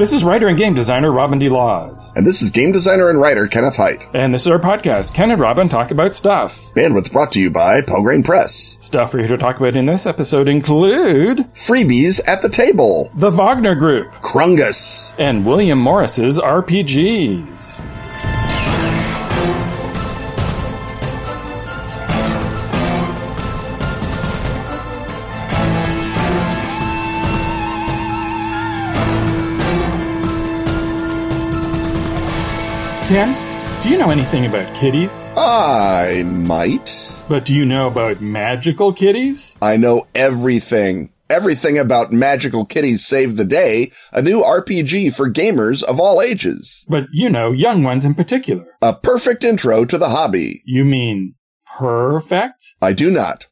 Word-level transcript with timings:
This 0.00 0.14
is 0.14 0.24
writer 0.24 0.48
and 0.48 0.56
game 0.56 0.72
designer 0.72 1.12
Robin 1.12 1.38
D. 1.38 1.50
Laws. 1.50 2.10
And 2.16 2.26
this 2.26 2.40
is 2.40 2.50
game 2.50 2.72
designer 2.72 3.10
and 3.10 3.20
writer 3.20 3.46
Kenneth 3.46 3.76
Hite. 3.76 4.06
And 4.14 4.32
this 4.32 4.40
is 4.40 4.48
our 4.48 4.58
podcast, 4.58 5.12
Ken 5.12 5.30
and 5.30 5.38
Robin 5.38 5.68
Talk 5.68 5.90
About 5.90 6.16
Stuff. 6.16 6.58
Bandwidth 6.74 7.12
brought 7.12 7.32
to 7.32 7.38
you 7.38 7.50
by 7.50 7.82
Pelgrane 7.82 8.24
Press. 8.24 8.78
Stuff 8.80 9.12
we're 9.12 9.20
here 9.20 9.36
to 9.36 9.36
talk 9.36 9.58
about 9.58 9.76
in 9.76 9.84
this 9.84 10.06
episode 10.06 10.48
include 10.48 11.40
Freebies 11.52 12.18
at 12.26 12.40
the 12.40 12.48
Table, 12.48 13.10
the 13.14 13.28
Wagner 13.28 13.74
Group, 13.74 14.10
Krungus, 14.22 15.12
and 15.18 15.44
William 15.44 15.78
Morris's 15.78 16.38
RPGs. 16.38 17.89
Ken, 33.10 33.82
do 33.82 33.88
you 33.88 33.98
know 33.98 34.10
anything 34.10 34.46
about 34.46 34.72
kitties? 34.76 35.10
I 35.36 36.22
might. 36.24 37.12
But 37.28 37.44
do 37.44 37.52
you 37.52 37.66
know 37.66 37.88
about 37.88 38.20
magical 38.20 38.92
kitties? 38.92 39.56
I 39.60 39.76
know 39.78 40.06
everything. 40.14 41.10
Everything 41.28 41.76
about 41.76 42.12
Magical 42.12 42.64
Kitties 42.64 43.04
Save 43.04 43.36
the 43.36 43.44
Day, 43.44 43.90
a 44.12 44.22
new 44.22 44.42
RPG 44.42 45.12
for 45.16 45.28
gamers 45.28 45.82
of 45.82 45.98
all 45.98 46.22
ages. 46.22 46.86
But 46.88 47.06
you 47.12 47.28
know, 47.28 47.50
young 47.50 47.82
ones 47.82 48.04
in 48.04 48.14
particular. 48.14 48.64
A 48.80 48.94
perfect 48.94 49.42
intro 49.42 49.84
to 49.84 49.98
the 49.98 50.10
hobby. 50.10 50.62
You 50.64 50.84
mean 50.84 51.34
perfect? 51.66 52.74
I 52.80 52.92
do 52.92 53.10
not. 53.10 53.46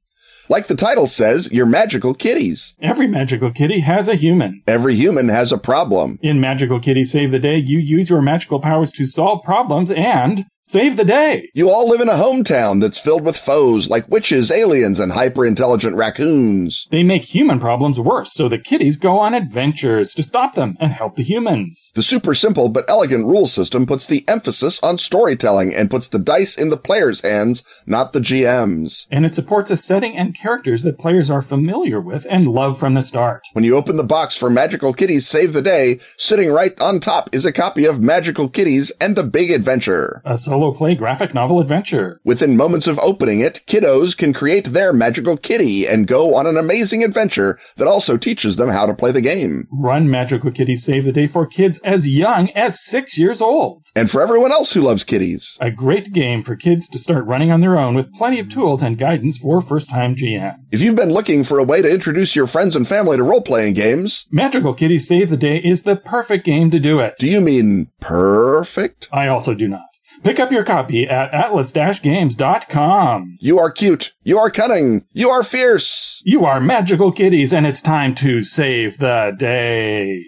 Like 0.51 0.67
the 0.67 0.75
title 0.75 1.07
says, 1.07 1.51
you're 1.53 1.67
magical 1.67 2.15
kitties. 2.15 2.75
Every 2.81 3.07
magical 3.07 3.51
kitty 3.51 3.81
has 3.81 4.09
a 4.09 4.15
human. 4.15 4.63
Every 4.67 4.95
human 4.95 5.29
has 5.29 5.53
a 5.53 5.59
problem. 5.59 6.19
In 6.23 6.41
Magical 6.41 6.81
Kitty 6.81 7.05
Save 7.05 7.33
the 7.33 7.39
Day, 7.39 7.57
you 7.57 7.79
use 7.79 8.09
your 8.09 8.23
magical 8.23 8.59
powers 8.59 8.91
to 8.93 9.05
solve 9.05 9.43
problems 9.45 9.91
and 9.91 10.47
save 10.69 10.99
the 10.99 11.05
day. 11.05 11.49
You 11.55 11.71
all 11.71 11.89
live 11.89 12.03
in 12.03 12.11
a 12.11 12.15
hometown 12.15 12.83
that's 12.83 12.99
filled 12.99 13.25
with 13.25 13.39
foes 13.39 13.89
like 13.89 14.07
witches, 14.11 14.51
aliens, 14.51 15.01
and 15.01 15.13
hyper 15.13 15.47
intelligent 15.47 15.97
raccoons. 15.97 16.87
They 16.91 17.03
make 17.03 17.25
human 17.25 17.59
problems 17.59 17.99
worse, 17.99 18.35
so 18.35 18.51
the 18.51 18.59
kitties 18.59 18.99
go 18.99 19.19
on 19.19 19.33
adventures 19.33 20.13
to 20.13 20.23
stop 20.23 20.57
them 20.57 20.77
and 20.79 20.93
help 20.93 21.17
the 21.17 21.23
humans. 21.23 21.91
The 21.95 22.03
super 22.03 22.35
simple 22.35 22.69
but 22.69 22.85
elegant 22.87 23.25
rule 23.25 23.47
system 23.47 23.87
puts 23.87 24.05
the 24.05 24.29
emphasis 24.29 24.79
on 24.83 24.99
storytelling 24.99 25.75
and 25.75 25.91
puts 25.91 26.09
the 26.09 26.19
dice 26.19 26.55
in 26.55 26.69
the 26.69 26.77
player's 26.77 27.23
hands, 27.23 27.63
not 27.87 28.13
the 28.13 28.21
GM's. 28.21 29.07
And 29.11 29.25
it 29.25 29.35
supports 29.35 29.71
a 29.71 29.77
setting 29.77 30.19
and 30.19 30.37
characters 30.37 30.83
that 30.83 30.99
players 30.99 31.31
are 31.31 31.41
familiar 31.41 31.99
with 31.99 32.27
and 32.29 32.47
love 32.47 32.79
from 32.79 32.93
the 32.93 33.01
start. 33.01 33.43
When 33.55 33.65
you 33.65 33.75
open 33.75 33.97
the 33.97 34.05
box 34.05 34.37
for 34.37 34.51
Magical 34.51 34.93
Kitties 34.93 35.27
Save 35.27 35.55
the 35.55 35.63
Day, 35.63 35.99
sitting 36.19 36.51
right 36.51 36.79
on 36.79 37.01
top 37.01 37.35
is 37.35 37.47
a 37.47 37.53
copy 37.53 37.87
of 37.87 38.03
Magical 38.03 38.51
Kitties 38.51 38.93
and 39.01 39.17
the 39.17 39.25
Big 39.25 39.51
Adventure. 39.51 40.21
A 40.27 40.37
solo 40.59 40.73
play 40.73 40.95
graphic 40.97 41.35
novel 41.35 41.61
adventure. 41.61 42.21
Within 42.25 42.57
moments 42.57 42.89
of 42.89 42.99
opening 42.99 43.39
it, 43.39 43.61
kiddos 43.69 44.17
can 44.17 44.33
create 44.33 44.67
their 44.73 44.93
magical 44.93 45.37
kitty 45.37 45.87
and 45.87 46.07
go 46.09 46.35
on 46.35 46.49
an 46.49 46.57
amazing 46.57 47.05
adventure 47.05 47.59
that 47.77 47.87
also 47.87 48.17
teaches 48.17 48.57
them 48.57 48.69
how 48.69 48.85
to 48.85 48.93
play 48.95 49.13
the 49.13 49.21
game. 49.21 49.69
Run 49.71 50.11
Magical 50.11 50.51
Kitty 50.51 50.75
Save 50.75 51.05
the 51.05 51.13
Day 51.13 51.29
for 51.29 51.47
kids 51.47 51.79
as 51.85 52.09
young 52.09 52.51
as 52.51 52.85
six 52.85 53.17
years 53.17 53.41
old. 53.41 53.85
And 53.95 54.11
for 54.11 54.21
everyone 54.21 54.51
else 54.51 54.73
who 54.73 54.81
loves 54.81 55.05
kitties. 55.05 55.57
A 55.61 55.71
great 55.71 56.13
game 56.13 56.43
for 56.43 56.57
kids 56.57 56.89
to 56.89 56.99
start 56.99 57.25
running 57.25 57.53
on 57.53 57.61
their 57.61 57.79
own 57.79 57.95
with 57.95 58.13
plenty 58.15 58.41
of 58.41 58.49
tools 58.49 58.83
and 58.83 58.99
guidance 58.99 59.39
for 59.39 59.61
first 59.63 59.89
time 59.89 60.17
GM. 60.17 60.57
If 60.73 60.81
you've 60.81 60.97
been 60.97 61.13
looking 61.13 61.45
for 61.45 61.61
a 61.61 61.65
way 61.65 61.83
to 61.83 61.89
introduce 61.91 62.35
your 62.35 62.49
friends 62.49 62.75
and 62.75 62.89
family 62.89 63.17
to 63.17 63.23
role 63.23 63.43
playing 63.43 63.75
games, 63.75 64.27
Magical 64.33 64.75
Kitty 64.75 64.99
Save 64.99 65.31
the 65.31 65.37
Day 65.37 65.59
is 65.59 65.83
the 65.83 65.95
perfect 65.95 66.45
game 66.45 66.73
to 66.73 66.81
do 66.81 66.99
it. 66.99 67.15
do 67.19 67.29
you 67.29 67.41
mean 67.41 67.89
perfect? 68.01 69.09
I 69.13 69.29
also 69.29 69.55
do 69.55 69.69
not. 69.69 69.83
Pick 70.23 70.41
up 70.41 70.51
your 70.51 70.65
copy 70.65 71.09
at 71.09 71.33
atlas-games.com. 71.33 73.39
You 73.41 73.59
are 73.59 73.71
cute. 73.71 74.13
You 74.25 74.39
are 74.39 74.51
cunning. 74.51 75.05
You 75.13 75.31
are 75.31 75.43
fierce. 75.43 76.21
You 76.25 76.45
are 76.45 76.61
magical 76.61 77.13
kitties, 77.13 77.53
and 77.53 77.67
it's 77.67 77.81
time 77.81 78.15
to 78.17 78.43
save 78.43 78.99
the 78.99 79.35
day. 79.39 80.23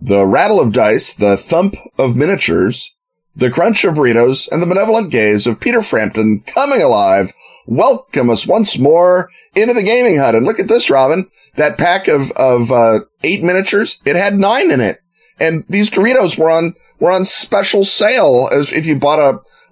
The 0.00 0.26
rattle 0.26 0.58
of 0.58 0.72
dice, 0.72 1.14
the 1.14 1.36
thump 1.36 1.76
of 1.96 2.16
miniatures, 2.16 2.92
the 3.36 3.50
crunch 3.50 3.84
of 3.84 3.94
burritos, 3.94 4.48
and 4.50 4.60
the 4.60 4.66
benevolent 4.66 5.10
gaze 5.10 5.46
of 5.46 5.60
Peter 5.60 5.80
Frampton 5.80 6.40
coming 6.40 6.82
alive 6.82 7.32
welcome 7.66 8.30
us 8.30 8.46
once 8.46 8.78
more 8.78 9.28
into 9.54 9.74
the 9.74 9.82
gaming 9.82 10.18
hut. 10.18 10.34
And 10.34 10.46
look 10.46 10.58
at 10.58 10.68
this, 10.68 10.90
Robin. 10.90 11.28
That 11.56 11.78
pack 11.78 12.08
of, 12.08 12.30
of, 12.32 12.70
uh, 12.72 13.00
eight 13.24 13.42
miniatures, 13.42 14.00
it 14.04 14.16
had 14.16 14.38
nine 14.38 14.70
in 14.70 14.80
it. 14.80 14.98
And 15.40 15.64
these 15.68 15.90
Doritos 15.90 16.38
were 16.38 16.50
on, 16.50 16.74
were 17.00 17.10
on 17.10 17.24
special 17.24 17.84
sale 17.84 18.48
as 18.52 18.72
if 18.72 18.86
you 18.86 18.96
bought 18.96 19.18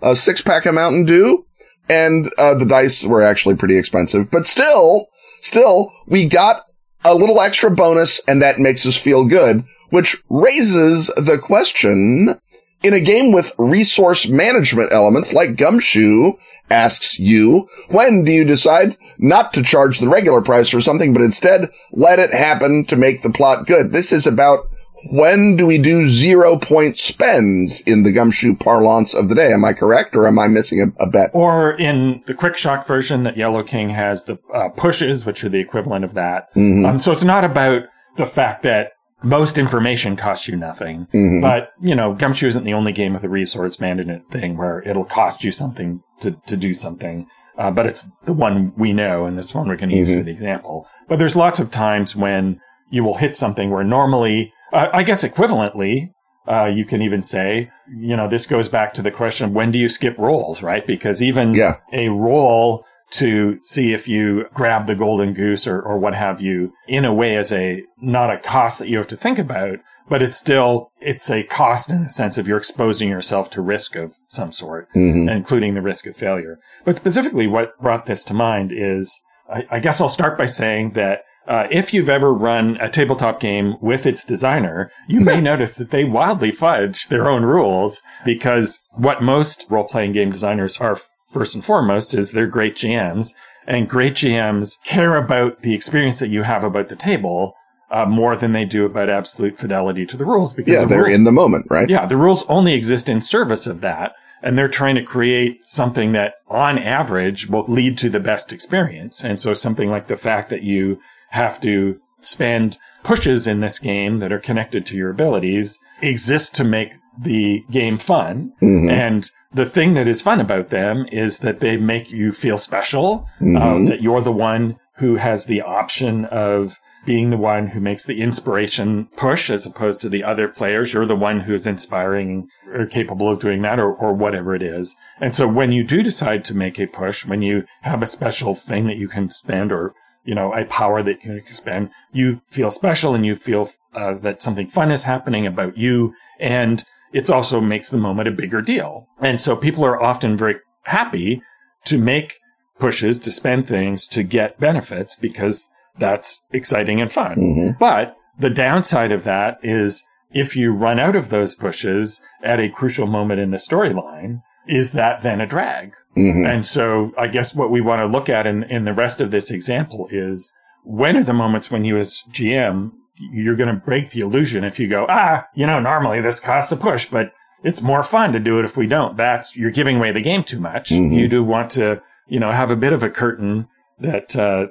a, 0.02 0.10
a 0.10 0.16
six 0.16 0.42
pack 0.42 0.66
of 0.66 0.74
Mountain 0.74 1.06
Dew. 1.06 1.46
And, 1.88 2.30
uh, 2.38 2.54
the 2.54 2.66
dice 2.66 3.04
were 3.04 3.22
actually 3.22 3.56
pretty 3.56 3.76
expensive, 3.76 4.30
but 4.30 4.46
still, 4.46 5.08
still, 5.40 5.92
we 6.06 6.28
got 6.28 6.62
a 7.04 7.14
little 7.14 7.40
extra 7.40 7.70
bonus 7.70 8.20
and 8.28 8.42
that 8.42 8.58
makes 8.58 8.86
us 8.86 8.96
feel 8.96 9.24
good, 9.24 9.64
which 9.90 10.22
raises 10.28 11.06
the 11.16 11.38
question, 11.38 12.38
in 12.82 12.94
a 12.94 13.00
game 13.00 13.32
with 13.32 13.52
resource 13.58 14.26
management 14.28 14.92
elements 14.92 15.32
like 15.32 15.56
Gumshoe 15.56 16.32
asks 16.70 17.18
you, 17.18 17.68
when 17.88 18.24
do 18.24 18.32
you 18.32 18.44
decide 18.44 18.96
not 19.18 19.52
to 19.54 19.62
charge 19.62 19.98
the 19.98 20.08
regular 20.08 20.40
price 20.40 20.68
for 20.68 20.80
something, 20.80 21.12
but 21.12 21.22
instead 21.22 21.68
let 21.92 22.18
it 22.18 22.32
happen 22.32 22.84
to 22.86 22.96
make 22.96 23.22
the 23.22 23.30
plot 23.30 23.66
good? 23.66 23.92
This 23.92 24.12
is 24.12 24.26
about 24.26 24.66
when 25.10 25.56
do 25.56 25.66
we 25.66 25.78
do 25.78 26.06
zero 26.06 26.58
point 26.58 26.98
spends 26.98 27.80
in 27.82 28.02
the 28.02 28.12
Gumshoe 28.12 28.54
parlance 28.54 29.14
of 29.14 29.28
the 29.28 29.34
day? 29.34 29.52
Am 29.52 29.64
I 29.64 29.72
correct 29.72 30.14
or 30.14 30.26
am 30.26 30.38
I 30.38 30.46
missing 30.48 30.80
a, 30.80 31.02
a 31.02 31.06
bet? 31.08 31.30
Or 31.32 31.72
in 31.72 32.22
the 32.26 32.34
Quick 32.34 32.56
Shock 32.56 32.86
version 32.86 33.22
that 33.24 33.36
Yellow 33.36 33.62
King 33.62 33.90
has 33.90 34.24
the 34.24 34.38
uh, 34.54 34.68
pushes, 34.70 35.24
which 35.24 35.42
are 35.42 35.48
the 35.48 35.60
equivalent 35.60 36.04
of 36.04 36.14
that. 36.14 36.54
Mhm. 36.54 36.86
Um, 36.86 37.00
so 37.00 37.12
it's 37.12 37.22
not 37.22 37.44
about 37.44 37.84
the 38.16 38.26
fact 38.26 38.62
that 38.62 38.92
most 39.22 39.58
information 39.58 40.16
costs 40.16 40.48
you 40.48 40.56
nothing. 40.56 41.06
Mhm. 41.12 41.40
But, 41.42 41.70
you 41.80 41.94
know, 41.94 42.14
Gumshoe 42.14 42.46
isn't 42.48 42.64
the 42.64 42.74
only 42.74 42.92
game 42.92 43.12
with 43.14 43.24
a 43.24 43.28
resource 43.28 43.78
management 43.80 44.30
thing 44.30 44.56
where 44.56 44.82
it'll 44.86 45.04
cost 45.04 45.44
you 45.44 45.52
something 45.52 46.00
to, 46.20 46.32
to 46.46 46.56
do 46.56 46.74
something. 46.74 47.26
Uh, 47.58 47.70
but 47.70 47.84
it's 47.86 48.08
the 48.24 48.32
one 48.32 48.72
we 48.76 48.92
know, 48.92 49.26
and 49.26 49.38
it's 49.38 49.54
one 49.54 49.68
we're 49.68 49.76
going 49.76 49.90
to 49.90 49.96
use 49.96 50.08
Mhm. 50.08 50.18
for 50.18 50.24
the 50.24 50.30
example. 50.30 50.86
But 51.08 51.18
there's 51.18 51.36
lots 51.36 51.58
of 51.60 51.70
times 51.70 52.16
when 52.16 52.58
you 52.88 53.04
will 53.04 53.14
hit 53.18 53.36
something 53.36 53.70
where 53.70 53.84
normally, 53.84 54.52
uh, 54.72 54.88
I 54.92 55.02
guess 55.02 55.22
equivalently, 55.22 56.10
uh, 56.48 56.64
you 56.66 56.84
can 56.86 57.02
even 57.02 57.22
say, 57.22 57.70
you 57.94 58.16
know, 58.16 58.26
this 58.26 58.46
goes 58.46 58.68
back 58.68 58.94
to 58.94 59.02
the 59.02 59.10
question 59.10 59.46
of 59.46 59.52
when 59.52 59.70
do 59.70 59.78
you 59.78 59.88
skip 59.88 60.16
rolls, 60.18 60.62
right? 60.62 60.86
Because 60.86 61.20
even 61.22 61.54
Yeah. 61.54 61.74
a 61.92 62.08
roll 62.08 62.84
to 63.12 63.58
see 63.62 63.92
if 63.92 64.06
you 64.08 64.44
grab 64.54 64.86
the 64.86 64.94
golden 64.94 65.34
goose 65.34 65.66
or, 65.66 65.80
or 65.80 65.98
what 65.98 66.14
have 66.14 66.40
you 66.40 66.72
in 66.86 67.04
a 67.04 67.12
way 67.14 67.36
as 67.36 67.52
a 67.52 67.82
not 68.00 68.30
a 68.32 68.38
cost 68.38 68.78
that 68.78 68.88
you 68.88 68.96
have 68.98 69.08
to 69.08 69.16
think 69.16 69.38
about 69.38 69.78
but 70.08 70.22
it's 70.22 70.36
still 70.36 70.90
it's 71.00 71.30
a 71.30 71.42
cost 71.44 71.88
in 71.90 72.02
the 72.04 72.08
sense 72.08 72.36
of 72.38 72.46
you're 72.48 72.58
exposing 72.58 73.08
yourself 73.08 73.48
to 73.50 73.60
risk 73.60 73.94
of 73.96 74.14
some 74.26 74.52
sort 74.52 74.88
Mhm. 74.94 75.30
including 75.30 75.74
the 75.74 75.82
risk 75.82 76.06
of 76.06 76.16
failure 76.16 76.58
but 76.84 76.96
specifically 76.96 77.46
what 77.46 77.78
brought 77.80 78.06
this 78.06 78.22
to 78.24 78.34
mind 78.34 78.72
is 78.72 79.20
i, 79.52 79.64
I 79.70 79.78
guess 79.80 80.00
i'll 80.00 80.08
start 80.08 80.36
by 80.38 80.46
saying 80.46 80.92
that 80.92 81.20
uh, 81.48 81.66
if 81.70 81.92
you've 81.92 82.08
ever 82.10 82.32
run 82.32 82.76
a 82.80 82.88
tabletop 82.88 83.40
game 83.40 83.74
with 83.80 84.06
its 84.06 84.22
designer, 84.22 84.92
you 85.08 85.20
may 85.20 85.40
notice 85.50 85.74
that 85.76 85.90
they 85.90 86.04
wildly 86.04 86.52
fudge 86.52 87.08
their 87.08 87.28
own 87.28 87.42
rules 87.42 88.02
because 88.24 88.78
what 88.92 89.20
most 89.22 89.66
role 89.68 89.82
playing 89.82 90.12
game 90.12 90.30
designers 90.30 90.80
are 90.80 90.96
first 91.32 91.54
and 91.54 91.64
foremost 91.64 92.14
is 92.14 92.32
they're 92.32 92.46
great 92.46 92.74
GMs 92.76 93.34
and 93.66 93.88
great 93.88 94.14
GMs 94.14 94.76
care 94.84 95.16
about 95.16 95.62
the 95.62 95.74
experience 95.74 96.18
that 96.18 96.28
you 96.30 96.42
have 96.42 96.64
about 96.64 96.88
the 96.88 96.96
table 96.96 97.54
uh, 97.90 98.04
more 98.06 98.36
than 98.36 98.52
they 98.52 98.64
do 98.64 98.84
about 98.84 99.10
absolute 99.10 99.58
fidelity 99.58 100.06
to 100.06 100.16
the 100.16 100.24
rules 100.24 100.54
because 100.54 100.72
Yeah, 100.72 100.80
the 100.82 100.86
they're 100.86 101.02
rules, 101.04 101.14
in 101.14 101.24
the 101.24 101.32
moment, 101.32 101.66
right? 101.70 101.88
yeah 101.88 102.06
the 102.06 102.16
rules 102.16 102.44
only 102.48 102.74
exist 102.74 103.08
in 103.08 103.20
service 103.20 103.66
of 103.66 103.80
that 103.80 104.12
and 104.42 104.56
they're 104.56 104.68
trying 104.68 104.94
to 104.94 105.02
create 105.02 105.60
something 105.68 106.12
that 106.12 106.34
on 106.48 106.78
average 106.78 107.48
will 107.48 107.64
lead 107.68 107.98
to 107.98 108.08
the 108.08 108.20
best 108.20 108.52
experience 108.52 109.22
and 109.24 109.40
so 109.40 109.54
something 109.54 109.90
like 109.90 110.06
the 110.06 110.16
fact 110.16 110.48
that 110.50 110.62
you 110.62 110.98
have 111.30 111.60
to 111.60 111.98
spend 112.22 112.78
pushes 113.02 113.46
in 113.46 113.60
this 113.60 113.78
game 113.78 114.18
that 114.18 114.32
are 114.32 114.38
connected 114.38 114.86
to 114.86 114.96
your 114.96 115.10
abilities 115.10 115.78
exist 116.02 116.54
to 116.54 116.64
make 116.64 116.94
the 117.22 117.62
game 117.70 117.98
fun 117.98 118.52
Mhm. 118.62 118.90
and 118.90 119.30
the 119.52 119.64
thing 119.66 119.94
that 119.94 120.08
is 120.08 120.22
fun 120.22 120.40
about 120.40 120.70
them 120.70 121.06
is 121.12 121.40
that 121.40 121.60
they 121.60 121.76
make 121.76 122.10
you 122.12 122.32
feel 122.32 122.56
special, 122.56 123.26
uh, 123.40 123.44
Mhm. 123.44 123.88
that 123.88 124.00
you're 124.02 124.22
the 124.22 124.32
one 124.32 124.76
who 124.98 125.16
has 125.16 125.46
the 125.46 125.60
option 125.60 126.24
of 126.26 126.78
being 127.06 127.30
the 127.30 127.36
one 127.36 127.68
who 127.68 127.80
makes 127.80 128.04
the 128.04 128.20
inspiration 128.20 129.08
push 129.16 129.48
as 129.50 129.64
opposed 129.64 130.00
to 130.02 130.08
the 130.08 130.22
other 130.22 130.46
players. 130.48 130.92
You're 130.92 131.06
the 131.06 131.16
one 131.16 131.40
who's 131.40 131.66
inspiring 131.66 132.46
or 132.74 132.84
capable 132.86 133.30
of 133.30 133.40
doing 133.40 133.62
that 133.62 133.78
or, 133.78 133.90
or 133.92 134.12
whatever 134.12 134.54
it 134.54 134.62
is. 134.62 134.94
And 135.20 135.34
so 135.34 135.48
when 135.48 135.72
you 135.72 135.82
do 135.82 136.02
decide 136.02 136.44
to 136.44 136.54
make 136.56 136.78
a 136.78 136.86
push, 136.86 137.26
when 137.26 137.40
you 137.42 137.64
have 137.82 138.02
a 138.02 138.06
special 138.06 138.54
thing 138.54 138.86
that 138.86 138.98
you 138.98 139.08
can 139.08 139.30
spend 139.30 139.72
or 139.72 139.94
you 140.22 140.34
know, 140.34 140.52
a 140.52 140.66
power 140.66 141.02
that 141.02 141.24
you 141.24 141.40
can 141.40 141.54
spend, 141.54 141.88
you 142.12 142.42
feel 142.50 142.70
special 142.70 143.14
and 143.14 143.24
you 143.24 143.34
feel 143.34 143.70
uh, 143.94 144.12
that 144.20 144.42
something 144.42 144.66
fun 144.66 144.90
is 144.90 145.04
happening 145.04 145.46
about 145.46 145.78
you. 145.78 146.12
And 146.38 146.84
it 147.12 147.30
also 147.30 147.60
makes 147.60 147.88
the 147.88 147.96
moment 147.96 148.28
a 148.28 148.32
bigger 148.32 148.62
deal. 148.62 149.06
And 149.20 149.40
so 149.40 149.56
people 149.56 149.84
are 149.84 150.00
often 150.00 150.36
very 150.36 150.56
happy 150.84 151.42
to 151.86 151.98
make 151.98 152.38
pushes, 152.78 153.18
to 153.20 153.32
spend 153.32 153.66
things, 153.66 154.06
to 154.08 154.22
get 154.22 154.58
benefits 154.60 155.16
because 155.16 155.66
that's 155.98 156.44
exciting 156.52 157.00
and 157.00 157.12
fun. 157.12 157.36
Mhm. 157.36 157.78
But 157.78 158.16
the 158.38 158.50
downside 158.50 159.12
of 159.12 159.24
that 159.24 159.58
is 159.62 160.04
if 160.32 160.56
you 160.56 160.72
run 160.72 160.98
out 160.98 161.16
of 161.16 161.28
those 161.28 161.54
pushes 161.54 162.22
at 162.42 162.60
a 162.60 162.68
crucial 162.68 163.06
moment 163.06 163.40
in 163.40 163.50
the 163.50 163.56
storyline, 163.56 164.40
is 164.66 164.92
that 164.92 165.22
then 165.22 165.40
a 165.40 165.46
drag? 165.46 165.92
Mhm. 166.16 166.46
And 166.48 166.66
so 166.66 167.12
I 167.18 167.26
guess 167.26 167.54
what 167.54 167.70
we 167.70 167.80
want 167.80 168.00
to 168.00 168.06
look 168.06 168.28
at 168.28 168.46
in, 168.46 168.62
in 168.64 168.84
the 168.84 168.94
rest 168.94 169.20
of 169.20 169.30
this 169.30 169.50
example 169.50 170.08
is 170.10 170.52
when 170.84 171.16
are 171.16 171.24
the 171.24 171.34
moments 171.34 171.70
when 171.70 171.84
you 171.84 171.98
as 171.98 172.22
GM, 172.32 172.92
you're 173.32 173.56
going 173.56 173.68
to 173.74 173.80
break 173.80 174.10
the 174.10 174.20
illusion 174.20 174.64
if 174.64 174.78
you 174.78 174.88
go, 174.88 175.06
ah, 175.08 175.46
you 175.54 175.66
know, 175.66 175.78
normally 175.80 176.20
this 176.20 176.40
costs 176.40 176.72
a 176.72 176.76
push, 176.76 177.06
but 177.06 177.32
it's 177.62 177.82
more 177.82 178.02
fun 178.02 178.32
to 178.32 178.40
do 178.40 178.58
it 178.58 178.64
if 178.64 178.76
we 178.76 178.86
don't. 178.86 179.16
That's, 179.16 179.54
you're 179.56 179.70
giving 179.70 179.96
away 179.98 180.12
the 180.12 180.22
game 180.22 180.42
too 180.44 180.58
much. 180.60 180.90
Mhm. 180.90 181.12
You 181.14 181.28
do 181.28 181.44
want 181.44 181.70
to, 181.72 182.00
you 182.28 182.40
know, 182.40 182.50
have 182.52 182.70
a 182.70 182.76
bit 182.76 182.92
of 182.92 183.02
a 183.02 183.10
curtain 183.10 183.68
that, 183.98 184.34
uh, 184.36 184.68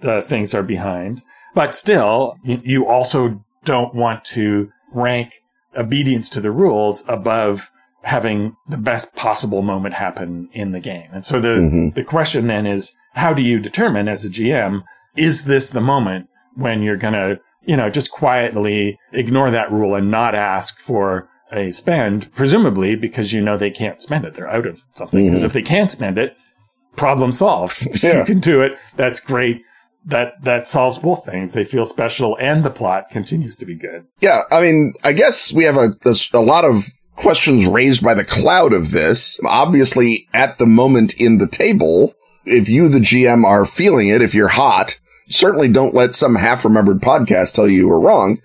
the 0.00 0.22
things 0.22 0.54
are 0.54 0.62
behind, 0.62 1.22
but 1.54 1.74
still 1.74 2.36
you, 2.44 2.60
you 2.62 2.86
also 2.86 3.42
don't 3.64 3.94
want 3.94 4.24
to 4.26 4.70
rank 4.92 5.42
obedience 5.76 6.30
to 6.30 6.40
the 6.40 6.52
rules 6.52 7.02
above 7.08 7.70
having 8.02 8.56
the 8.68 8.76
best 8.76 9.16
possible 9.16 9.60
moment 9.62 9.94
happen 9.94 10.48
in 10.52 10.70
the 10.70 10.80
game. 10.80 11.08
And 11.12 11.24
so 11.24 11.40
the, 11.40 11.48
Mhm. 11.56 11.94
the 11.94 12.04
question 12.04 12.46
then 12.46 12.64
is, 12.66 12.94
how 13.14 13.34
do 13.34 13.42
you 13.42 13.58
determine 13.58 14.06
as 14.08 14.24
a 14.24 14.30
GM, 14.30 14.84
is 15.16 15.44
this 15.44 15.68
the 15.70 15.80
moment 15.80 16.28
when 16.54 16.80
you're 16.82 16.96
going 16.96 17.14
to, 17.14 17.40
you 17.68 17.76
know, 17.76 17.88
just 17.90 18.10
quietly 18.10 18.98
ignore 19.12 19.50
that 19.50 19.70
rule 19.70 19.94
and 19.94 20.10
not 20.10 20.34
ask 20.34 20.78
for 20.80 21.28
a 21.52 21.70
spend, 21.70 22.32
presumably 22.34 22.94
because 22.96 23.32
you 23.32 23.40
know 23.40 23.56
they 23.56 23.70
can't 23.70 24.02
spend 24.02 24.24
it. 24.24 24.34
They're 24.34 24.50
out 24.50 24.66
of 24.66 24.82
something. 24.94 25.26
Because 25.26 25.42
Mhm. 25.42 25.46
if 25.46 25.52
they 25.52 25.62
can't 25.62 25.90
spend 25.90 26.18
it, 26.18 26.36
problem 26.96 27.30
solved. 27.32 27.86
Yeah. 28.02 28.18
you 28.20 28.24
can 28.24 28.40
do 28.40 28.60
it. 28.62 28.72
That's 28.96 29.20
great. 29.20 29.62
That, 30.06 30.42
that 30.44 30.66
solves 30.66 30.98
both 30.98 31.26
things. 31.26 31.52
They 31.52 31.64
feel 31.64 31.84
special 31.84 32.36
and 32.40 32.64
the 32.64 32.70
plot 32.70 33.10
continues 33.10 33.56
to 33.56 33.66
be 33.66 33.74
good. 33.74 34.04
Yeah, 34.20 34.40
I 34.50 34.60
mean, 34.62 34.94
I 35.04 35.12
guess 35.12 35.52
we 35.52 35.64
have 35.64 35.76
a, 35.76 35.90
a, 36.06 36.14
a 36.32 36.40
lot 36.40 36.64
of 36.64 36.86
questions 37.16 37.66
raised 37.66 38.02
by 38.02 38.14
the 38.14 38.24
cloud 38.24 38.72
of 38.72 38.90
this. 38.92 39.38
Obviously, 39.46 40.26
at 40.32 40.56
the 40.58 40.66
moment 40.66 41.12
in 41.20 41.36
the 41.38 41.48
table, 41.48 42.14
if 42.46 42.68
you, 42.70 42.88
the 42.88 43.00
GM, 43.00 43.44
are 43.44 43.66
feeling 43.66 44.08
it, 44.08 44.22
if 44.22 44.34
you're 44.34 44.48
hot, 44.48 44.98
certainly 45.28 45.68
don't 45.68 45.94
let 45.94 46.14
some 46.14 46.34
half 46.34 46.64
remembered 46.64 47.00
podcast 47.00 47.54
tell 47.54 47.68
you 47.68 47.78
you 47.78 47.88
were 47.88 48.00
wrong. 48.00 48.38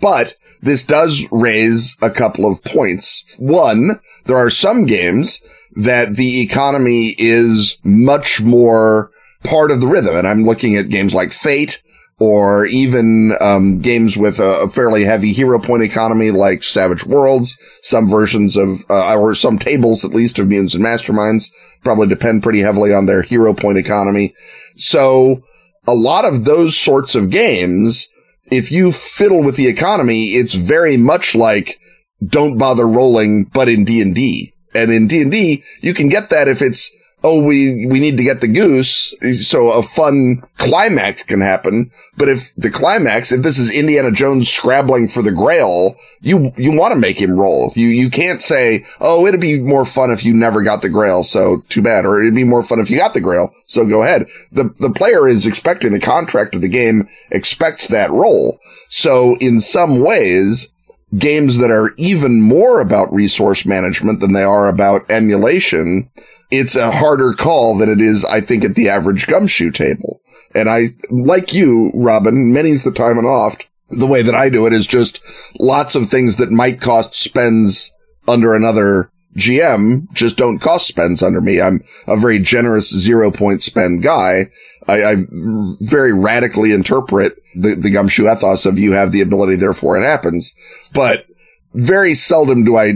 But 0.00 0.34
this 0.60 0.84
does 0.84 1.24
raise 1.30 1.96
a 2.02 2.10
couple 2.10 2.50
of 2.50 2.62
points. 2.64 3.36
One, 3.38 4.00
there 4.24 4.36
are 4.36 4.50
some 4.50 4.84
games 4.84 5.40
that 5.74 6.16
the 6.16 6.40
economy 6.40 7.14
is 7.18 7.78
much 7.82 8.40
more 8.40 9.10
part 9.44 9.70
of 9.70 9.80
the 9.80 9.86
rhythm. 9.86 10.16
And 10.16 10.26
I'm 10.26 10.44
looking 10.44 10.76
at 10.76 10.88
games 10.88 11.14
like 11.14 11.32
Fate, 11.32 11.82
or 12.18 12.64
even 12.66 13.36
um, 13.42 13.78
games 13.80 14.16
with 14.16 14.38
a, 14.38 14.62
a 14.62 14.68
fairly 14.68 15.04
heavy 15.04 15.32
hero 15.32 15.58
point 15.58 15.82
economy 15.82 16.30
like 16.30 16.62
Savage 16.62 17.04
Worlds. 17.04 17.58
Some 17.82 18.08
versions 18.08 18.56
of, 18.56 18.84
uh, 18.88 19.18
or 19.18 19.34
some 19.34 19.58
tables 19.58 20.04
at 20.04 20.14
least 20.14 20.38
of 20.38 20.48
Mutants 20.48 20.74
and 20.74 20.84
Masterminds 20.84 21.50
probably 21.84 22.06
depend 22.06 22.42
pretty 22.42 22.60
heavily 22.60 22.92
on 22.92 23.06
their 23.06 23.22
hero 23.22 23.52
point 23.52 23.78
economy. 23.78 24.34
So 24.76 25.42
a 25.86 25.94
lot 25.94 26.24
of 26.24 26.44
those 26.44 26.78
sorts 26.78 27.14
of 27.14 27.30
games, 27.30 28.08
if 28.50 28.70
you 28.70 28.92
fiddle 28.92 29.42
with 29.42 29.56
the 29.56 29.66
economy, 29.66 30.30
it's 30.30 30.54
very 30.54 30.96
much 30.96 31.34
like 31.34 31.78
don't 32.24 32.58
bother 32.58 32.86
rolling, 32.86 33.44
but 33.44 33.68
in 33.68 33.84
D 33.84 34.00
and 34.00 34.14
D. 34.14 34.52
And 34.74 34.90
in 34.90 35.06
D 35.06 35.22
and 35.22 35.30
D, 35.30 35.62
you 35.80 35.94
can 35.94 36.08
get 36.08 36.30
that 36.30 36.48
if 36.48 36.62
it's 36.62 36.90
oh, 37.24 37.42
we, 37.42 37.86
we 37.86 37.98
need 37.98 38.16
to 38.16 38.22
get 38.22 38.40
the 38.40 38.48
goose. 38.48 39.14
So 39.42 39.70
a 39.70 39.82
fun 39.82 40.42
climax 40.58 41.24
can 41.24 41.40
happen. 41.40 41.90
But 42.16 42.28
if 42.28 42.54
the 42.56 42.70
climax, 42.70 43.32
if 43.32 43.42
this 43.42 43.58
is 43.58 43.74
Indiana 43.74 44.12
Jones 44.12 44.48
scrabbling 44.48 45.08
for 45.08 45.22
the 45.22 45.32
grail, 45.32 45.96
you, 46.20 46.52
you 46.56 46.70
want 46.76 46.94
to 46.94 47.00
make 47.00 47.20
him 47.20 47.38
roll. 47.38 47.72
You, 47.74 47.88
you 47.88 48.10
can't 48.10 48.40
say, 48.40 48.84
oh, 49.00 49.26
it'd 49.26 49.40
be 49.40 49.58
more 49.60 49.84
fun 49.84 50.10
if 50.10 50.24
you 50.24 50.34
never 50.34 50.62
got 50.62 50.82
the 50.82 50.88
grail. 50.88 51.24
So 51.24 51.64
too 51.68 51.82
bad. 51.82 52.04
Or 52.04 52.20
it'd 52.20 52.34
be 52.34 52.44
more 52.44 52.62
fun 52.62 52.80
if 52.80 52.90
you 52.90 52.96
got 52.96 53.14
the 53.14 53.20
grail. 53.20 53.52
So 53.66 53.84
go 53.84 54.02
ahead. 54.02 54.28
The, 54.52 54.74
the 54.78 54.90
player 54.90 55.28
is 55.28 55.46
expecting 55.46 55.92
the 55.92 56.00
contract 56.00 56.54
of 56.54 56.60
the 56.60 56.68
game 56.68 57.08
expects 57.30 57.88
that 57.88 58.10
roll. 58.10 58.60
So 58.88 59.36
in 59.40 59.58
some 59.58 60.00
ways, 60.00 60.68
games 61.18 61.58
that 61.58 61.70
are 61.70 61.92
even 61.96 62.40
more 62.40 62.80
about 62.80 63.12
resource 63.12 63.64
management 63.64 64.20
than 64.20 64.32
they 64.32 64.42
are 64.42 64.68
about 64.68 65.10
emulation, 65.10 66.10
it's 66.50 66.76
a 66.76 66.90
harder 66.90 67.32
call 67.32 67.76
than 67.76 67.90
it 67.90 68.00
is, 68.00 68.24
I 68.24 68.40
think, 68.40 68.64
at 68.64 68.74
the 68.74 68.88
average 68.88 69.26
gumshoe 69.26 69.70
table. 69.70 70.20
And 70.54 70.68
I, 70.68 70.88
like 71.10 71.52
you, 71.52 71.90
Robin, 71.94 72.52
many's 72.52 72.84
the 72.84 72.92
time 72.92 73.18
and 73.18 73.26
oft, 73.26 73.66
the 73.90 74.06
way 74.06 74.22
that 74.22 74.34
I 74.34 74.48
do 74.48 74.66
it 74.66 74.72
is 74.72 74.86
just 74.86 75.20
lots 75.58 75.94
of 75.94 76.08
things 76.08 76.36
that 76.36 76.50
might 76.50 76.80
cost 76.80 77.14
spends 77.14 77.92
under 78.26 78.54
another 78.54 79.10
GM 79.36 80.10
just 80.12 80.36
don't 80.36 80.58
cost 80.58 80.88
spends 80.88 81.22
under 81.22 81.40
me. 81.40 81.60
I'm 81.60 81.84
a 82.06 82.16
very 82.16 82.38
generous 82.38 82.88
zero 82.90 83.30
point 83.30 83.62
spend 83.62 84.02
guy. 84.02 84.50
I, 84.88 85.04
I 85.04 85.16
very 85.80 86.12
radically 86.12 86.72
interpret 86.72 87.34
the, 87.54 87.74
the 87.74 87.90
gumshoe 87.90 88.30
ethos 88.30 88.64
of 88.64 88.78
you 88.78 88.92
have 88.92 89.12
the 89.12 89.20
ability, 89.20 89.56
therefore 89.56 89.98
it 89.98 90.04
happens. 90.04 90.54
But 90.94 91.26
very 91.76 92.14
seldom 92.14 92.64
do 92.64 92.76
I, 92.76 92.86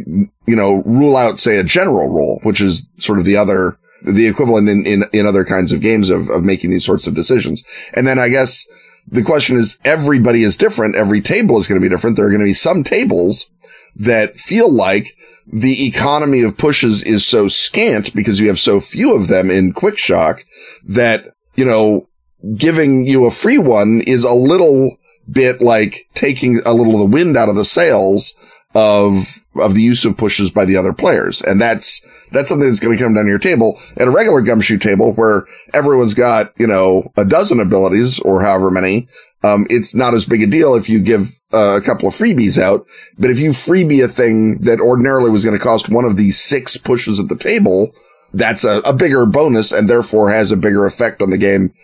you 0.47 0.56
know, 0.56 0.82
rule 0.85 1.17
out, 1.17 1.38
say, 1.38 1.59
a 1.59 1.65
general 1.65 2.12
role, 2.12 2.41
which 2.43 2.61
is 2.61 2.88
sort 2.97 3.19
of 3.19 3.25
the 3.25 3.37
other, 3.37 3.79
the 4.03 4.27
equivalent 4.27 4.69
in, 4.69 4.87
in, 4.87 5.05
in 5.12 5.27
other 5.27 5.44
kinds 5.44 5.71
of 5.71 5.81
games 5.81 6.09
of, 6.09 6.31
of 6.31 6.43
making 6.43 6.71
these 6.71 6.85
sorts 6.85 7.06
of 7.06 7.15
decisions. 7.15 7.62
And 7.93 8.06
then 8.06 8.19
I 8.19 8.31
guess 8.31 8.67
the 9.06 9.23
question 9.23 9.56
is 9.56 9.79
everybody 9.85 10.43
is 10.43 10.56
different. 10.56 10.97
Every 10.97 11.21
table 11.21 11.59
is 11.59 11.66
going 11.66 11.81
to 11.81 11.85
be 11.85 11.93
different. 11.93 12.16
There 12.16 12.26
are 12.26 12.31
going 12.31 12.40
to 12.40 12.47
be 12.47 12.54
some 12.54 12.83
tables 12.83 13.50
that 13.97 14.38
feel 14.38 14.73
like 14.73 15.14
the 15.47 15.87
economy 15.87 16.43
of 16.43 16.57
pushes 16.57 17.02
is 17.02 17.26
so 17.26 17.49
scant 17.49 18.14
because 18.14 18.40
you 18.40 18.49
have 18.49 18.59
so 18.59 18.81
few 18.81 19.14
of 19.14 19.28
them 19.28 19.50
in 19.50 19.73
quick 19.73 19.99
shock 19.99 20.45
that, 20.85 21.35
you 21.57 21.64
know, 21.64 22.09
giving 22.57 23.07
you 23.07 23.26
a 23.26 23.31
free 23.31 23.59
one 23.59 24.00
is 24.07 24.25
a 24.25 24.33
little 24.33 24.97
bit 25.31 25.61
like 25.61 26.09
taking 26.14 26.61
a 26.64 26.73
little 26.73 26.95
of 26.95 27.00
the 27.00 27.16
wind 27.16 27.37
out 27.37 27.49
of 27.49 27.57
the 27.57 27.64
sails 27.64 28.35
of 28.75 29.27
of 29.57 29.75
the 29.75 29.83
use 29.83 30.05
of 30.05 30.17
pushes 30.17 30.50
by 30.50 30.65
the 30.65 30.77
other 30.77 30.93
players. 30.93 31.43
And 31.43 31.61
that's 31.61 32.00
that's 32.31 32.49
something 32.49 32.69
that's 32.69 32.81
going 32.81 32.97
to 32.97 33.03
come 33.03 33.15
down 33.15 33.25
to 33.25 33.31
your 33.31 33.39
table. 33.39 33.79
At 33.97 34.09
a 34.09 34.11
regular 34.12 34.41
gumshoe 34.43 34.79
table 34.79 35.12
where 35.15 35.45
everyone's 35.75 36.15
got, 36.15 36.53
you 36.59 36.67
know, 36.67 37.11
a 37.17 37.25
dozen 37.25 37.59
abilities 37.61 38.19
or 38.21 38.43
however 38.43 38.71
many, 38.71 39.09
um, 39.43 39.67
it's 39.71 39.95
not 39.95 40.15
as 40.15 40.25
big 40.27 40.43
a 40.43 40.47
deal 40.47 40.75
if 40.77 40.89
you 40.89 41.00
give 41.00 41.41
uh, 41.53 41.77
a 41.77 41.85
couple 41.85 42.07
of 42.07 42.15
freebies 42.15 42.59
out. 42.62 42.87
But 43.19 43.31
if 43.31 43.41
you 43.41 43.50
freebie 43.50 44.05
a 44.05 44.09
thing 44.09 44.59
that 44.59 44.81
ordinarily 44.81 45.31
was 45.31 45.45
going 45.45 45.59
to 45.59 45.62
cost 45.62 45.89
one 45.89 46.05
of 46.05 46.17
these 46.17 46.39
six 46.39 46.77
pushes 46.77 47.19
at 47.19 47.29
the 47.29 47.37
table, 47.39 47.93
that's 48.33 48.62
a, 48.62 48.79
a 48.85 48.93
bigger 48.93 49.27
bonus 49.27 49.73
and 49.73 49.91
therefore 49.91 50.31
has 50.31 50.53
a 50.53 50.57
bigger 50.57 50.87
effect 50.87 51.21
on 51.23 51.31
the 51.31 51.39
game. 51.39 51.75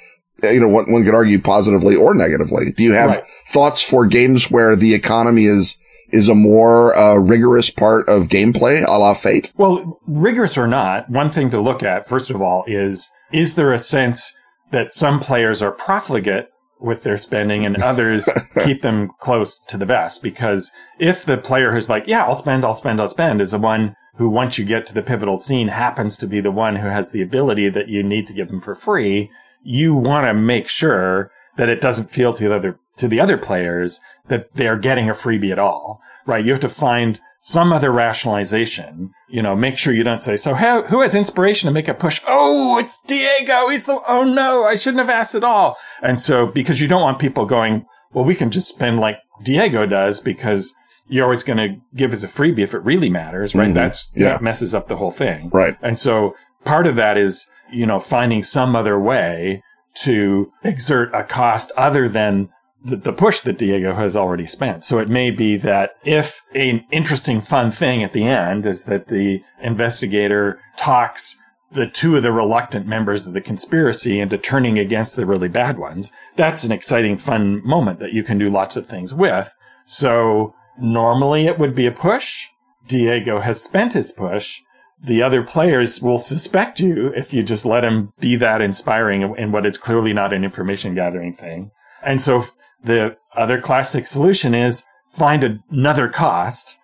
Uh, 0.44 0.48
You 0.50 0.60
know, 0.60 0.68
one, 0.68 0.92
one 0.92 1.04
could 1.04 1.14
argue 1.16 1.40
positively 1.40 1.96
or 1.96 2.14
negatively. 2.14 2.70
Do 2.76 2.84
you 2.84 2.92
have 2.92 3.10
Right. 3.10 3.24
thoughts 3.48 3.82
for 3.82 4.06
games 4.06 4.50
where 4.52 4.76
the 4.76 4.94
economy 4.94 5.46
is 5.46 5.80
is 6.10 6.28
a 6.28 6.34
more 6.34 6.96
uh, 6.96 7.16
rigorous 7.16 7.70
part 7.70 8.08
of 8.08 8.28
gameplay, 8.28 8.84
a 8.86 8.98
la 8.98 9.14
Fate? 9.14 9.52
Well, 9.56 10.00
rigorous 10.06 10.56
or 10.56 10.66
not, 10.66 11.10
one 11.10 11.30
thing 11.30 11.50
to 11.50 11.60
look 11.60 11.82
at, 11.82 12.08
first 12.08 12.30
of 12.30 12.40
all, 12.40 12.64
is 12.66 13.10
is 13.32 13.54
there 13.54 13.72
a 13.72 13.78
sense 13.78 14.32
that 14.70 14.92
some 14.92 15.20
players 15.20 15.62
are 15.62 15.72
profligate 15.72 16.48
with 16.80 17.02
their 17.02 17.16
spending 17.16 17.64
and 17.64 17.76
others 17.82 18.28
keep 18.64 18.82
them 18.82 19.10
close 19.20 19.58
to 19.58 19.76
the 19.76 19.86
vest? 19.86 20.22
Because 20.22 20.70
if 20.98 21.24
the 21.24 21.38
player 21.38 21.72
who's 21.72 21.88
like, 21.88 22.04
yeah, 22.06 22.24
I'll 22.24 22.36
spend, 22.36 22.64
I'll 22.64 22.74
spend, 22.74 23.00
I'll 23.00 23.08
spend 23.08 23.40
is 23.40 23.50
the 23.50 23.58
one 23.58 23.96
who, 24.16 24.28
once 24.28 24.58
you 24.58 24.64
get 24.64 24.86
to 24.86 24.94
the 24.94 25.02
pivotal 25.02 25.38
scene, 25.38 25.68
happens 25.68 26.16
to 26.18 26.26
be 26.26 26.40
the 26.40 26.50
one 26.50 26.76
who 26.76 26.88
has 26.88 27.10
the 27.10 27.22
ability 27.22 27.68
that 27.68 27.88
you 27.88 28.02
need 28.02 28.26
to 28.26 28.32
give 28.32 28.48
them 28.48 28.60
for 28.60 28.74
free, 28.74 29.30
you 29.62 29.94
want 29.94 30.26
to 30.26 30.34
make 30.34 30.68
sure 30.68 31.30
that 31.56 31.68
it 31.68 31.80
doesn't 31.80 32.10
feel 32.10 32.32
to 32.32 32.44
the 32.44 32.54
other, 32.54 32.78
to 32.96 33.08
the 33.08 33.20
other 33.20 33.36
players 33.36 34.00
that 34.28 34.52
they're 34.54 34.76
getting 34.78 35.08
a 35.08 35.14
freebie 35.14 35.52
at 35.52 35.58
all, 35.58 36.00
right? 36.26 36.44
You 36.44 36.52
have 36.52 36.60
to 36.62 36.68
find 36.68 37.20
some 37.40 37.72
other 37.72 37.92
rationalization, 37.92 39.12
you 39.28 39.40
know, 39.42 39.54
make 39.54 39.78
sure 39.78 39.92
you 39.92 40.02
don't 40.02 40.22
say, 40.22 40.36
so 40.36 40.54
how, 40.54 40.82
who 40.82 41.00
has 41.00 41.14
inspiration 41.14 41.68
to 41.68 41.72
make 41.72 41.88
a 41.88 41.94
push? 41.94 42.20
Oh, 42.26 42.78
it's 42.78 43.00
Diego. 43.06 43.68
He's 43.68 43.84
the, 43.86 44.00
oh 44.08 44.24
no, 44.24 44.64
I 44.64 44.74
shouldn't 44.76 44.98
have 44.98 45.10
asked 45.10 45.34
at 45.34 45.44
all. 45.44 45.76
And 46.02 46.20
so, 46.20 46.46
because 46.46 46.80
you 46.80 46.88
don't 46.88 47.02
want 47.02 47.18
people 47.20 47.46
going, 47.46 47.86
well, 48.12 48.24
we 48.24 48.34
can 48.34 48.50
just 48.50 48.68
spend 48.68 48.98
like 48.98 49.18
Diego 49.44 49.86
does 49.86 50.20
because 50.20 50.74
you're 51.08 51.24
always 51.24 51.44
going 51.44 51.58
to 51.58 51.76
give 51.94 52.12
us 52.12 52.24
a 52.24 52.28
freebie 52.28 52.60
if 52.64 52.74
it 52.74 52.80
really 52.82 53.08
matters, 53.10 53.54
right? 53.54 53.68
Mhm. 53.68 53.74
That's, 53.74 54.10
Yeah. 54.14 54.30
that 54.30 54.42
messes 54.42 54.74
up 54.74 54.88
the 54.88 54.96
whole 54.96 55.12
thing. 55.12 55.50
Right. 55.52 55.76
And 55.82 55.98
so 55.98 56.34
part 56.64 56.86
of 56.88 56.96
that 56.96 57.16
is, 57.16 57.46
you 57.70 57.86
know, 57.86 58.00
finding 58.00 58.42
some 58.42 58.74
other 58.74 58.98
way 58.98 59.62
to 60.02 60.50
exert 60.64 61.14
a 61.14 61.22
cost 61.22 61.70
other 61.76 62.08
than 62.08 62.48
the, 62.94 63.12
push 63.12 63.40
that 63.40 63.58
Diego 63.58 63.94
has 63.94 64.16
already 64.16 64.46
spent. 64.46 64.84
So 64.84 64.98
it 64.98 65.08
may 65.08 65.30
be 65.30 65.56
that 65.58 65.96
if 66.04 66.42
an 66.54 66.84
interesting, 66.92 67.40
fun 67.40 67.70
thing 67.70 68.02
at 68.02 68.12
the 68.12 68.24
end 68.24 68.66
is 68.66 68.84
that 68.84 69.08
the 69.08 69.42
investigator 69.60 70.60
talks 70.76 71.36
the 71.72 71.86
two 71.86 72.16
of 72.16 72.22
the 72.22 72.32
reluctant 72.32 72.86
members 72.86 73.26
of 73.26 73.32
the 73.32 73.40
conspiracy 73.40 74.20
into 74.20 74.38
turning 74.38 74.78
against 74.78 75.16
the 75.16 75.26
really 75.26 75.48
bad 75.48 75.78
ones, 75.78 76.12
that's 76.36 76.62
an 76.62 76.70
exciting, 76.70 77.18
fun 77.18 77.60
moment 77.66 77.98
that 77.98 78.12
you 78.12 78.22
can 78.22 78.38
do 78.38 78.48
lots 78.48 78.76
of 78.76 78.86
things 78.86 79.12
with. 79.12 79.52
So 79.84 80.54
normally 80.78 81.46
it 81.46 81.58
would 81.58 81.74
be 81.74 81.86
a 81.86 81.92
push. 81.92 82.46
Diego 82.86 83.40
has 83.40 83.60
spent 83.60 83.94
his 83.94 84.12
push. 84.12 84.62
The 85.02 85.22
other 85.22 85.42
players 85.42 86.00
will 86.00 86.18
suspect 86.18 86.80
you 86.80 87.08
if 87.08 87.34
you 87.34 87.42
just 87.42 87.66
let 87.66 87.84
him 87.84 88.12
be 88.20 88.36
that 88.36 88.62
inspiring 88.62 89.34
in 89.36 89.50
what 89.50 89.66
is 89.66 89.76
clearly 89.76 90.12
not 90.12 90.32
an 90.32 90.44
information 90.44 90.94
gathering 90.94 91.34
thing. 91.34 91.72
And 92.02 92.22
so 92.22 92.46
the 92.86 93.16
other 93.34 93.60
classic 93.60 94.06
solution 94.06 94.54
is 94.54 94.84
find 95.10 95.60
another 95.70 96.08
cost 96.08 96.78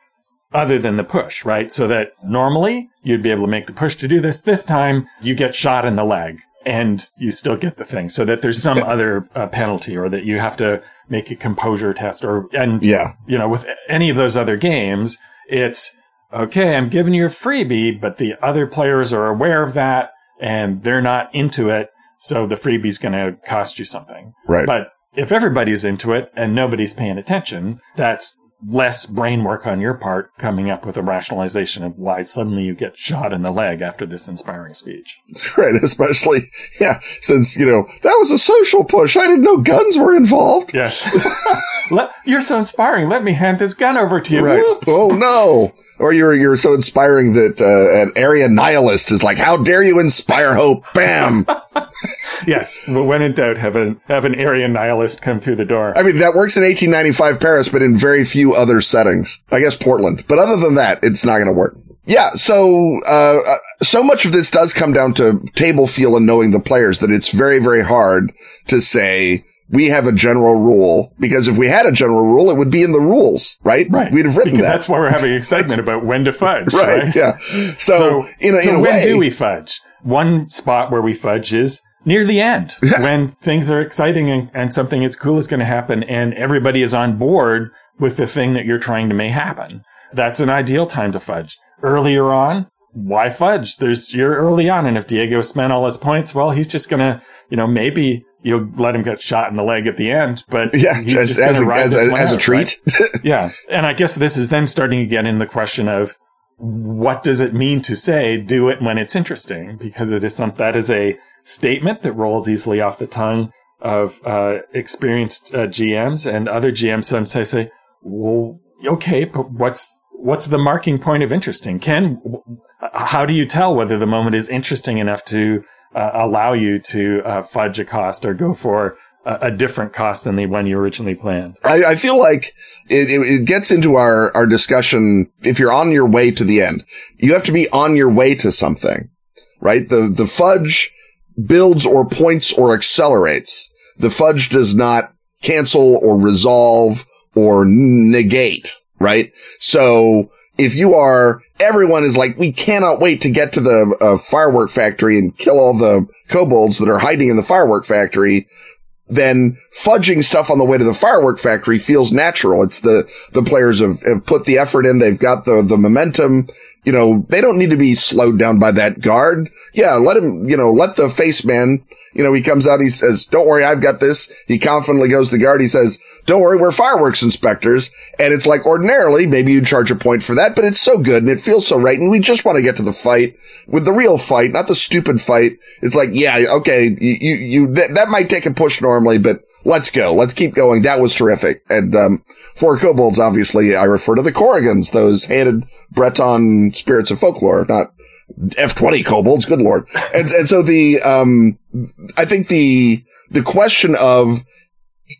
other 0.53 0.79
than 0.79 0.97
the 0.97 1.05
push, 1.05 1.45
right? 1.45 1.73
So 1.73 1.89
that 1.89 2.13
normally 2.23 2.91
you'd 3.03 3.23
be 3.23 3.31
able 3.31 3.47
to 3.47 3.51
make 3.51 3.67
the 3.67 3.73
push 3.73 3.97
to 3.97 4.09
do 4.09 4.21
this. 4.21 4.43
This 4.43 4.65
time 4.65 5.09
you 5.21 5.35
get 5.35 5.55
shot 5.55 5.85
in 5.85 5.97
the 5.97 6.05
leg 6.05 6.41
and 6.67 7.09
you 7.17 7.33
still 7.33 7.57
get 7.57 7.77
the 7.77 7.85
thing 7.85 8.09
so 8.09 8.25
that 8.25 8.43
there's 8.43 8.63
some 8.63 8.79
other 8.79 9.29
uh, 9.35 9.47
penalty 9.47 9.97
or 9.97 10.09
that 10.09 10.25
you 10.25 10.39
have 10.39 10.57
to 10.59 10.83
make 11.09 11.31
a 11.31 11.37
composure 11.37 11.95
test 11.95 12.25
or, 12.25 12.49
and, 12.53 12.83
yeah, 12.83 13.15
you 13.27 13.39
know, 13.39 13.49
with 13.49 13.67
any 13.89 14.11
of 14.11 14.17
those 14.17 14.37
other 14.37 14.57
games, 14.57 15.19
it's 15.49 15.97
okay, 16.33 16.77
I'm 16.77 16.89
giving 16.89 17.15
you 17.15 17.27
a 17.27 17.31
freebie, 17.31 18.01
but 18.01 18.19
the 18.19 18.35
other 18.43 18.67
players 18.67 19.13
are 19.13 19.27
aware 19.27 19.63
of 19.63 19.75
that 19.75 20.13
and 20.41 20.83
they're 20.83 21.03
not 21.03 21.35
into 21.35 21.69
it. 21.69 21.89
So 22.19 22.47
the 22.47 22.55
freebie's 22.57 22.99
going 22.99 23.13
to 23.13 23.37
cost 23.45 23.79
you 23.79 23.85
something. 23.85 24.33
Right. 24.47 24.67
But 24.67 24.93
if 25.14 25.33
everybody's 25.33 25.85
into 25.85 26.12
it 26.12 26.31
and 26.35 26.54
nobody's 26.54 26.95
paying 26.95 27.19
attention, 27.19 27.81
that's 27.97 28.38
less 28.66 29.07
brain 29.07 29.42
work 29.42 29.66
on 29.66 29.81
your 29.81 29.95
part 29.95 30.31
coming 30.38 30.71
up 30.71 30.87
with 30.87 30.97
a 30.97 31.02
rationalization 31.02 31.83
of 31.83 31.99
why 31.99 32.23
suddenly 32.23 32.62
you 32.62 32.75
get 32.75 32.97
shot 32.97 33.33
in 33.33 33.42
the 33.42 33.50
leg 33.50 33.81
after 33.81 34.07
this 34.07 34.28
inspiring 34.28 34.75
speech. 34.75 35.19
Right. 35.57 35.75
Especially, 35.83 36.50
yeah, 36.81 37.00
since, 37.21 37.57
you 37.57 37.66
know, 37.66 37.87
that 38.02 38.16
was 38.19 38.31
a 38.31 38.38
social 38.38 38.85
push. 38.85 39.16
I 39.16 39.26
didn't 39.26 39.42
know 39.42 39.59
guns 39.59 39.99
were 39.99 40.14
involved. 40.14 40.73
Yes. 40.73 41.07
Let, 41.90 42.11
you're 42.25 42.40
so 42.40 42.59
inspiring. 42.59 43.09
Let 43.09 43.23
me 43.23 43.33
hand 43.33 43.59
this 43.59 43.75
gun 43.75 43.99
over 43.99 44.21
to 44.21 44.35
you. 44.35 44.42
Right. 44.42 44.57
Whoops. 44.57 44.87
Oh 44.88 45.09
no. 45.09 45.75
Or 45.99 46.12
you're, 46.12 46.35
you're 46.35 46.57
so 46.57 46.73
inspiring 46.73 47.35
that, 47.35 47.61
uh, 47.61 48.02
an 48.02 48.12
area 48.16 48.49
nihilist 48.49 49.11
is 49.11 49.23
like, 49.23 49.37
how 49.37 49.59
dare 49.59 49.83
you 49.83 49.99
inspire 49.99 50.54
hope? 50.54 50.85
Bam. 50.95 51.45
yes. 52.47 52.81
but 52.87 53.05
when 53.05 53.23
in 53.23 53.33
doubt, 53.33 53.59
have 53.59 53.77
an, 53.77 54.01
have 54.07 54.25
an 54.25 54.35
area 54.35 54.69
nihilist 54.69 55.23
come 55.23 55.41
through 55.41 55.57
the 55.57 55.65
door. 55.65 55.97
I 55.97 56.03
mean, 56.03 56.19
that 56.19 56.35
works 56.35 56.57
in 56.57 56.63
1895 56.63 57.41
Paris, 57.41 57.69
but 57.69 57.83
in 57.83 57.97
very 57.97 58.25
few 58.25 58.55
other 58.55 58.81
settings. 58.81 59.41
I 59.51 59.61
guess 59.61 59.77
Portland. 59.77 60.25
But 60.29 60.39
other 60.39 60.57
than 60.57 60.75
that, 60.75 61.03
it's 61.03 61.25
not 61.25 61.35
going 61.35 61.47
to 61.47 61.53
work. 61.53 61.77
Yeah, 62.05 62.31
so 62.31 62.99
uh, 63.07 63.39
uh, 63.47 63.57
so 63.83 64.03
much 64.03 64.25
of 64.25 64.33
this 64.33 64.51
does 64.51 64.73
come 64.73 64.93
down 64.93 65.15
to 65.15 65.41
table 65.55 65.87
feel 65.87 66.17
and 66.17 66.27
knowing 66.27 66.51
the 66.51 66.59
players 66.59 66.99
that 66.99 67.11
it's 67.11 67.29
very 67.29 67.61
very 67.61 67.83
hard 67.83 68.33
to 68.67 68.81
say 68.81 69.45
we 69.73 69.87
have 69.87 70.07
a 70.07 70.13
general 70.13 70.55
rule 70.57 71.15
because 71.19 71.49
if 71.49 71.57
we 71.57 71.67
had 71.67 71.87
a 71.87 71.93
general 71.93 72.27
rule, 72.27 72.51
it 72.51 72.57
would 72.57 72.71
be 72.71 72.83
in 72.83 72.93
the 72.93 73.01
rules, 73.01 73.59
right? 73.65 73.87
Right. 73.91 74.13
We'd 74.13 74.27
have 74.27 74.37
written 74.37 74.53
because 74.53 74.67
that. 74.67 74.73
That's 74.73 74.89
why 74.89 74.99
we're 74.99 75.11
having 75.11 75.33
excitement 75.33 75.81
about 75.81 76.05
when 76.05 76.25
to 76.25 76.33
fudge. 76.33 76.73
right, 76.75 77.05
Right. 77.05 77.17
Yeah. 77.17 77.39
So, 77.79 77.97
So, 77.97 78.29
in 78.41 78.55
a, 78.55 78.61
so 78.61 78.69
in 78.69 78.77
a 78.77 78.81
when 78.81 78.95
way, 78.95 79.05
do 79.05 79.19
we 79.19 79.31
fudge? 79.31 79.81
One 80.03 80.51
spot 80.51 80.93
where 80.93 81.01
we 81.01 81.15
fudge 81.15 81.55
is 81.55 81.81
near 82.05 82.25
the 82.25 82.41
end 82.41 82.77
when 83.01 83.29
things 83.29 83.71
are 83.71 83.81
exciting 83.81 84.31
and, 84.31 84.51
and 84.55 84.73
something 84.73 85.05
as 85.05 85.17
cool 85.17 85.39
is 85.39 85.47
going 85.47 85.61
to 85.61 85.67
happen 85.67 86.03
and 86.05 86.35
everybody 86.35 86.83
is 86.83 86.95
on 86.95 87.19
board 87.19 87.71
with 87.99 88.17
the 88.17 88.27
thing 88.27 88.55
that 88.55 88.65
you're 88.65 88.79
trying 88.79 89.09
to 89.09 89.15
make 89.15 89.33
happen. 89.33 89.85
That's 90.13 90.41
an 90.41 90.51
ideal 90.51 90.87
time 90.87 91.13
to 91.13 91.21
fudge. 91.21 91.59
Earlier 91.83 92.33
on, 92.33 92.69
why 92.93 93.31
fudge? 93.31 93.79
There's, 93.79 94.13
you're 94.13 94.37
early 94.37 94.69
on. 94.69 94.87
And 94.87 94.99
if 94.99 95.07
Diego 95.07 95.41
spent 95.41 95.73
all 95.73 95.87
his 95.87 95.97
points, 95.97 96.35
well, 96.35 96.51
he's 96.51 96.69
just 96.69 96.89
going 96.89 97.01
to, 97.01 97.23
you 97.49 97.57
know, 97.57 97.67
maybe 97.67 98.25
you'll 98.43 98.69
let 98.77 98.95
him 98.95 99.03
get 99.03 99.21
shot 99.21 99.51
in 99.51 99.57
the 99.57 99.63
leg 99.63 99.87
at 99.87 99.97
the 99.97 100.11
end, 100.11 100.45
but 100.49 100.75
yeah, 100.75 101.01
he's 101.01 101.15
as, 101.15 101.29
just 101.29 101.41
as, 101.41 101.59
gonna 101.59 101.67
a, 101.67 101.69
ride 101.69 101.85
as, 101.85 101.93
this 101.93 102.09
a, 102.09 102.11
one 102.11 102.21
as 102.21 102.33
a 102.33 102.37
treat. 102.37 102.81
right? 103.01 103.09
yeah. 103.23 103.51
And 103.71 103.87
I 103.87 103.93
guess 103.93 104.17
this 104.17 104.37
is 104.37 104.49
then 104.49 104.67
starting 104.67 105.09
get 105.09 105.27
in 105.27 105.39
the 105.39 105.47
question 105.47 105.89
of 105.89 106.17
what 106.57 107.23
does 107.23 107.41
it 107.41 107.55
mean 107.55 107.83
to 107.83 107.97
say 107.97 108.37
do 108.37 108.69
it 108.69 108.81
when 108.81 108.99
it's 108.99 109.17
interesting? 109.17 109.77
Because 109.77 110.13
it 110.13 110.25
is 110.25 110.35
some, 110.35 110.53
that 110.57 110.77
is 110.77 110.91
a 110.91 111.19
statement 111.43 112.03
that 112.03 112.13
rolls 112.13 112.49
easily 112.49 112.81
off 112.81 112.99
the 112.99 113.07
tongue 113.07 113.53
of 113.81 114.21
uh, 114.25 114.59
experienced 114.73 115.55
uh, 115.55 115.67
GMs 115.67 116.33
and 116.33 116.49
other 116.49 116.71
GMs 116.71 117.07
sometimes 117.07 117.35
I 117.35 117.43
say, 117.43 117.71
well, 118.03 118.61
okay, 118.87 119.25
but 119.25 119.51
what's, 119.51 120.01
what's 120.13 120.47
the 120.47 120.59
marking 120.59 120.99
point 120.99 121.23
of 121.23 121.33
interesting? 121.33 121.81
Ken, 121.81 122.23
how 122.93 123.27
do 123.27 123.35
you 123.35 123.47
tell 123.47 123.75
whether 123.75 123.99
the 123.99 124.07
moment 124.07 124.37
is 124.37 124.49
interesting 124.49 124.99
enough 124.99 125.25
to 125.27 125.65
uh, 125.95 126.11
allow 126.15 126.53
you 126.53 126.79
to 126.79 127.23
uh, 127.25 127.43
fudge 127.43 127.79
a 127.79 127.85
cost 127.85 128.25
or 128.25 128.35
go 128.35 128.55
for 128.55 128.97
a, 129.25 129.38
a 129.43 129.50
different 129.50 129.93
cost 129.93 130.25
than 130.25 130.37
the 130.37 130.47
one 130.47 130.67
you 130.67 130.79
originally 130.79 131.14
planned? 131.14 131.57
I, 131.64 131.85
I 131.85 131.97
feel 131.97 132.19
like 132.19 132.55
it, 132.88 133.09
it, 133.11 133.45
gets 133.45 133.71
into 133.71 133.97
our, 133.97 134.35
our 134.37 134.47
discussion. 134.47 135.31
If 135.43 135.59
you're 135.59 135.73
on 135.73 135.91
your 135.91 136.07
way 136.07 136.31
to 136.31 136.45
the 136.45 136.62
end, 136.62 136.85
you 137.17 137.33
have 137.35 137.45
to 137.45 137.52
be 137.52 137.69
on 137.71 137.97
your 137.97 138.11
way 138.11 138.35
to 138.37 138.50
something, 138.50 139.11
right? 139.61 139.88
The, 139.88 140.09
the 140.09 140.26
fudge 140.26 140.93
builds 141.47 141.87
or 141.87 142.09
points 142.09 142.52
or 142.52 142.75
accelerates. 142.75 143.71
The 143.99 144.11
fudge 144.11 144.49
does 144.49 144.75
not 144.75 145.12
cancel 145.43 145.99
or 146.02 146.21
resolve 146.21 147.05
or 147.35 147.64
negate, 147.64 148.73
right? 148.99 149.33
So 149.61 150.31
if 150.59 150.75
you 150.75 150.95
are, 150.95 151.43
everyone 151.61 152.05
is 152.05 152.17
like, 152.17 152.37
we 152.38 152.52
cannot 152.52 153.00
wait 153.00 153.21
to 153.23 153.31
get 153.31 153.52
to 153.55 153.61
the 153.61 153.97
uh, 154.00 154.19
firework 154.31 154.71
factory 154.71 155.19
and 155.19 155.37
kill 155.37 155.59
all 155.59 155.76
the 155.76 156.07
kobolds 156.29 156.79
that 156.79 156.88
are 156.88 156.99
hiding 156.99 157.29
in 157.29 157.37
the 157.37 157.43
firework 157.43 157.87
factory 157.87 158.47
then 159.14 159.59
fudging 159.73 160.25
stuff 160.25 160.50
on 160.50 160.59
the 160.59 160.64
way 160.64 160.78
to 160.78 160.85
the 160.85 160.95
firework 160.95 161.38
factory 161.38 161.78
feels 161.78 162.12
natural. 162.12 162.62
It's 162.62 162.81
the, 162.81 163.09
the 163.33 163.42
players 163.42 163.81
have, 163.81 164.00
have 164.02 164.25
put 164.26 164.45
the 164.45 164.59
effort 164.59 164.87
in. 164.87 164.99
They've 164.99 165.19
got 165.19 165.45
the, 165.45 165.62
the 165.62 165.76
momentum. 165.76 166.49
You 166.85 166.92
know, 166.92 167.26
they 167.28 167.40
don't 167.40 167.59
need 167.59 167.71
to 167.71 167.76
be 167.76 167.95
slowed 167.95 168.38
down 168.38 168.59
by 168.59 168.73
that 168.73 169.00
guard. 169.00 169.50
Yeah. 169.73 169.95
Let 169.95 170.16
him, 170.16 170.49
you 170.49 170.57
know, 170.57 170.73
let 170.73 170.97
the 170.97 171.11
face 171.11 171.45
man, 171.45 171.85
you 172.12 172.23
know, 172.23 172.33
he 172.33 172.42
comes 172.42 172.66
out. 172.66 172.81
He 172.81 172.90
says, 172.90 173.26
don't 173.26 173.47
worry. 173.47 173.64
I've 173.64 173.83
got 173.83 174.00
this. 174.00 174.33
He 174.47 174.59
confidently 174.59 175.09
goes 175.09 175.28
to 175.28 175.37
the 175.37 175.42
guard. 175.42 175.61
He 175.61 175.69
says, 175.69 175.99
don't 176.26 176.40
worry. 176.40 176.57
We're 176.57 176.73
fireworks 176.73 177.23
inspectors. 177.23 177.90
And 178.19 178.33
it's 178.33 178.47
like 178.47 178.66
ordinarily, 178.66 179.26
maybe 179.26 179.52
you'd 179.52 179.66
charge 179.66 179.90
a 179.90 179.97
point 179.97 180.23
for 180.23 180.35
that, 180.35 180.54
but 180.54 180.64
it's 180.64 180.81
so 180.81 180.99
good 180.99 181.23
and 181.23 181.31
it 181.31 181.40
feels 181.40 181.66
so 181.66 181.78
right. 181.78 181.99
And 181.99 182.11
we 182.11 182.21
just 182.21 182.45
want 182.45 182.57
to 182.57 182.62
get 182.62 182.76
to 182.76 182.83
the 182.83 182.92
fight 182.92 183.37
with 183.66 183.85
the 183.85 183.92
real 183.92 184.19
fight, 184.19 184.52
not 184.52 184.69
the 184.69 184.75
stupid 184.75 185.21
fight. 185.21 185.59
It's 185.81 185.95
like, 185.95 186.11
yeah, 186.12 186.45
okay. 186.57 186.97
You, 187.00 187.16
you, 187.21 187.35
you 187.35 187.75
that, 187.75 188.09
might 188.09 188.31
take 188.31 188.47
a 188.47 188.52
push 188.52 188.81
normally, 188.81 189.19
but 189.19 189.42
let's 189.64 189.90
go. 189.90 190.12
Let's 190.14 190.35
keep 190.35 190.54
going. 190.54 190.83
That 190.83 191.00
was 191.00 191.14
terrific. 191.14 191.62
And, 191.71 191.95
um, 191.97 192.25
for 192.54 192.78
kobolds, 192.78 193.19
obviously, 193.19 193.75
I 193.75 193.85
refer 193.85 194.14
to 194.14 194.23
the 194.23 194.33
Korrigans, 194.33 194.92
those 194.92 195.25
hated 195.25 195.66
Breton 195.90 196.75
spirits 196.75 197.11
of 197.11 197.19
folklore, 197.19 197.64
not 197.66 197.95
D20 198.39 199.05
kobolds. 199.05 199.45
Good 199.45 199.61
Lord. 199.61 199.87
And, 200.15 200.31
and 200.31 200.49
so 200.49 200.62
the, 200.62 201.01
um, 201.03 201.59
I 202.17 202.25
think 202.25 202.49
the, 202.49 203.05
the 203.31 203.43
question 203.43 203.95
of 203.99 204.45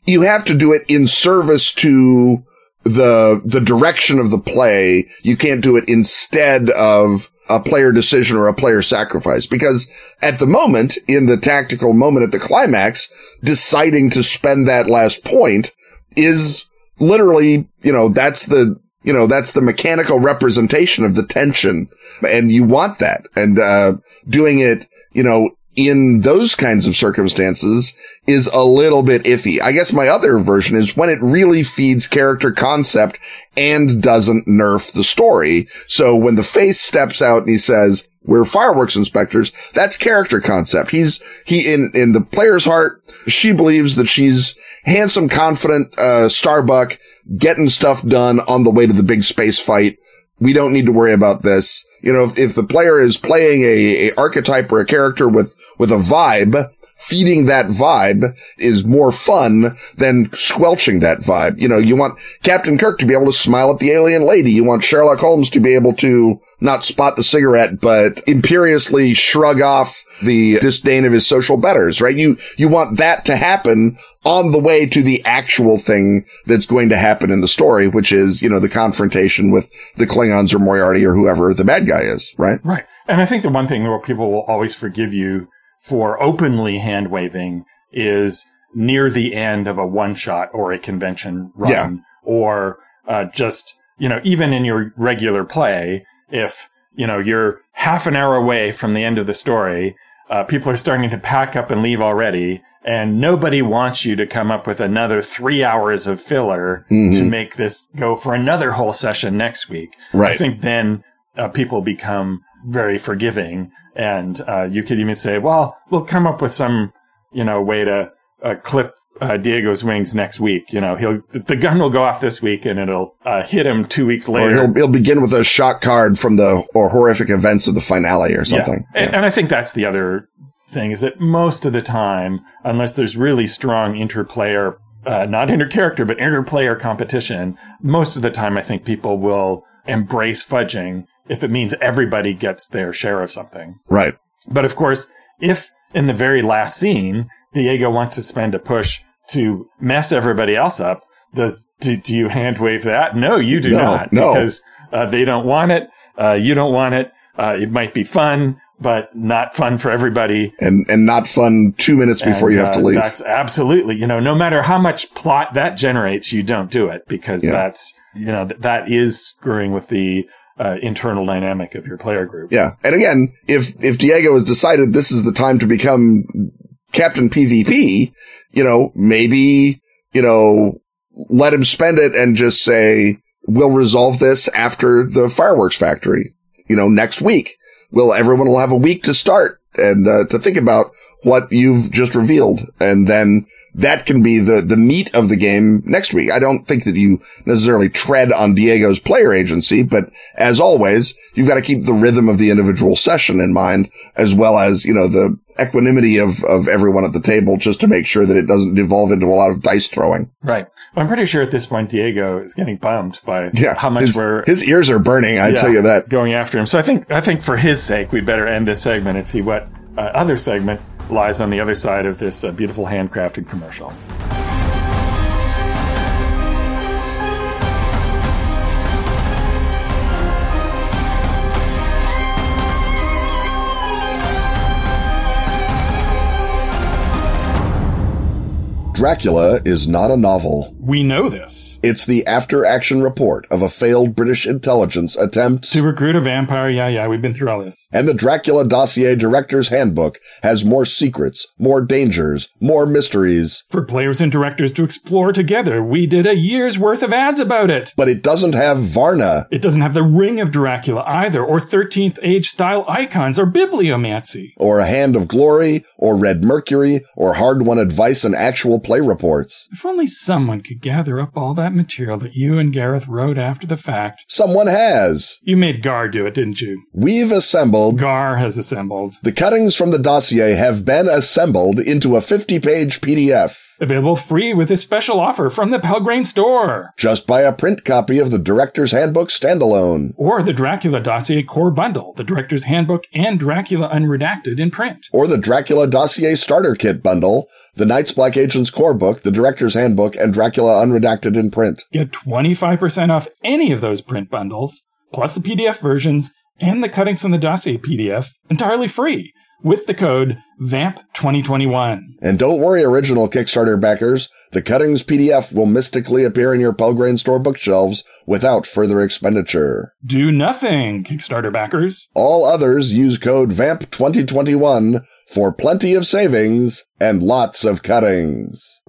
you 0.05 0.23
have 0.23 0.45
to 0.47 0.55
do 0.55 0.73
it 0.73 0.83
in 0.89 1.07
service 1.07 1.73
to 1.75 2.45
the, 2.85 3.41
the 3.45 3.61
direction 3.61 4.19
of 4.19 4.31
the 4.31 4.39
play. 4.39 5.09
You 5.23 5.37
can't 5.37 5.61
do 5.61 5.77
it 5.77 5.89
instead 5.89 6.71
of 6.71 7.31
a 7.49 7.61
player 7.61 7.93
decision 7.93 8.37
or 8.37 8.49
a 8.49 8.55
player 8.55 8.83
sacrifice 8.83 9.47
because 9.47 9.91
at 10.23 10.39
the 10.39 10.47
moment 10.47 10.97
in 11.09 11.27
the 11.27 11.37
tactical 11.37 11.93
moment 11.93 12.25
at 12.25 12.33
the 12.33 12.39
climax, 12.39 13.13
deciding 13.43 14.11
to 14.11 14.23
spend 14.23 14.69
that 14.69 14.89
last 14.89 15.25
point 15.25 15.73
is 16.17 16.67
literally, 16.99 17.69
you 17.83 17.93
know, 17.93 18.09
that's 18.09 18.47
the, 18.47 18.81
you 19.03 19.13
know, 19.13 19.27
that's 19.27 19.53
the 19.53 19.63
mechanical 19.63 20.21
representation 20.21 21.05
of 21.05 21.15
the 21.15 21.27
tension. 21.27 21.89
And 22.29 22.53
you 22.53 22.65
want 22.65 22.99
that. 22.99 23.27
And, 23.37 23.59
uh, 23.59 23.97
doing 24.29 24.61
it, 24.61 24.87
you 25.13 25.23
know, 25.23 25.57
in 25.75 26.21
those 26.21 26.55
kinds 26.55 26.87
of 26.87 26.97
circumstances 26.97 27.95
is 28.27 28.47
a 28.49 28.65
little 28.65 29.03
bit 29.03 29.25
iffy. 29.25 29.61
I 29.61 29.73
guess 29.73 29.93
my 29.93 30.09
other 30.09 30.39
version 30.39 30.77
is 30.77 30.97
when 30.97 31.09
it 31.09 31.23
really 31.23 31.63
feeds 31.63 32.07
character 32.07 32.53
concept 32.53 33.19
and 33.57 34.03
doesn't 34.03 34.47
nerf 34.47 34.93
the 34.93 35.05
story. 35.05 35.69
So 35.89 36.15
when 36.15 36.35
the 36.35 36.43
face 36.43 36.81
steps 36.81 37.23
out 37.23 37.43
and 37.43 37.51
he 37.51 37.59
says, 37.59 38.09
we're 38.25 38.45
fireworks 38.45 38.95
inspectors. 38.95 39.51
That's 39.75 39.97
character 39.97 40.41
concept. 40.41 40.91
He's, 40.91 41.23
he, 41.45 41.73
in, 41.73 41.91
in 41.95 42.13
the 42.13 42.21
player's 42.21 42.65
heart, 42.65 43.03
she 43.27 43.53
believes 43.53 43.97
that 43.97 44.07
she's 44.07 44.57
handsome, 44.85 45.29
confident, 45.29 45.99
uh, 45.99 46.29
Starbuck 46.29 46.99
getting 47.37 47.69
stuff 47.69 48.07
done 48.07 48.41
on 48.41 48.65
the 48.65 48.71
way 48.71 48.87
to 48.87 48.93
the 48.93 49.03
big 49.03 49.25
space 49.25 49.59
fight. 49.59 49.99
We 50.43 50.53
don't 50.53 50.73
need 50.73 50.87
to 50.87 50.93
worry 50.93 51.13
about 51.13 51.43
this. 51.43 51.87
You 52.03 52.13
know, 52.13 52.25
if, 52.25 52.39
if 52.39 52.55
the 52.55 52.65
player 52.65 53.01
is 53.01 53.17
playing 53.17 53.63
a, 53.63 54.09
a 54.09 54.15
archetype 54.17 54.73
or 54.73 54.81
a 54.81 54.87
character 54.87 55.29
with, 55.29 55.55
with 55.79 55.93
a 55.93 55.99
vibe, 55.99 56.71
feeding 57.03 57.47
that 57.47 57.67
vibe 57.67 58.37
is 58.59 58.85
more 58.85 59.13
fun 59.13 59.77
than 59.97 60.33
squelching 60.35 61.01
that 61.01 61.19
vibe. 61.19 61.61
You 61.61 61.69
know, 61.69 61.79
you 61.79 61.97
want 61.97 62.19
Captain 62.43 62.79
Kirk 62.79 62.99
to 63.01 63.07
be 63.07 63.15
able 63.15 63.27
to 63.27 63.33
smile 63.33 63.73
at 63.73 63.81
the 63.81 63.91
alien 63.91 64.23
lady. 64.23 64.53
You 64.53 64.65
want 64.65 64.85
Sherlock 64.85 65.19
Holmes 65.19 65.51
to 65.51 65.61
be 65.61 65.75
able 65.75 65.95
to 65.95 66.41
not 66.61 66.85
spot 66.85 67.17
the 67.17 67.25
cigarette, 67.25 67.81
but 67.81 68.23
imperiously 68.27 69.15
shrug 69.15 69.61
off 69.61 70.05
the 70.23 70.59
disdain 70.61 71.05
of 71.05 71.13
his 71.13 71.27
social 71.27 71.57
betters, 71.57 72.01
right? 72.01 72.17
You, 72.17 72.39
you 72.57 72.69
want 72.69 72.99
that 72.99 73.25
to 73.25 73.37
happen 73.37 73.99
on 74.25 74.53
the 74.53 74.61
way 74.61 74.87
to 74.87 75.03
the 75.03 75.23
actual 75.25 75.79
thing 75.79 76.25
that's 76.47 76.67
going 76.67 76.89
to 76.91 76.97
happen 76.97 77.33
in 77.33 77.41
the 77.41 77.49
story, 77.49 77.89
which 77.89 78.13
is, 78.13 78.41
you 78.41 78.49
know, 78.49 78.61
the 78.61 78.69
confrontation 78.69 79.51
with 79.51 79.69
the 79.97 80.07
Klingons 80.07 80.55
or 80.55 80.61
Moriarty 80.61 81.05
or 81.05 81.15
whoever 81.15 81.53
the 81.53 81.65
bad 81.65 81.87
guy 81.87 82.03
is, 82.03 82.33
right? 82.39 82.65
Right. 82.65 82.85
And 83.09 83.21
I 83.21 83.27
think 83.27 83.43
the 83.43 83.51
one 83.51 83.67
thing 83.67 83.83
that 83.83 84.03
people 84.05 84.31
will 84.31 84.43
always 84.43 84.77
forgive 84.77 85.13
you 85.13 85.49
for 85.83 86.23
openly 86.23 86.79
hand 86.79 87.11
waving 87.11 87.65
is 87.93 88.47
near 88.75 89.11
the 89.11 89.35
end 89.35 89.67
of 89.69 89.77
a 89.79 89.87
one 89.87 90.15
shot 90.15 90.49
or 90.55 90.73
a 90.73 90.79
convention 90.79 91.53
run 91.55 91.71
Yeah. 91.71 91.91
or 92.23 92.79
uh, 93.07 93.25
just, 93.25 93.75
you 93.99 94.09
know, 94.09 94.21
even 94.23 94.53
in 94.53 94.65
your 94.65 94.93
regular 94.97 95.45
play, 95.45 96.07
if, 96.31 96.71
you 96.95 97.07
know, 97.07 97.19
you're 97.19 97.61
half 97.73 98.07
an 98.07 98.17
hour 98.17 98.37
away 98.37 98.71
from 98.73 98.95
the 98.95 99.05
end 99.05 99.19
of 99.19 99.27
the 99.27 99.35
story, 99.35 99.97
uh, 100.31 100.45
people 100.45 100.71
are 100.71 100.77
starting 100.77 101.11
to 101.11 101.19
pack 101.19 101.57
up 101.57 101.71
and 101.71 101.83
leave 101.83 102.01
already, 102.01 102.63
and 102.85 103.21
nobody 103.21 103.61
wants 103.61 104.05
you 104.05 104.17
to 104.17 104.27
come 104.27 104.51
up 104.51 104.67
with 104.67 104.81
another 104.81 105.21
three 105.21 105.63
hours 105.63 106.07
of 106.07 106.21
filler 106.23 106.87
to 106.89 106.95
Mhm. 106.95 107.29
make 107.29 107.57
this 107.57 107.91
go 107.97 108.17
for 108.17 108.35
another 108.35 108.73
whole 108.73 108.93
session 108.95 109.37
next 109.37 109.69
week. 109.69 109.95
I 110.15 110.37
think 110.37 110.61
then 110.61 111.03
uh, 111.37 111.49
people 111.49 111.83
become 111.83 112.41
very 112.67 112.99
forgiving, 112.99 113.73
and 113.95 114.41
uh, 114.49 114.65
you 114.65 114.83
could 114.83 114.99
even 114.99 115.17
say, 115.17 115.39
"Well, 115.39 115.77
we'll 115.91 116.05
come 116.05 116.27
up 116.27 116.43
with 116.43 116.55
some, 116.55 116.93
you 117.33 117.45
know, 117.45 117.61
way 117.61 117.85
to 117.85 118.11
uh, 118.43 118.55
clip 118.63 118.95
uh, 119.21 119.37
Diego's 119.37 119.85
wings 119.85 120.15
next 120.15 120.41
week. 120.41 120.73
You 120.73 120.81
know, 120.81 120.97
he'll 120.97 121.21
the 121.31 121.57
gun 121.57 121.79
will 121.79 121.91
go 121.91 122.03
off 122.03 122.21
this 122.21 122.43
week, 122.43 122.65
and 122.65 122.79
it'll 122.79 123.15
uh, 123.25 123.43
hit 123.43 123.67
him 123.67 123.87
two 123.87 124.07
weeks 124.07 124.29
Or 124.29 124.33
later." 124.33 124.67
he'll, 124.67 124.75
he'll 124.75 124.89
begin 124.89 125.21
with 125.21 125.33
a 125.33 125.45
shock 125.45 125.81
card 125.81 126.19
from 126.19 126.37
the 126.37 126.65
or 126.75 126.89
horrific 126.89 127.31
events 127.31 127.67
of 127.67 127.75
the 127.75 127.81
finale 127.81 128.35
or 128.35 128.45
something. 128.45 128.85
Yeah. 128.95 129.03
And, 129.03 129.15
and 129.17 129.27
I 129.27 129.31
think 129.31 129.49
that's 129.49 129.73
the 129.73 129.85
other 129.85 130.29
thing 130.71 130.91
is 130.91 131.03
that 131.03 131.21
most 131.21 131.65
of 131.65 131.73
the 131.73 131.83
time, 131.83 132.41
unless 132.65 132.93
there's 132.93 133.17
really 133.17 133.47
strong 133.47 133.95
interplayer, 133.95 134.77
uh, 135.07 135.27
not 135.27 135.49
intercharacter, 135.49 136.07
but 136.07 136.19
interplayer 136.19 136.79
competition, 136.79 137.59
most 137.83 138.17
of 138.17 138.23
the 138.23 138.31
time 138.31 138.57
I 138.57 138.63
think 138.63 138.85
people 138.85 139.19
will 139.19 139.65
embrace 139.87 140.45
fudging 140.45 141.05
if 141.29 141.43
it 141.43 141.51
means 141.51 141.75
everybody 141.81 142.35
gets 142.35 142.67
their 142.67 142.93
share 142.93 143.23
of 143.23 143.31
something. 143.31 143.77
Right. 143.89 144.15
But 144.49 144.65
of 144.65 144.77
course, 144.77 145.11
if 145.41 145.71
in 145.95 146.07
the 146.07 146.13
very 146.13 146.43
last 146.43 146.77
scene, 146.79 147.29
Diego 147.55 147.91
wants 147.91 148.17
to 148.17 148.23
spend 148.23 148.55
a 148.55 148.59
push 148.59 149.01
to 149.29 149.69
mess 149.81 150.11
everybody 150.13 150.57
else 150.57 150.81
up, 150.81 151.03
does 151.35 151.67
do, 151.81 151.97
do 151.97 152.15
you 152.17 152.29
hand 152.29 152.59
wave 152.59 152.85
that? 152.85 153.17
No, 153.17 153.37
you 153.37 153.61
do 153.61 153.71
No, 153.71 153.79
not, 153.79 154.13
no. 154.13 154.35
because 154.35 154.63
uh, 154.93 155.07
they 155.07 155.25
don't 155.25 155.47
want 155.47 155.71
it. 155.73 155.89
Uh, 156.19 156.33
you 156.33 156.55
don't 156.55 156.73
want 156.73 156.95
it. 156.95 157.13
Uh, 157.39 157.57
it 157.59 157.71
might 157.71 157.95
be 157.95 158.05
fun, 158.05 158.61
but 158.79 159.15
not 159.17 159.55
fun 159.57 159.79
for 159.79 159.91
everybody. 159.91 160.53
And 160.61 160.85
and 160.91 161.07
not 161.07 161.27
fun 161.27 161.75
two 161.79 161.97
minutes 161.97 162.21
before 162.21 162.49
And, 162.49 162.57
you 162.59 162.63
have 162.65 162.73
to 162.75 162.81
uh, 162.81 162.83
leave. 162.83 162.97
That's 162.97 163.23
absolutely, 163.23 163.95
you 163.97 164.07
know, 164.07 164.21
no 164.21 164.35
matter 164.35 164.61
how 164.63 164.79
much 164.79 165.15
plot 165.15 165.55
that 165.55 165.77
generates, 165.77 166.33
you 166.33 166.43
don't 166.43 166.71
do 166.71 166.89
it 166.89 167.07
because 167.09 167.43
Yeah. 167.45 167.53
that's, 167.53 167.95
you 168.15 168.27
know, 168.27 168.47
th- 168.49 168.61
that 168.61 168.91
is 168.93 169.25
screwing 169.25 169.73
with 169.73 169.89
the 169.89 170.29
uh, 170.63 170.77
internal 170.81 171.27
dynamic 171.27 171.75
of 171.75 171.87
your 171.87 171.99
player 171.99 172.25
group. 172.25 172.53
Yeah. 172.53 172.73
And 172.85 172.95
again, 172.95 173.33
if, 173.49 173.83
if 173.85 173.99
Diego 173.99 174.35
has 174.35 174.45
decided 174.45 174.93
this 174.93 175.11
is 175.11 175.25
the 175.25 175.33
time 175.33 175.59
to 175.59 175.67
become 175.67 176.25
Captain 176.93 177.29
PvP, 177.29 178.13
you 178.53 178.65
know, 178.65 178.93
maybe, 178.95 179.81
you 180.13 180.23
know, 180.23 180.79
let 181.29 181.53
him 181.53 181.65
spend 181.65 181.99
it 181.99 182.15
and 182.15 182.37
just 182.37 182.63
say, 182.63 183.19
we'll 183.47 183.71
resolve 183.71 184.21
this 184.21 184.47
after 184.49 185.03
the 185.03 185.29
fireworks 185.29 185.77
factory, 185.77 186.35
you 186.69 186.77
know, 186.77 186.89
next 186.89 187.21
week. 187.21 187.57
Will 187.91 188.15
everyone 188.15 188.49
will 188.49 188.61
have 188.61 188.73
a 188.73 188.77
week 188.77 189.03
to 189.03 189.15
start 189.15 189.59
and 189.75 190.07
uh, 190.07 190.27
to 190.31 190.39
think 190.39 190.57
about 190.57 190.93
what 191.23 191.51
you've 191.53 191.91
just 191.91 192.15
revealed. 192.15 192.63
And 192.81 193.07
then 193.07 193.47
that 193.75 194.07
can 194.07 194.23
be 194.23 194.39
the, 194.39 194.61
the 194.61 194.77
meat 194.77 195.15
of 195.15 195.29
the 195.29 195.37
game 195.37 195.83
next 195.87 196.13
week. 196.13 196.31
I 196.31 196.39
don't 196.39 196.67
think 196.67 196.85
that 196.85 196.97
you 196.97 197.21
necessarily 197.47 197.89
tread 197.89 198.33
on 198.33 198.55
Diego's 198.55 198.99
player 198.99 199.33
agency, 199.33 199.83
but 199.83 200.11
as 200.37 200.59
always, 200.61 201.17
you've 201.35 201.49
got 201.49 201.55
to 201.55 201.63
keep 201.63 201.85
the 201.85 201.93
rhythm 201.93 202.29
of 202.29 202.39
the 202.39 202.51
individual 202.51 202.97
session 202.97 203.41
in 203.41 203.53
mind, 203.53 203.91
as 204.17 204.35
well 204.35 204.59
as, 204.59 204.85
you 204.85 204.93
know, 204.93 205.09
the 205.09 205.39
equanimity 205.61 206.17
of, 206.19 206.43
of 206.45 206.67
everyone 206.67 207.05
at 207.05 207.13
the 207.13 207.21
table 207.21 207.57
just 207.57 207.81
to 207.81 207.87
make 207.87 208.07
sure 208.07 208.25
that 208.27 208.37
it 208.37 208.47
doesn't 208.47 208.75
devolve 208.75 209.13
into 209.13 209.27
a 209.27 209.29
lot 209.29 209.51
of 209.51 209.63
dice 209.63 209.87
throwing. 209.87 210.31
Right. 210.43 210.67
Well, 210.95 211.03
I'm 211.03 211.07
pretty 211.09 211.27
sure 211.27 211.43
at 211.43 211.51
this 211.51 211.67
point 211.67 211.91
Diego 211.91 212.43
is 212.43 212.55
getting 212.55 212.77
bummed 212.79 213.21
by 213.25 213.51
Yeah. 213.55 213.75
how 213.77 213.91
much 213.91 214.03
his, 214.07 214.17
we're 214.17 214.45
his 214.45 214.65
ears 214.67 214.91
are 214.91 214.99
burning. 214.99 215.39
I 215.39 215.49
Yeah. 215.51 215.57
tell 215.61 215.71
you 215.71 215.83
that. 215.83 216.09
going 216.09 216.33
after 216.33 216.59
him. 216.59 216.67
So 216.67 216.79
I 216.79 216.83
think 216.83 217.11
I 217.11 217.21
think 217.21 217.43
for 217.43 217.57
his 217.59 217.83
sake, 217.83 218.13
we 218.13 218.21
better 218.23 218.47
end 218.47 218.67
this 218.67 218.83
segment 218.83 219.19
and 219.19 219.29
see 219.29 219.43
what 219.43 219.69
uh, 219.97 220.01
other 220.01 220.37
segment 220.37 220.81
lies 221.11 221.41
on 221.41 221.51
the 221.51 221.61
other 221.61 221.75
side 221.75 222.07
of 222.07 222.19
this 222.19 222.45
uh, 222.45 222.53
beautiful 222.53 222.87
handcrafted 222.87 223.49
commercial. 223.49 223.93
Dracula 238.95 239.61
is 239.65 239.89
not 239.89 240.13
a 240.13 240.17
novel. 240.17 240.77
We 240.79 241.03
know 241.03 241.29
this. 241.29 241.62
It's 241.83 242.07
the 242.07 242.27
after 242.27 242.65
action 242.65 243.03
report 243.03 243.47
of 243.51 243.61
a 243.63 243.69
failed 243.69 244.15
British 244.15 244.47
intelligence 244.47 245.17
attempt 245.17 245.71
To 245.73 245.83
recruit 245.83 246.15
a 246.17 246.21
vampire, 246.21 246.71
yeah, 246.71 246.89
yeah, 246.89 247.09
we've 247.09 247.21
been 247.23 247.35
through 247.35 247.51
all 247.51 247.63
this. 247.65 247.89
And 247.93 248.07
the 248.07 248.15
Dracula 248.15 248.67
Dossier 248.67 249.17
Director's 249.17 249.69
Handbook 249.69 250.19
has 250.43 250.65
more 250.65 250.85
secrets, 250.87 251.47
more 251.59 251.81
dangers, 251.85 252.49
more 252.61 252.87
mysteries, 252.87 253.65
For 253.69 253.83
players 253.83 254.21
and 254.21 254.31
directors 254.31 254.73
to 254.75 254.85
explore 254.85 255.33
together, 255.33 255.83
we 255.83 256.07
did 256.07 256.27
a 256.27 256.37
year's 256.37 256.79
worth 256.79 257.03
of 257.03 257.13
ads 257.13 257.41
about 257.41 257.71
it. 257.71 257.93
but 257.97 258.09
it 258.09 258.23
doesn't 258.23 258.55
have 258.55 258.81
Varna. 258.83 259.47
It 259.51 259.63
doesn't 259.63 259.81
have 259.83 259.95
the 259.95 260.03
ring 260.05 260.41
of 260.41 260.51
Dracula 260.51 261.03
either, 261.07 261.45
or 261.45 261.59
13th 261.61 262.19
age 262.23 262.49
style 262.49 262.85
icons, 262.89 263.39
or 263.39 263.47
bibliomancy. 263.47 264.53
or 264.57 264.79
a 264.79 264.87
Hand 264.87 265.17
of 265.17 265.27
Glory, 265.29 265.85
or 265.97 266.17
Red 266.17 266.45
Mercury, 266.45 267.05
or 267.17 267.35
hard 267.35 267.67
won 267.67 267.79
advice 267.79 268.25
and 268.25 268.35
actual 268.35 268.79
play 268.81 269.01
reports. 269.01 269.69
If 269.73 269.85
only 269.85 270.07
someone 270.07 270.61
could 270.61 270.81
gather 270.81 271.21
up 271.21 271.37
all 271.37 271.55
that 271.55 271.72
material 271.75 272.19
that 272.19 272.35
you 272.35 272.59
and 272.59 272.73
Gareth 272.73 273.07
wrote 273.09 273.39
after 273.39 273.67
the 273.67 273.77
fact. 273.77 274.25
Someone 274.29 274.67
has. 274.67 275.39
You 275.43 275.57
made 275.57 275.83
Gar 275.83 276.09
do 276.09 276.27
it, 276.27 276.35
didn't 276.35 276.61
you? 276.61 276.83
We've 276.93 277.33
assembled. 277.33 277.99
Gar 277.99 278.37
has 278.37 278.57
assembled. 278.59 279.15
The 279.23 279.33
cuttings 279.33 279.75
from 279.75 279.91
the 279.91 279.99
dossier 279.99 280.53
have 280.53 280.85
been 280.85 281.09
assembled 281.09 281.79
into 281.79 282.17
a 282.17 282.21
50 282.21 282.59
page 282.61 283.01
PDF. 283.01 283.57
Available 283.81 284.15
free 284.15 284.55
with 284.55 284.71
a 284.71 284.77
special 284.77 285.19
offer 285.19 285.51
from 285.51 285.73
the 285.73 285.81
Pelgrane 285.81 286.25
store. 286.25 286.93
Just 286.97 287.27
buy 287.27 287.41
a 287.41 287.53
print 287.53 287.85
copy 287.85 288.21
of 288.21 288.31
the 288.31 288.39
Director's 288.39 288.93
Handbook 288.93 289.29
standalone. 289.29 290.13
Or 290.17 290.41
the 290.41 290.53
Dracula 290.53 291.01
Dossier 291.01 291.43
Core 291.43 291.73
Bundle, 291.73 292.15
the 292.17 292.23
Director's 292.23 292.65
Handbook 292.65 293.05
and 293.13 293.41
Dracula 293.41 293.89
Unredacted 293.89 294.61
in 294.61 294.71
print. 294.71 295.09
Or 295.13 295.27
the 295.27 295.37
Dracula 295.37 295.89
Dossier 295.89 296.37
Starter 296.37 296.77
Kit 296.77 297.03
Bundle, 297.03 297.49
the 297.75 297.87
Night's 297.87 298.13
Black 298.13 298.37
Agents 298.37 298.71
Core 298.71 298.95
Book, 298.95 299.23
the 299.23 299.31
Director's 299.31 299.75
Handbook, 299.75 300.17
and 300.17 300.33
Dracula 300.33 300.85
Unredacted 300.85 301.37
in 301.37 301.51
print. 301.51 301.85
Get 301.93 302.13
25% 302.13 303.11
off 303.11 303.29
any 303.43 303.73
of 303.73 303.81
those 303.81 304.01
print 304.01 304.31
bundles, 304.31 304.83
plus 305.13 305.35
the 305.35 305.41
PDF 305.41 305.79
versions 305.79 306.31
and 306.61 306.85
the 306.85 306.89
cuttings 306.89 307.23
from 307.23 307.31
the 307.31 307.39
dossier 307.39 307.79
PDF 307.79 308.29
entirely 308.51 308.89
free 308.89 309.33
with 309.63 309.87
the 309.87 309.95
code 309.95 310.39
VAMP2021. 310.61 312.01
And 312.21 312.39
don't 312.39 312.61
worry, 312.61 312.83
original 312.85 313.29
Kickstarter 313.29 313.81
backers, 313.81 314.29
the 314.51 314.63
cuttings 314.63 315.03
PDF 315.03 315.55
will 315.55 315.67
mystically 315.67 316.25
appear 316.25 316.53
in 316.53 316.61
your 316.61 316.73
Pelgrane 316.73 317.17
store 317.17 317.39
bookshelves 317.39 318.05
without 318.27 318.67
further 318.67 319.01
expenditure. 319.01 319.95
Do 320.05 320.31
nothing, 320.31 321.05
Kickstarter 321.05 321.53
backers. 321.53 322.09
All 322.15 322.45
others 322.45 322.93
use 322.93 323.19
code 323.19 323.51
VAMP2021 323.51 325.05
for 325.33 325.51
plenty 325.51 325.95
of 325.95 326.07
savings 326.07 326.85
and 327.01 327.23
lots 327.23 327.65
of 327.65 327.83
cuttings. 327.83 328.81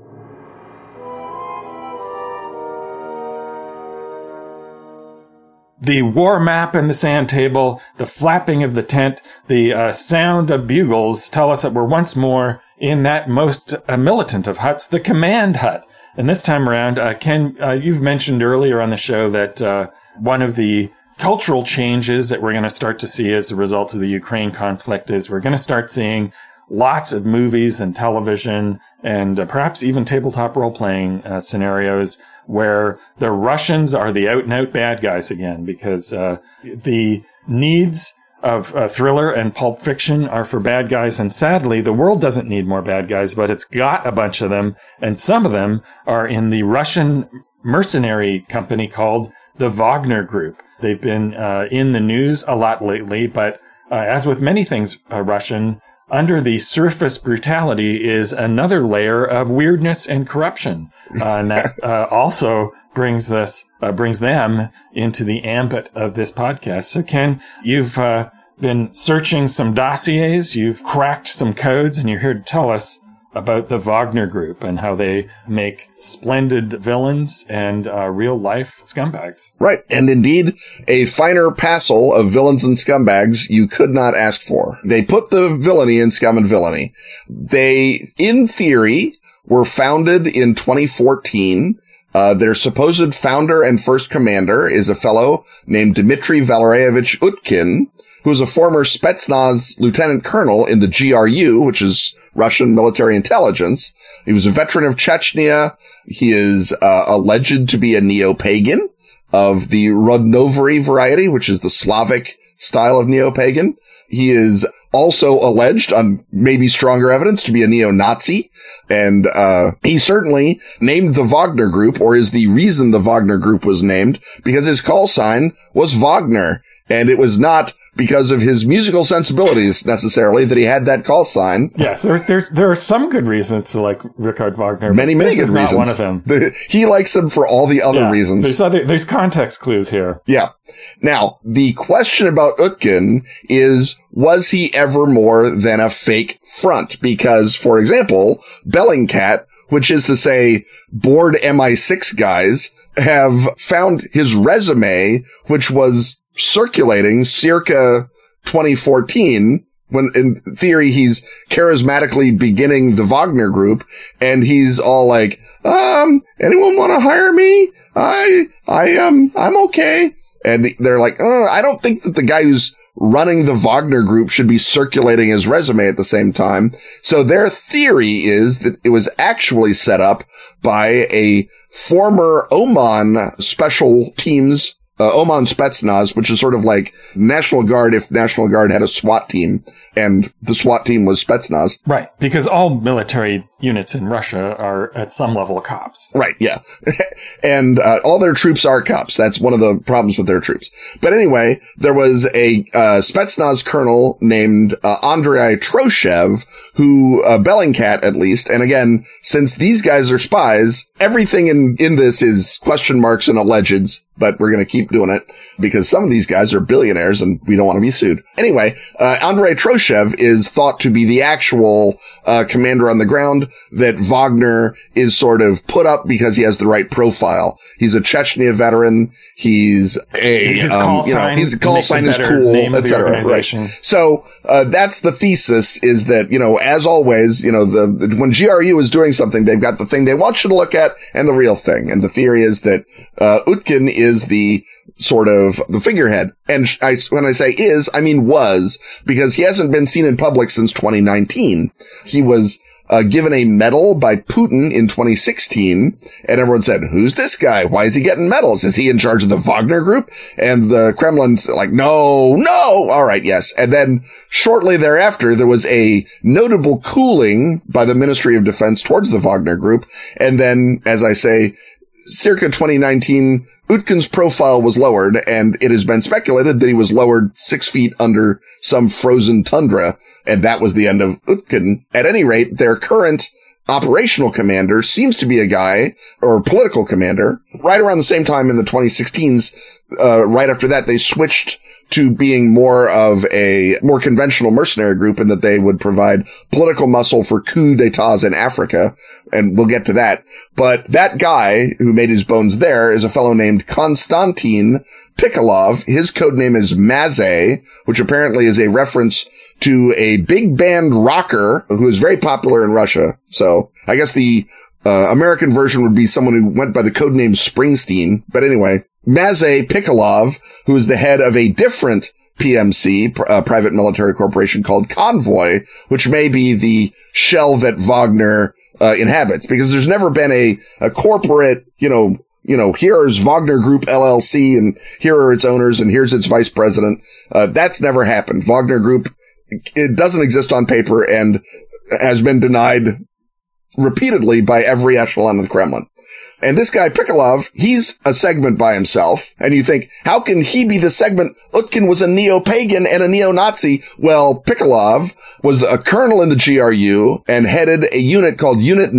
The 5.82 6.01
war 6.01 6.39
map 6.39 6.75
and 6.75 6.89
the 6.89 6.93
sand 6.93 7.29
table, 7.29 7.82
the 7.97 8.06
flapping 8.06 8.63
of 8.63 8.73
the 8.73 8.84
tent, 8.84 9.21
the 9.47 9.73
uh, 9.73 9.91
sound 9.91 10.49
of 10.49 10.67
bugles 10.67 11.27
tell 11.27 11.51
us 11.51 11.62
that 11.62 11.73
we're 11.73 11.84
once 11.84 12.15
more 12.15 12.62
in 12.77 13.03
that 13.03 13.29
most 13.29 13.73
uh, 13.88 13.97
militant 13.97 14.47
of 14.47 14.60
huts, 14.60 14.88
the 14.88 14.99
command 14.99 15.58
hut. 15.58 15.86
And 16.15 16.29
this 16.29 16.43
time 16.43 16.69
around, 16.69 16.99
uh, 16.99 17.15
Ken, 17.15 17.58
uh, 17.62 17.71
you've 17.71 18.01
mentioned 18.01 18.43
earlier 18.43 18.82
on 18.82 18.91
the 18.91 18.97
show 18.97 19.29
that 19.32 19.62
uh, 19.62 19.88
one 20.19 20.41
of 20.41 20.56
the 20.56 20.89
cultural 21.23 21.63
changes 21.63 22.27
that 22.27 22.41
we're 22.41 22.51
going 22.51 22.65
to 22.65 22.69
start 22.69 22.99
to 22.99 23.07
see 23.07 23.31
as 23.31 23.49
a 23.49 23.55
result 23.55 23.93
of 23.93 24.01
the 24.01 24.09
Ukraine 24.09 24.51
conflict 24.51 25.09
is 25.09 25.29
we're 25.29 25.39
going 25.39 25.55
to 25.55 25.63
start 25.63 25.89
seeing 25.89 26.33
lots 26.69 27.13
of 27.13 27.25
movies 27.25 27.79
and 27.79 27.95
television 27.95 28.77
and 29.03 29.39
uh, 29.39 29.45
perhaps 29.45 29.81
even 29.83 30.03
tabletop 30.03 30.57
role 30.57 30.75
playing 30.75 31.23
uh, 31.23 31.39
scenarios 31.39 32.21
where 32.45 32.99
the 33.19 33.31
Russians 33.31 33.93
are 33.93 34.12
the 34.12 34.27
out 34.27 34.43
and 34.43 34.51
out 34.51 34.73
bad 34.73 34.99
guys 34.99 35.31
again 35.31 35.63
because 35.63 36.12
uh, 36.12 36.39
the 36.62 37.23
needs 37.47 38.13
of 38.41 38.75
thriller 38.91 39.31
and 39.31 39.55
pulp 39.55 39.81
fiction 39.81 40.27
are 40.27 40.43
for 40.43 40.59
bad 40.59 40.89
guys. 40.89 41.21
And 41.21 41.33
sadly, 41.33 41.79
the 41.79 41.93
world 41.93 42.19
doesn't 42.19 42.49
need 42.49 42.67
more 42.67 42.81
bad 42.81 43.07
guys, 43.07 43.33
but 43.33 43.49
it's 43.49 43.63
got 43.63 44.05
a 44.05 44.12
bunch 44.12 44.41
of 44.41 44.49
them. 44.49 44.75
And 44.99 45.17
some 45.17 45.45
of 45.45 45.53
them 45.53 45.83
are 46.05 46.27
in 46.27 46.49
the 46.49 46.63
Russian 46.63 47.29
mercenary 47.63 48.45
company 48.49 48.89
called 48.89 49.31
the 49.55 49.69
Wagner 49.69 50.23
Group. 50.23 50.62
They've 50.79 50.99
been 50.99 51.33
uh, 51.36 51.67
in 51.71 51.91
the 51.91 51.99
news 51.99 52.43
a 52.47 52.55
lot 52.55 52.83
lately, 52.83 53.27
but 53.27 53.62
uh, 53.91 53.95
as 53.95 54.25
with 54.25 54.41
many 54.41 54.63
things 54.63 54.97
uh, 55.12 55.21
Russian, 55.21 55.81
under 56.09 56.41
the 56.41 56.59
surface 56.59 57.17
brutality 57.17 58.07
is 58.07 58.33
another 58.33 58.86
layer 58.86 59.25
of 59.25 59.49
weirdness 59.49 60.07
and 60.07 60.27
corruption. 60.27 60.91
Uh, 61.19 61.38
and 61.38 61.51
that 61.51 61.67
uh, 61.83 62.07
also 62.12 62.71
brings 62.93 63.27
this 63.27 63.65
uh, 63.81 63.91
brings 63.91 64.19
them 64.19 64.69
into 64.93 65.23
the 65.23 65.43
ambit 65.43 65.89
of 65.95 66.13
this 66.13 66.31
podcast. 66.31 66.86
So, 66.86 67.03
Ken, 67.03 67.41
you've 67.63 67.97
uh, 67.97 68.29
been 68.59 68.93
searching 68.93 69.47
some 69.47 69.73
dossiers, 69.73 70.55
you've 70.55 70.83
cracked 70.83 71.27
some 71.27 71.53
codes, 71.53 71.97
and 71.97 72.09
you're 72.09 72.19
here 72.19 72.36
to 72.36 72.41
tell 72.41 72.69
us 72.69 72.99
about 73.33 73.69
the 73.69 73.77
Wagner 73.77 74.27
Group 74.27 74.63
and 74.63 74.79
how 74.79 74.95
they 74.95 75.27
make 75.47 75.89
splendid 75.97 76.73
villains 76.81 77.45
and 77.49 77.87
uh, 77.87 78.07
real 78.07 78.39
life 78.39 78.79
scumbags. 78.83 79.51
Right. 79.59 79.83
And 79.89 80.09
indeed, 80.09 80.55
a 80.87 81.05
finer 81.07 81.51
passel 81.51 82.13
of 82.13 82.29
villains 82.29 82.63
and 82.63 82.77
scumbags 82.77 83.49
you 83.49 83.67
could 83.67 83.89
not 83.89 84.15
ask 84.15 84.41
for. 84.41 84.79
They 84.85 85.03
put 85.03 85.29
the 85.29 85.55
villainy 85.55 85.99
in 85.99 86.11
scum 86.11 86.37
and 86.37 86.47
villainy. 86.47 86.93
They, 87.27 88.11
in 88.17 88.47
theory, 88.47 89.17
were 89.45 89.65
founded 89.65 90.27
in 90.27 90.55
2014 90.55 91.79
uh, 92.13 92.33
their 92.33 92.53
supposed 92.53 93.15
founder 93.15 93.63
and 93.63 93.81
first 93.81 94.09
commander 94.09 94.69
is 94.69 94.87
a 94.87 94.95
fellow 94.95 95.45
named 95.65 95.95
Dmitry 95.95 96.41
Valerievich 96.41 97.19
Utkin, 97.19 97.87
who 98.23 98.31
is 98.31 98.41
a 98.41 98.47
former 98.47 98.83
Spetsnaz 98.83 99.79
lieutenant 99.79 100.23
colonel 100.23 100.65
in 100.65 100.79
the 100.79 100.88
GRU, 100.88 101.62
which 101.62 101.81
is 101.81 102.15
Russian 102.36 102.75
military 102.75 103.15
intelligence. 103.15 103.93
He 104.25 104.33
was 104.33 104.45
a 104.45 104.51
veteran 104.51 104.86
of 104.86 104.95
Chechnya. 104.95 105.75
He 106.05 106.31
is 106.31 106.71
uh, 106.81 107.05
alleged 107.07 107.69
to 107.69 107.77
be 107.77 107.95
a 107.95 108.01
neo-pagan 108.01 108.89
of 109.31 109.69
the 109.69 109.88
Rodnovery 109.88 110.83
variety, 110.83 111.27
which 111.27 111.49
is 111.49 111.59
the 111.59 111.69
Slavic 111.69 112.38
style 112.57 112.99
of 112.99 113.07
neo-pagan. 113.07 113.75
He 114.07 114.29
is 114.29 114.65
also 114.91 115.33
alleged 115.39 115.91
on 115.91 116.23
maybe 116.31 116.67
stronger 116.67 117.12
evidence 117.12 117.41
to 117.43 117.51
be 117.51 117.63
a 117.63 117.67
neo-Nazi. 117.67 118.51
And, 118.89 119.25
uh, 119.27 119.71
he 119.81 119.97
certainly 119.97 120.62
named 120.79 121.15
the 121.15 121.23
Wagner 121.23 121.69
group 121.69 121.99
or 121.99 122.15
is 122.15 122.29
the 122.29 122.47
reason 122.47 122.91
the 122.91 122.99
Wagner 122.99 123.39
group 123.39 123.65
was 123.65 123.81
named 123.81 124.19
because 124.43 124.67
his 124.67 124.81
call 124.81 125.07
sign 125.07 125.53
was 125.73 125.93
Wagner. 125.93 126.63
And 126.89 127.09
it 127.09 127.17
was 127.17 127.39
not 127.39 127.73
because 127.95 128.31
of 128.31 128.41
his 128.41 128.65
musical 128.65 129.05
sensibilities 129.05 129.85
necessarily 129.85 130.45
that 130.45 130.57
he 130.57 130.63
had 130.63 130.85
that 130.85 131.05
call 131.05 131.25
sign. 131.25 131.71
Yes, 131.77 132.01
there, 132.01 132.19
there, 132.19 132.47
there 132.51 132.71
are 132.71 132.75
some 132.75 133.09
good 133.09 133.27
reasons 133.27 133.71
to 133.71 133.81
like 133.81 134.01
Richard 134.17 134.57
Wagner. 134.57 134.93
Many, 134.93 135.15
many 135.15 135.35
good 135.35 135.49
reasons. 135.49 135.73
one 135.73 135.89
of 135.89 135.97
them. 135.97 136.23
he 136.67 136.85
likes 136.85 137.15
him 137.15 137.29
for 137.29 137.47
all 137.47 137.67
the 137.67 137.81
other 137.81 138.01
yeah, 138.01 138.11
reasons. 138.11 138.43
There's 138.43 138.61
other, 138.61 138.85
there's 138.85 139.05
context 139.05 139.59
clues 139.59 139.89
here. 139.89 140.21
Yeah. 140.25 140.49
Now, 141.01 141.39
the 141.43 141.73
question 141.73 142.27
about 142.27 142.57
Utkin 142.57 143.25
is, 143.49 143.95
was 144.11 144.49
he 144.49 144.73
ever 144.73 145.05
more 145.05 145.49
than 145.49 145.79
a 145.79 145.89
fake 145.89 146.39
front? 146.59 146.99
Because, 147.01 147.55
for 147.55 147.77
example, 147.77 148.43
Bellingcat, 148.65 149.45
which 149.69 149.91
is 149.91 150.03
to 150.05 150.17
say 150.17 150.65
bored 150.91 151.35
MI6 151.35 152.15
guys, 152.17 152.71
have 152.97 153.47
found 153.57 154.07
his 154.13 154.35
resume, 154.35 155.23
which 155.47 155.71
was 155.71 156.21
circulating 156.35 157.25
circa 157.25 158.09
2014 158.45 159.65
when 159.89 160.09
in 160.15 160.35
theory 160.55 160.91
he's 160.91 161.23
charismatically 161.49 162.37
beginning 162.37 162.95
the 162.95 163.03
Wagner 163.03 163.49
group 163.49 163.85
and 164.19 164.43
he's 164.43 164.79
all 164.79 165.05
like, 165.05 165.39
um, 165.63 166.21
anyone 166.39 166.77
want 166.77 166.91
to 166.91 166.99
hire 166.99 167.31
me? 167.31 167.71
I, 167.95 168.45
I, 168.67 168.95
um, 168.97 169.31
I'm 169.35 169.55
okay. 169.65 170.15
And 170.43 170.67
they're 170.79 170.99
like, 170.99 171.17
oh, 171.19 171.45
I 171.49 171.61
don't 171.61 171.79
think 171.79 172.03
that 172.03 172.15
the 172.15 172.23
guy 172.23 172.43
who's 172.43 172.75
running 172.95 173.45
the 173.45 173.53
Wagner 173.53 174.03
group 174.03 174.29
should 174.29 174.47
be 174.47 174.57
circulating 174.57 175.29
his 175.29 175.47
resume 175.47 175.87
at 175.87 175.97
the 175.97 176.03
same 176.03 176.33
time. 176.33 176.73
So 177.01 177.23
their 177.23 177.47
theory 177.47 178.23
is 178.23 178.59
that 178.59 178.79
it 178.83 178.89
was 178.89 179.09
actually 179.17 179.73
set 179.73 180.01
up 180.01 180.23
by 180.61 181.07
a 181.11 181.47
former 181.71 182.47
OMON 182.51 183.41
special 183.41 184.11
teams 184.17 184.75
uh, 185.03 185.17
OMON 185.17 185.45
Spetsnaz, 185.45 186.15
which 186.15 186.29
is 186.29 186.39
sort 186.39 186.53
of 186.53 186.63
like 186.63 186.93
National 187.15 187.63
Guard 187.63 187.93
if 187.93 188.09
National 188.09 188.47
Guard 188.47 188.71
had 188.71 188.81
a 188.81 188.87
SWAT 188.87 189.29
team 189.29 189.63
and 189.97 190.31
the 190.41 190.55
SWAT 190.55 190.85
team 190.85 191.05
was 191.05 191.23
Spetsnaz. 191.23 191.77
Right. 191.85 192.07
Because 192.19 192.47
all 192.47 192.79
military 192.79 193.47
units 193.63 193.95
in 193.95 194.06
Russia 194.06 194.56
are 194.58 194.95
at 194.95 195.13
some 195.13 195.34
level 195.34 195.60
cops. 195.62 196.12
Right. 196.13 196.36
Yeah. 196.39 196.60
and 197.43 197.80
uh, 197.80 197.99
all 198.04 198.19
their 198.19 198.34
troops 198.34 198.65
are 198.65 198.82
cops. 198.82 199.15
That's 199.15 199.39
one 199.39 199.54
of 199.54 199.60
the 199.60 199.82
problems 199.86 200.17
with 200.17 200.28
their 200.28 200.39
troops. 200.39 200.69
But 201.02 201.13
anyway, 201.13 201.60
there 201.78 201.93
was 201.93 202.26
a 202.36 202.65
uh, 202.73 203.02
Spetsnaz 203.02 203.63
colonel 203.63 204.17
named 204.21 204.76
uh, 204.84 204.97
Andrei 205.02 205.56
Troshev 205.56 206.45
who, 206.76 207.23
uh, 207.23 207.38
Bellingcat 207.38 208.04
at 208.04 208.15
least, 208.15 208.49
and 208.49 208.63
again, 208.63 209.06
since 209.21 209.56
these 209.56 209.82
guys 209.82 210.12
are 210.12 210.19
spies, 210.19 210.89
everything 210.99 211.47
in, 211.47 211.76
in 211.80 211.95
this 211.95 212.21
is 212.21 212.58
question 212.63 212.99
marks 212.99 213.28
and 213.28 213.38
allegeds 213.38 214.04
but 214.17 214.39
we're 214.39 214.52
going 214.52 214.63
to 214.63 214.69
keep 214.69 214.89
doing 214.89 215.10
it 215.10 215.23
because 215.60 215.89
some 215.89 216.04
of 216.04 216.12
these 216.12 216.26
guys 216.26 216.54
are 216.54 216.60
billionaires 216.60 217.21
and 217.21 217.39
we 217.47 217.56
don't 217.56 217.65
want 217.65 217.78
to 217.78 217.82
be 217.82 217.91
sued. 217.91 218.23
Anyway, 218.38 218.76
uh, 218.99 219.17
Andrei 219.21 219.56
Troshev 219.56 220.19
is 220.19 220.47
thought 220.47 220.80
to 220.82 220.89
be 220.89 221.06
the 221.06 221.21
actual 221.21 221.99
uh, 222.26 222.43
commander 222.47 222.89
on 222.89 222.99
the 222.99 223.06
ground 223.06 223.49
that 223.71 223.95
Wagner 223.95 224.75
is 224.95 225.17
sort 225.17 225.41
of 225.41 225.65
put 225.67 225.85
up 225.85 226.07
because 226.07 226.35
he 226.35 226.43
has 226.43 226.57
the 226.57 226.67
right 226.67 226.89
profile. 226.89 227.59
He's 227.77 227.95
a 227.95 228.01
Chechnya 228.01 228.53
veteran. 228.53 229.11
He's 229.35 229.97
a, 230.15 230.53
his 230.53 230.71
um, 230.71 230.81
call 230.81 231.07
you 231.07 231.15
know, 231.15 231.35
his 231.35 231.55
call 231.55 231.81
sign 231.81 232.05
is 232.05 232.17
cool, 232.17 232.75
etc. 232.75 233.23
Right. 233.23 233.45
So, 233.81 234.25
uh, 234.45 234.65
that's 234.65 235.01
the 235.01 235.11
thesis 235.11 235.81
is 235.83 236.05
that, 236.05 236.31
you 236.31 236.39
know, 236.39 236.57
as 236.57 236.85
always, 236.85 237.43
you 237.43 237.51
know, 237.51 237.65
the, 237.65 238.07
the, 238.07 238.15
when 238.15 238.31
GRU 238.31 238.77
is 238.79 238.89
doing 238.89 239.13
something, 239.13 239.45
they've 239.45 239.61
got 239.61 239.77
the 239.77 239.85
thing 239.85 240.05
they 240.05 240.13
want 240.13 240.43
you 240.43 240.49
to 240.49 240.55
look 240.55 240.75
at 240.75 240.91
and 241.13 241.27
the 241.27 241.33
real 241.33 241.55
thing. 241.55 241.91
And 241.91 242.03
the 242.03 242.09
theory 242.09 242.43
is 242.43 242.61
that, 242.61 242.85
uh, 243.17 243.39
Utkin 243.47 243.89
is 243.89 244.25
the 244.25 244.63
sort 244.97 245.27
of 245.27 245.61
the 245.69 245.79
figurehead. 245.79 246.31
And 246.47 246.67
I, 246.81 246.95
when 247.09 247.25
I 247.25 247.31
say 247.31 247.49
is, 247.49 247.89
I 247.93 248.01
mean 248.01 248.27
was, 248.27 248.79
because 249.05 249.33
he 249.35 249.43
hasn't 249.43 249.71
been 249.71 249.85
seen 249.85 250.05
in 250.05 250.17
public 250.17 250.49
since 250.49 250.71
2019. 250.71 251.71
He 252.05 252.21
was 252.21 252.59
uh, 252.89 253.01
given 253.01 253.33
a 253.33 253.45
medal 253.45 253.95
by 253.95 254.17
Putin 254.17 254.71
in 254.71 254.87
2016, 254.87 255.97
and 256.27 256.39
everyone 256.39 256.61
said, 256.61 256.83
"Who's 256.91 257.15
this 257.15 257.35
guy? 257.35 257.65
Why 257.65 257.85
is 257.85 257.95
he 257.95 258.01
getting 258.01 258.29
medals? 258.29 258.63
Is 258.63 258.75
he 258.75 258.89
in 258.89 258.97
charge 258.97 259.23
of 259.23 259.29
the 259.29 259.37
Wagner 259.37 259.81
Group?" 259.81 260.11
And 260.37 260.69
the 260.69 260.93
Kremlin's 260.97 261.47
like, 261.49 261.71
"No, 261.71 262.35
no, 262.35 262.89
all 262.89 263.05
right, 263.05 263.23
yes." 263.23 263.53
And 263.57 263.71
then 263.71 264.03
shortly 264.29 264.77
thereafter, 264.77 265.33
there 265.33 265.47
was 265.47 265.65
a 265.65 266.05
notable 266.23 266.81
cooling 266.81 267.61
by 267.67 267.85
the 267.85 267.95
Ministry 267.95 268.35
of 268.35 268.43
Defense 268.43 268.81
towards 268.81 269.11
the 269.11 269.19
Wagner 269.19 269.55
Group, 269.55 269.85
and 270.17 270.39
then, 270.39 270.81
as 270.85 271.03
I 271.03 271.13
say, 271.13 271.55
circa 272.05 272.45
2019, 272.45 273.45
Utkin's 273.69 274.07
profile 274.07 274.61
was 274.61 274.77
lowered, 274.77 275.17
and 275.27 275.57
it 275.61 275.71
has 275.71 275.83
been 275.83 276.01
speculated 276.01 276.59
that 276.59 276.67
he 276.67 276.73
was 276.73 276.91
lowered 276.91 277.31
six 277.37 277.69
feet 277.69 277.93
under 277.99 278.41
some 278.61 278.89
frozen 278.89 279.43
tundra, 279.43 279.97
and 280.27 280.43
that 280.43 280.61
was 280.61 280.73
the 280.73 280.87
end 280.87 281.01
of 281.01 281.21
Utkin. 281.23 281.83
At 281.93 282.05
any 282.05 282.23
rate, 282.23 282.57
their 282.57 282.75
current 282.75 283.29
operational 283.67 284.32
commander 284.32 284.82
seems 284.82 285.15
to 285.17 285.26
be 285.26 285.39
a 285.39 285.47
guy 285.47 285.95
or 286.21 286.41
political 286.41 286.86
commander. 286.86 287.41
Right 287.60 287.80
around 287.80 287.97
the 287.97 288.04
same 288.04 288.26
time 288.26 288.49
in 288.49 288.58
the 288.58 288.63
2016s, 288.63 289.56
uh, 289.99 290.26
right 290.26 290.49
after 290.49 290.67
that, 290.67 290.88
they 290.88 290.97
switched 290.97 291.60
to 291.91 292.10
being 292.10 292.52
more 292.52 292.89
of 292.89 293.23
a 293.32 293.76
more 293.84 293.99
conventional 293.99 294.49
mercenary 294.49 294.95
group 294.95 295.19
in 295.19 295.28
that 295.28 295.43
they 295.43 295.60
would 295.60 295.80
provide 295.80 296.28
political 296.52 296.88
muscle 296.88 297.23
for 297.23 297.39
coup 297.39 297.76
d'etats 297.76 298.23
in 298.23 298.34
Africa. 298.34 298.95
And 299.32 299.56
we'll 299.56 299.67
get 299.67 299.86
to 299.86 299.93
that. 299.93 300.23
But 300.56 300.88
that 300.91 301.19
guy 301.19 301.67
who 301.78 301.93
made 301.93 302.10
his 302.10 302.23
bones 302.23 302.58
there 302.58 302.91
is 302.91 303.04
a 303.04 303.10
fellow 303.10 303.34
named 303.34 303.67
Konstantin 303.67 304.84
Pikalov. 305.17 305.84
His 305.84 306.10
code 306.10 306.34
name 306.34 306.56
is 306.56 306.76
Maze, 306.76 307.62
which 307.86 307.99
apparently 307.99 308.45
is 308.45 308.58
a 308.58 308.69
reference 308.69 309.28
to 309.63 309.93
a 309.97 310.17
big 310.17 310.58
band 310.58 310.93
rocker 311.06 311.65
who 311.69 311.88
is 311.88 311.99
very 311.99 312.17
popular 312.17 312.63
in 312.63 312.71
Russia. 312.71 313.17
So 313.30 313.71
I 313.88 313.95
guess 313.95 314.12
the 314.12 314.45
uh, 314.86 315.08
American 315.10 315.52
version 315.52 315.84
would 315.84 315.95
be 315.95 316.06
someone 316.06 316.34
who 316.34 316.49
went 316.49 316.73
by 316.73 316.82
the 316.82 316.91
code 316.91 317.13
name 317.13 317.34
Springsteen. 317.34 318.23
But 318.28 318.43
anyway, 318.43 318.84
Maze 319.06 319.65
Pikalov, 319.67 320.38
who 320.65 320.76
is 320.76 320.88
the 320.88 320.97
head 320.97 321.21
of 321.21 321.38
a 321.38 321.49
different 321.49 322.12
PMC, 322.39 323.17
a 323.30 323.41
private 323.41 323.71
military 323.71 324.13
corporation 324.13 324.63
called 324.63 324.89
Convoy, 324.89 325.62
which 325.88 326.10
may 326.10 326.28
be 326.28 326.54
the 326.54 326.93
shell 327.13 327.56
that 327.58 327.78
Wagner 327.78 328.56
uh, 328.82 328.95
inhabits 328.99 329.45
because 329.45 329.71
there's 329.71 329.88
never 329.88 330.10
been 330.10 330.32
a, 330.32 330.58
a 330.82 330.89
corporate, 330.91 331.65
you 331.78 331.88
know, 331.88 332.17
you 332.43 332.58
know, 332.58 332.73
here's 332.73 333.19
Wagner 333.19 333.60
Group 333.60 333.84
LLC 333.84 334.58
and 334.58 334.78
here 334.99 335.15
are 335.15 335.32
its 335.32 335.45
owners 335.45 335.80
and 335.80 335.89
here's 335.89 336.12
its 336.12 336.28
vice 336.28 336.49
president. 336.49 337.02
Uh, 337.32 337.45
that's 337.45 337.80
never 337.80 338.04
happened. 338.04 338.43
Wagner 338.43 338.80
Group, 338.80 339.13
it 339.75 339.95
doesn't 339.95 340.21
exist 340.21 340.51
on 340.51 340.65
paper 340.65 341.03
and 341.03 341.43
has 341.99 342.21
been 342.21 342.39
denied 342.39 342.99
repeatedly 343.77 344.41
by 344.41 344.61
every 344.61 344.97
echelon 344.97 345.37
of 345.37 345.43
the 345.43 345.49
Kremlin. 345.49 345.87
And 346.41 346.57
this 346.57 346.69
guy, 346.69 346.89
Pikalov, 346.89 347.49
he's 347.53 347.99
a 348.05 348.13
segment 348.13 348.57
by 348.57 348.73
himself. 348.73 349.33
And 349.39 349.53
you 349.53 349.63
think, 349.63 349.89
how 350.03 350.19
can 350.19 350.41
he 350.41 350.65
be 350.65 350.77
the 350.77 350.91
segment? 350.91 351.37
Utkin 351.53 351.87
was 351.87 352.01
a 352.01 352.07
neo-pagan 352.07 352.85
and 352.85 353.01
a 353.01 353.07
neo-Nazi. 353.07 353.81
Well, 353.97 354.43
Pikalov 354.45 355.13
was 355.41 355.61
a 355.61 355.77
colonel 355.77 356.21
in 356.21 356.29
the 356.29 356.35
GRU 356.35 357.23
and 357.27 357.45
headed 357.45 357.85
a 357.93 357.99
unit 357.99 358.37
called 358.37 358.59
Unit 358.59 358.93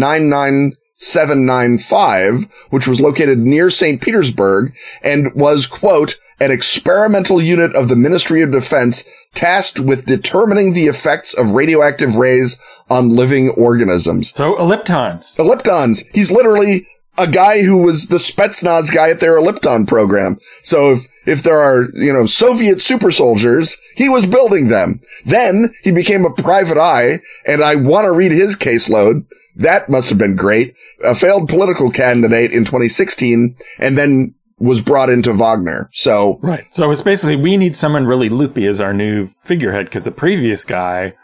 99795, 1.00 2.46
which 2.70 2.86
was 2.86 3.00
located 3.00 3.38
near 3.38 3.70
St. 3.70 4.00
Petersburg 4.00 4.74
and 5.02 5.32
was, 5.34 5.66
quote, 5.66 6.16
an 6.40 6.50
experimental 6.50 7.40
unit 7.42 7.74
of 7.74 7.88
the 7.88 7.96
Ministry 7.96 8.42
of 8.42 8.50
Defense 8.50 9.04
tasked 9.34 9.80
with 9.80 10.06
determining 10.06 10.72
the 10.72 10.86
effects 10.86 11.34
of 11.34 11.52
radioactive 11.52 12.16
rays 12.16 12.60
on 12.90 13.10
living 13.10 13.50
organisms. 13.50 14.32
So 14.32 14.56
elliptons. 14.56 15.36
Elliptons. 15.38 16.04
He's 16.12 16.30
literally 16.30 16.86
a 17.16 17.28
guy 17.28 17.62
who 17.62 17.76
was 17.76 18.08
the 18.08 18.16
Spetsnaz 18.16 18.92
guy 18.92 19.10
at 19.10 19.20
their 19.20 19.38
Ellipton 19.38 19.86
program. 19.86 20.38
So 20.62 20.94
if, 20.94 21.06
if 21.26 21.42
there 21.42 21.60
are, 21.60 21.88
you 21.94 22.12
know, 22.12 22.26
Soviet 22.26 22.82
super 22.82 23.10
soldiers, 23.10 23.76
he 23.94 24.08
was 24.08 24.26
building 24.26 24.68
them. 24.68 25.00
Then 25.24 25.72
he 25.82 25.92
became 25.92 26.24
a 26.24 26.32
private 26.32 26.78
eye 26.78 27.20
and 27.46 27.62
I 27.62 27.76
want 27.76 28.06
to 28.06 28.12
read 28.12 28.32
his 28.32 28.56
caseload. 28.56 29.24
That 29.56 29.88
must 29.88 30.08
have 30.08 30.18
been 30.18 30.36
great. 30.36 30.76
A 31.04 31.14
failed 31.14 31.48
political 31.48 31.90
candidate 31.90 32.52
in 32.52 32.64
2016 32.64 33.56
and 33.78 33.98
then 33.98 34.34
was 34.58 34.80
brought 34.80 35.10
into 35.10 35.32
Wagner. 35.32 35.90
So, 35.92 36.38
right. 36.42 36.64
So 36.72 36.90
it's 36.90 37.02
basically, 37.02 37.36
we 37.36 37.56
need 37.56 37.76
someone 37.76 38.06
really 38.06 38.28
loopy 38.28 38.66
as 38.66 38.80
our 38.80 38.94
new 38.94 39.26
figurehead 39.44 39.86
because 39.86 40.04
the 40.04 40.10
previous 40.10 40.64
guy 40.64 41.14